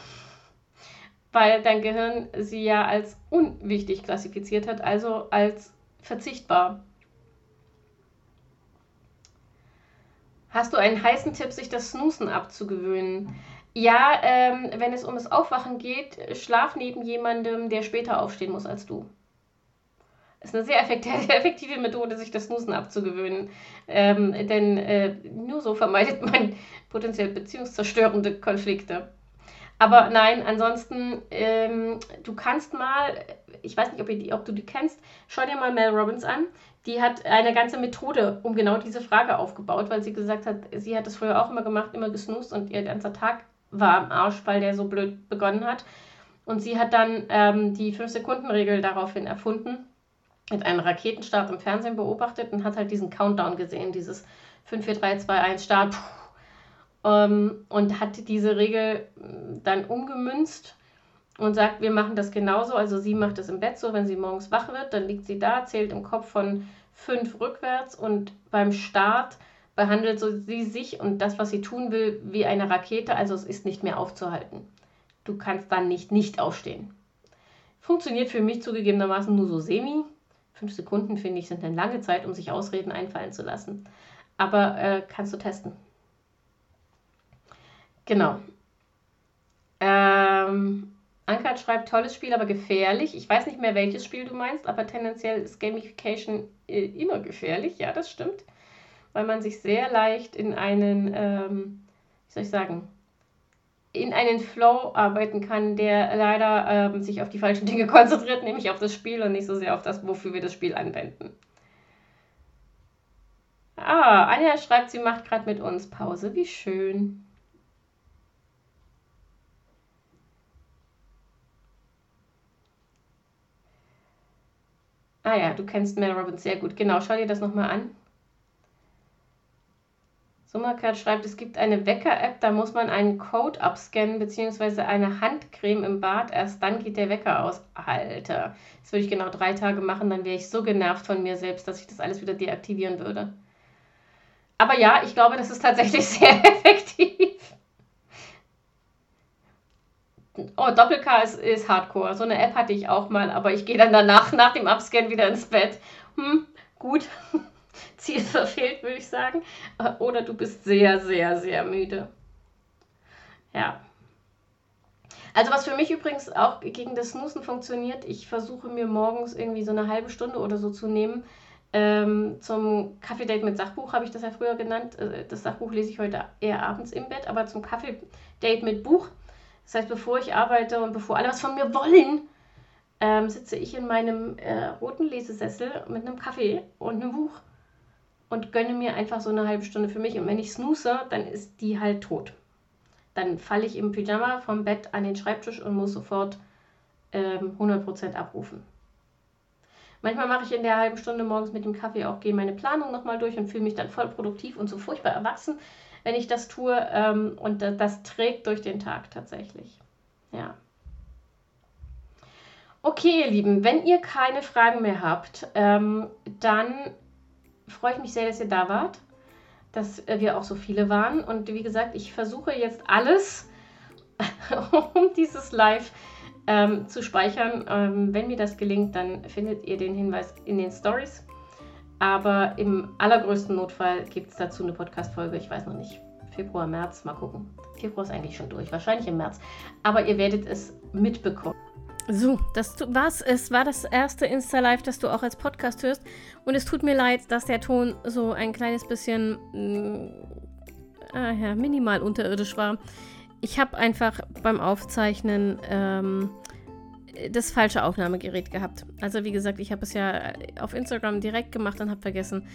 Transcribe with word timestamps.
weil 1.35 1.63
dein 1.63 1.83
Gehirn 1.83 2.29
sie 2.39 2.63
ja 2.65 2.87
als 2.87 3.19
unwichtig 3.29 4.05
klassifiziert 4.05 4.69
hat, 4.69 4.81
also 4.81 5.29
als 5.31 5.73
verzichtbar. 6.01 6.85
Hast 10.49 10.73
du 10.73 10.77
einen 10.77 11.03
heißen 11.03 11.35
Tipp, 11.35 11.53
sich 11.53 11.69
das 11.69 11.91
Snoosen 11.91 12.29
abzugewöhnen? 12.29 13.35
Ja, 13.75 14.21
ähm, 14.23 14.71
wenn 14.77 14.93
es 14.93 15.03
um 15.03 15.17
das 15.17 15.31
Aufwachen 15.31 15.79
geht, 15.79 16.37
schlaf 16.37 16.77
neben 16.77 17.03
jemandem, 17.03 17.69
der 17.69 17.83
später 17.83 18.23
aufstehen 18.23 18.53
muss 18.53 18.65
als 18.65 18.87
du. 18.87 19.05
Ist 20.45 20.55
eine 20.55 20.65
sehr 20.65 20.81
effektive 20.81 21.81
Methode, 21.81 22.17
sich 22.17 22.31
das 22.31 22.45
Snoosen 22.45 22.73
abzugewöhnen. 22.73 23.49
Ähm, 23.89 24.33
denn 24.47 24.79
äh, 24.79 25.15
nur 25.35 25.61
so 25.61 25.75
vermeidet 25.75 26.23
man 26.23 26.55
potenziell 26.91 27.29
beziehungszerstörende 27.29 28.35
Konflikte. 28.35 29.09
Aber 29.79 30.09
nein, 30.11 30.45
ansonsten, 30.47 31.21
ähm, 31.31 31.99
du 32.23 32.35
kannst 32.35 32.75
mal, 32.75 33.13
ich 33.63 33.77
weiß 33.77 33.91
nicht, 33.91 34.01
ob, 34.01 34.07
die, 34.07 34.33
ob, 34.33 34.45
du 34.45 34.53
die 34.53 34.65
kennst, 34.65 35.01
schau 35.27 35.45
dir 35.45 35.57
mal 35.57 35.73
Mel 35.73 35.91
Robbins 35.91 36.25
an. 36.25 36.47
Die 36.87 37.01
hat 37.03 37.25
eine 37.27 37.55
ganze 37.55 37.79
Methode 37.79 38.41
um 38.43 38.55
genau 38.55 38.77
diese 38.77 39.01
Frage 39.01 39.39
aufgebaut, 39.39 39.89
weil 39.89 40.03
sie 40.03 40.13
gesagt 40.13 40.47
hat, 40.47 40.57
sie 40.77 40.97
hat 40.97 41.07
das 41.07 41.17
früher 41.17 41.43
auch 41.43 41.51
immer 41.51 41.63
gemacht, 41.63 41.91
immer 41.95 42.11
gesnoost 42.11 42.53
und 42.53 42.71
ihr 42.71 42.83
ganzer 42.83 43.13
Tag 43.13 43.45
war 43.71 43.97
am 43.97 44.13
Arsch, 44.13 44.43
weil 44.45 44.61
der 44.61 44.75
so 44.75 44.85
blöd 44.85 45.29
begonnen 45.29 45.65
hat. 45.65 45.85
Und 46.45 46.61
sie 46.61 46.79
hat 46.79 46.93
dann 46.93 47.25
ähm, 47.31 47.75
die 47.75 47.95
5-Sekunden-Regel 47.95 48.83
daraufhin 48.83 49.27
erfunden, 49.27 49.87
hat 50.51 50.65
einen 50.65 50.81
Raketenstart 50.81 51.51
im 51.51 51.59
Fernsehen 51.59 51.97
beobachtet 51.97 52.53
und 52.53 52.65
hat 52.65 52.77
halt 52.77 52.91
diesen 52.91 53.11
Countdown 53.11 53.57
gesehen, 53.57 53.93
dieses 53.93 54.25
5, 54.67 54.85
4, 54.85 54.95
3, 54.95 55.19
2, 55.19 55.41
1 55.41 55.65
Start. 55.65 55.97
Ähm, 57.05 57.67
und 57.69 58.01
hat 58.01 58.29
diese 58.29 58.57
Regel 58.57 59.07
mm, 59.17 59.63
dann 59.63 59.85
umgemünzt 59.85 60.77
und 61.39 61.55
sagt, 61.55 61.81
wir 61.81 61.91
machen 61.91 62.17
das 62.17 62.31
genauso. 62.31 62.75
Also 62.75 62.99
sie 62.99 63.15
macht 63.15 63.39
es 63.39 63.49
im 63.49 63.61
Bett 63.61 63.79
so, 63.79 63.93
wenn 63.93 64.07
sie 64.07 64.17
morgens 64.17 64.51
wach 64.51 64.69
wird, 64.69 64.93
dann 64.93 65.07
liegt 65.07 65.27
sie 65.27 65.39
da, 65.39 65.67
zählt 65.67 65.93
im 65.93 66.03
Kopf 66.03 66.29
von 66.29 66.67
fünf 66.93 67.41
rückwärts 67.41 67.95
und 67.95 68.33
beim 68.51 68.73
Start 68.73 69.37
behandelt 69.77 70.21
so 70.21 70.31
sie 70.31 70.63
sich 70.63 71.01
und 71.01 71.19
das, 71.19 71.39
was 71.39 71.51
sie 71.51 71.61
tun 71.61 71.91
will, 71.91 72.21
wie 72.25 72.47
eine 72.47 72.71
Rakete. 72.71 73.17
Also 73.17 73.35
es 73.35 73.45
ist 73.45 73.67
nicht 73.67 73.83
mehr 73.83 73.99
aufzuhalten. 73.99 74.61
Du 75.25 75.37
kannst 75.37 75.73
dann 75.73 75.89
nicht 75.89 76.13
nicht 76.13 76.39
aufstehen. 76.39 76.95
Funktioniert 77.81 78.31
für 78.31 78.41
mich 78.41 78.63
zugegebenermaßen 78.63 79.35
nur 79.35 79.47
so 79.47 79.59
semi. 79.59 80.05
Fünf 80.55 80.73
Sekunden, 80.73 81.17
finde 81.17 81.41
ich, 81.41 81.49
sind 81.49 81.65
eine 81.65 81.75
lange 81.75 82.01
Zeit, 82.01 82.25
um 82.25 82.33
sich 82.33 82.51
Ausreden 82.51 82.93
einfallen 82.93 83.33
zu 83.33 83.43
lassen. 83.43 83.89
Aber 84.37 84.79
äh, 84.81 85.03
kannst 85.07 85.33
du 85.33 85.37
testen. 85.37 85.73
Genau. 88.07 88.39
Ähm, 89.81 90.95
Ankert 91.27 91.59
schreibt, 91.59 91.89
tolles 91.89 92.15
Spiel, 92.15 92.35
aber 92.35 92.47
gefährlich. 92.47 93.17
Ich 93.17 93.29
weiß 93.29 93.47
nicht 93.47 93.61
mehr, 93.61 93.75
welches 93.75 94.05
Spiel 94.05 94.27
du 94.27 94.35
meinst, 94.35 94.67
aber 94.67 94.87
tendenziell 94.87 95.41
ist 95.41 95.59
Gamification 95.59 96.49
äh, 96.69 96.85
immer 96.85 97.19
gefährlich. 97.21 97.79
Ja, 97.79 97.93
das 97.93 98.11
stimmt. 98.11 98.45
Weil 99.13 99.25
man 99.25 99.43
sich 99.43 99.61
sehr 99.61 99.91
leicht 99.91 100.37
in 100.37 100.55
einen, 100.55 101.13
ähm, 101.15 101.87
wie 102.29 102.33
soll 102.33 102.43
ich 102.43 102.51
sagen, 102.51 102.89
in 103.95 104.13
einen 104.13 104.41
Flow 104.41 104.93
arbeiten 104.95 105.41
kann, 105.41 105.77
der 105.77 106.15
leider 106.17 106.67
ähm, 106.95 107.03
sich 107.03 107.23
auf 107.23 107.31
die 107.31 107.39
falschen 107.39 107.67
Dinge 107.67 107.87
konzentriert, 107.89 108.43
nämlich 108.43 108.71
auf 108.71 108.79
das 108.79 108.93
Spiel 108.95 109.23
und 109.23 109.33
nicht 109.33 109.47
so 109.47 109.55
sehr 109.55 109.75
auf 109.75 109.83
das, 109.83 110.07
wofür 110.07 110.35
wir 110.35 110.43
das 110.43 110.53
Spiel 110.53 110.75
anwenden. 110.75 111.31
Ah, 113.77 114.25
Anja 114.27 114.57
schreibt, 114.59 114.91
sie 114.91 114.99
macht 114.99 115.27
gerade 115.27 115.47
mit 115.47 115.61
uns 115.61 115.89
Pause. 115.89 116.35
Wie 116.35 116.45
schön. 116.45 117.25
Ah 125.25 125.35
ja, 125.37 125.55
du 125.55 125.67
kennst 125.67 125.99
Mel 125.99 126.13
Robbins 126.13 126.43
sehr 126.45 126.57
gut. 126.57 126.77
Genau, 126.77 127.01
schau 127.01 127.17
dir 127.17 127.27
das 127.27 127.41
nochmal 127.41 127.69
an. 127.71 127.91
Summercat 130.55 130.97
schreibt, 130.97 131.27
es 131.27 131.37
gibt 131.37 131.59
eine 131.59 131.85
Wecker-App, 131.85 132.41
da 132.41 132.53
muss 132.53 132.75
man 132.75 132.89
einen 132.89 133.19
Code 133.19 133.61
abscannen, 133.61 134.21
beziehungsweise 134.21 134.87
eine 134.87 135.21
Handcreme 135.21 135.83
im 135.83 136.01
Bad. 136.01 136.31
Erst 136.31 136.63
dann 136.63 136.79
geht 136.79 136.97
der 136.97 137.09
Wecker 137.09 137.43
aus. 137.43 137.61
Alter, 137.75 138.55
das 138.81 138.93
würde 138.93 139.05
ich 139.05 139.11
genau 139.11 139.31
drei 139.31 139.55
Tage 139.55 139.81
machen, 139.81 140.11
dann 140.11 140.25
wäre 140.25 140.37
ich 140.37 140.49
so 140.49 140.63
genervt 140.63 141.07
von 141.07 141.25
mir 141.25 141.37
selbst, 141.37 141.67
dass 141.67 141.81
ich 141.81 141.89
das 141.89 141.99
alles 141.99 142.21
wieder 142.21 142.35
deaktivieren 142.35 143.01
würde. 143.01 143.33
Aber 144.57 144.79
ja, 144.79 145.03
ich 145.05 145.15
glaube, 145.15 145.37
das 145.37 145.51
ist 145.51 145.61
tatsächlich 145.61 146.07
sehr 146.09 146.31
effektiv. 146.31 147.35
Oh, 150.57 150.71
Doppel-K 150.71 151.23
ist, 151.23 151.41
ist 151.41 151.69
Hardcore. 151.69 152.15
So 152.15 152.23
eine 152.23 152.41
App 152.41 152.55
hatte 152.55 152.73
ich 152.73 152.89
auch 152.89 153.09
mal, 153.09 153.33
aber 153.33 153.53
ich 153.53 153.67
gehe 153.67 153.77
dann 153.77 153.93
danach, 153.93 154.31
nach 154.31 154.53
dem 154.53 154.69
Abscannen, 154.69 155.11
wieder 155.11 155.27
ins 155.27 155.47
Bett. 155.47 155.81
Hm, 156.15 156.47
gut. 156.79 157.09
Ziel 158.05 158.21
verfehlt, 158.21 158.83
würde 158.83 158.97
ich 158.97 159.09
sagen. 159.09 159.43
Oder 159.99 160.23
du 160.23 160.35
bist 160.35 160.65
sehr, 160.65 161.01
sehr, 161.01 161.39
sehr 161.39 161.65
müde. 161.65 162.09
Ja. 163.53 163.81
Also 165.33 165.51
was 165.51 165.67
für 165.67 165.75
mich 165.75 165.91
übrigens 165.91 166.31
auch 166.31 166.61
gegen 166.61 166.95
das 166.95 167.11
Snoosen 167.11 167.43
funktioniert, 167.43 168.05
ich 168.05 168.29
versuche 168.29 168.69
mir 168.69 168.87
morgens 168.87 169.35
irgendwie 169.35 169.65
so 169.65 169.73
eine 169.73 169.89
halbe 169.89 170.11
Stunde 170.11 170.39
oder 170.39 170.59
so 170.59 170.71
zu 170.71 170.87
nehmen. 170.87 171.25
Ähm, 171.73 172.37
zum 172.41 173.01
Kaffee-Date 173.01 173.43
mit 173.43 173.57
Sachbuch 173.57 173.93
habe 173.93 174.05
ich 174.05 174.13
das 174.13 174.23
ja 174.23 174.31
früher 174.31 174.55
genannt. 174.55 174.97
Äh, 174.97 175.25
das 175.27 175.43
Sachbuch 175.43 175.73
lese 175.73 175.91
ich 175.91 175.99
heute 175.99 176.25
eher 176.39 176.63
abends 176.63 176.93
im 176.93 177.09
Bett, 177.09 177.27
aber 177.27 177.47
zum 177.47 177.63
Kaffee-Date 177.63 178.63
mit 178.63 178.85
Buch. 178.85 179.09
Das 179.65 179.75
heißt, 179.75 179.89
bevor 179.89 180.19
ich 180.19 180.35
arbeite 180.35 180.81
und 180.81 180.93
bevor 180.93 181.17
alle 181.17 181.29
was 181.29 181.41
von 181.41 181.57
mir 181.57 181.75
wollen, 181.75 182.29
ähm, 183.01 183.29
sitze 183.29 183.57
ich 183.57 183.77
in 183.77 183.89
meinem 183.89 184.39
äh, 184.39 184.67
roten 184.81 185.09
Lesesessel 185.09 185.85
mit 185.89 186.07
einem 186.07 186.17
Kaffee 186.17 186.63
und 186.79 187.03
einem 187.03 187.11
Buch 187.11 187.33
und 188.35 188.53
gönne 188.53 188.75
mir 188.75 188.95
einfach 188.95 189.21
so 189.21 189.31
eine 189.31 189.49
halbe 189.49 189.65
Stunde 189.65 189.89
für 189.89 189.99
mich. 190.01 190.19
Und 190.19 190.27
wenn 190.27 190.39
ich 190.39 190.53
snooze, 190.53 191.01
dann 191.09 191.27
ist 191.27 191.61
die 191.61 191.81
halt 191.81 192.03
tot. 192.03 192.33
Dann 193.15 193.39
falle 193.39 193.65
ich 193.65 193.77
im 193.77 193.93
Pyjama 193.93 194.41
vom 194.41 194.65
Bett 194.65 194.93
an 194.93 195.05
den 195.05 195.17
Schreibtisch 195.17 195.63
und 195.63 195.75
muss 195.75 195.93
sofort 195.93 196.37
ähm, 197.13 197.57
100% 197.59 198.15
abrufen. 198.15 198.63
Manchmal 200.03 200.29
mache 200.29 200.45
ich 200.45 200.53
in 200.53 200.63
der 200.63 200.77
halben 200.77 200.99
Stunde 200.99 201.25
morgens 201.25 201.53
mit 201.53 201.65
dem 201.65 201.73
Kaffee 201.73 202.05
auch, 202.05 202.21
gehe 202.21 202.35
meine 202.35 202.53
Planung 202.53 202.93
nochmal 202.93 203.19
durch 203.19 203.39
und 203.39 203.47
fühle 203.47 203.65
mich 203.65 203.75
dann 203.75 203.89
voll 203.89 204.09
produktiv 204.09 204.59
und 204.59 204.69
so 204.69 204.77
furchtbar 204.77 205.13
erwachsen, 205.13 205.59
wenn 206.03 206.15
ich 206.15 206.27
das 206.27 206.49
tue. 206.49 206.77
Ähm, 206.93 207.39
und 207.41 207.63
das, 207.63 208.03
trägt 208.03 208.47
durch 208.47 208.61
den 208.61 208.81
Tag 208.81 209.11
tatsächlich. 209.11 209.79
Ja. 210.33 210.55
Okay, 212.83 213.21
ihr 213.21 213.31
Lieben, 213.31 213.65
wenn 213.65 213.87
ihr 213.87 213.99
keine 213.99 214.43
Fragen 214.43 214.83
mehr 214.83 215.01
habt, 215.01 215.47
ähm, 215.55 216.09
dann 216.41 216.91
freue 217.69 217.95
ich 217.95 217.99
mich 217.99 218.13
sehr, 218.13 218.27
dass 218.27 218.41
ihr 218.41 218.49
da 218.49 218.69
wart, 218.69 218.99
dass 219.73 220.01
äh, 220.09 220.21
wir 220.21 220.39
auch 220.39 220.45
so 220.45 220.55
viele 220.55 220.89
waren. 220.89 221.23
Und 221.23 221.49
wie 221.49 221.63
gesagt, 221.63 221.95
ich 221.95 222.13
versuche 222.13 222.53
jetzt 222.53 222.83
alles, 222.87 223.49
um 224.73 225.11
dieses 225.17 225.53
Live 225.53 225.93
ähm, 226.47 226.89
zu 226.89 227.03
speichern. 227.03 227.65
Ähm, 227.69 228.15
wenn 228.15 228.29
mir 228.29 228.37
das 228.37 228.57
gelingt, 228.57 228.95
dann 228.95 229.25
findet 229.25 229.67
ihr 229.67 229.77
den 229.77 229.95
Hinweis 229.95 230.35
in 230.45 230.59
den 230.59 230.71
Stories. 230.71 231.25
Aber 231.99 232.59
im 232.59 232.95
allergrößten 232.99 233.57
Notfall 233.57 234.05
gibt 234.05 234.31
es 234.31 234.37
dazu 234.37 234.63
eine 234.63 234.73
Podcast-Folge. 234.73 235.37
Ich 235.37 235.49
weiß 235.49 235.67
noch 235.67 235.75
nicht. 235.75 236.01
Februar, 236.35 236.67
März, 236.67 237.05
mal 237.05 237.15
gucken. 237.15 237.49
Februar 237.79 238.05
ist 238.05 238.11
eigentlich 238.11 238.37
schon 238.37 238.49
durch, 238.49 238.73
wahrscheinlich 238.73 239.07
im 239.07 239.17
März. 239.17 239.41
Aber 239.85 240.05
ihr 240.05 240.19
werdet 240.19 240.47
es 240.47 240.77
mitbekommen. 240.93 241.55
So, 242.09 242.39
das 242.53 242.77
war's. 242.89 243.23
Es 243.23 243.51
war 243.51 243.65
das 243.65 243.85
erste 243.85 244.27
Insta-Live, 244.27 244.83
das 244.83 244.99
du 244.99 245.09
auch 245.09 245.23
als 245.23 245.37
Podcast 245.37 245.83
hörst. 245.83 246.03
Und 246.45 246.55
es 246.55 246.65
tut 246.65 246.83
mir 246.83 246.95
leid, 246.95 247.23
dass 247.29 247.47
der 247.47 247.61
Ton 247.61 247.95
so 248.05 248.33
ein 248.33 248.53
kleines 248.53 248.87
bisschen 248.87 249.39
ah 251.13 251.33
ja, 251.33 251.55
minimal 251.55 252.03
unterirdisch 252.03 252.57
war. 252.57 252.79
Ich 253.41 253.59
habe 253.59 253.77
einfach 253.77 254.21
beim 254.43 254.61
Aufzeichnen 254.61 255.59
ähm, 255.69 256.31
das 257.31 257.51
falsche 257.51 257.85
Aufnahmegerät 257.85 258.51
gehabt. 258.51 258.85
Also 259.01 259.25
wie 259.25 259.33
gesagt, 259.33 259.59
ich 259.61 259.71
habe 259.71 259.83
es 259.83 259.93
ja 259.93 260.33
auf 260.61 260.75
Instagram 260.75 261.21
direkt 261.21 261.53
gemacht 261.53 261.81
und 261.81 261.91
habe 261.91 262.01
vergessen, 262.01 262.47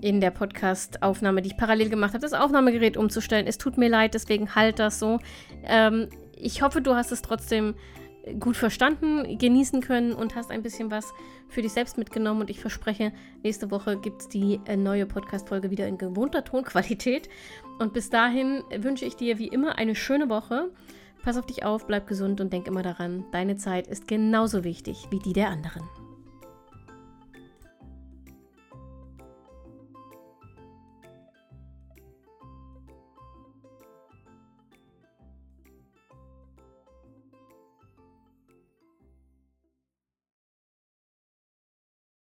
in 0.00 0.20
der 0.20 0.30
Podcast-Aufnahme, 0.30 1.42
die 1.42 1.50
ich 1.50 1.56
parallel 1.56 1.88
gemacht 1.88 2.14
habe, 2.14 2.22
das 2.22 2.32
Aufnahmegerät 2.32 2.96
umzustellen. 2.96 3.46
Es 3.46 3.58
tut 3.58 3.78
mir 3.78 3.88
leid, 3.88 4.14
deswegen 4.14 4.54
halt 4.54 4.78
das 4.78 4.98
so. 4.98 5.18
Ähm, 5.64 6.08
ich 6.36 6.62
hoffe, 6.62 6.82
du 6.82 6.94
hast 6.94 7.12
es 7.12 7.22
trotzdem 7.22 7.74
gut 8.38 8.56
verstanden, 8.56 9.38
genießen 9.38 9.80
können 9.80 10.12
und 10.12 10.34
hast 10.34 10.50
ein 10.50 10.62
bisschen 10.62 10.90
was 10.90 11.12
für 11.48 11.62
dich 11.62 11.72
selbst 11.72 11.98
mitgenommen. 11.98 12.40
Und 12.42 12.50
ich 12.50 12.60
verspreche, 12.60 13.12
nächste 13.42 13.70
Woche 13.70 13.98
gibt 13.98 14.22
es 14.22 14.28
die 14.28 14.60
äh, 14.66 14.76
neue 14.76 15.06
Podcast-Folge 15.06 15.70
wieder 15.70 15.86
in 15.86 15.98
gewohnter 15.98 16.44
Tonqualität. 16.44 17.28
Und 17.78 17.92
bis 17.92 18.10
dahin 18.10 18.62
wünsche 18.76 19.04
ich 19.04 19.16
dir 19.16 19.38
wie 19.38 19.48
immer 19.48 19.78
eine 19.78 19.94
schöne 19.94 20.28
Woche. 20.28 20.70
Pass 21.22 21.36
auf 21.36 21.46
dich 21.46 21.64
auf, 21.64 21.86
bleib 21.86 22.06
gesund 22.08 22.40
und 22.40 22.52
denk 22.52 22.66
immer 22.66 22.82
daran, 22.82 23.24
deine 23.30 23.56
Zeit 23.56 23.86
ist 23.86 24.08
genauso 24.08 24.64
wichtig 24.64 25.06
wie 25.10 25.20
die 25.20 25.32
der 25.32 25.50
anderen. 25.50 26.01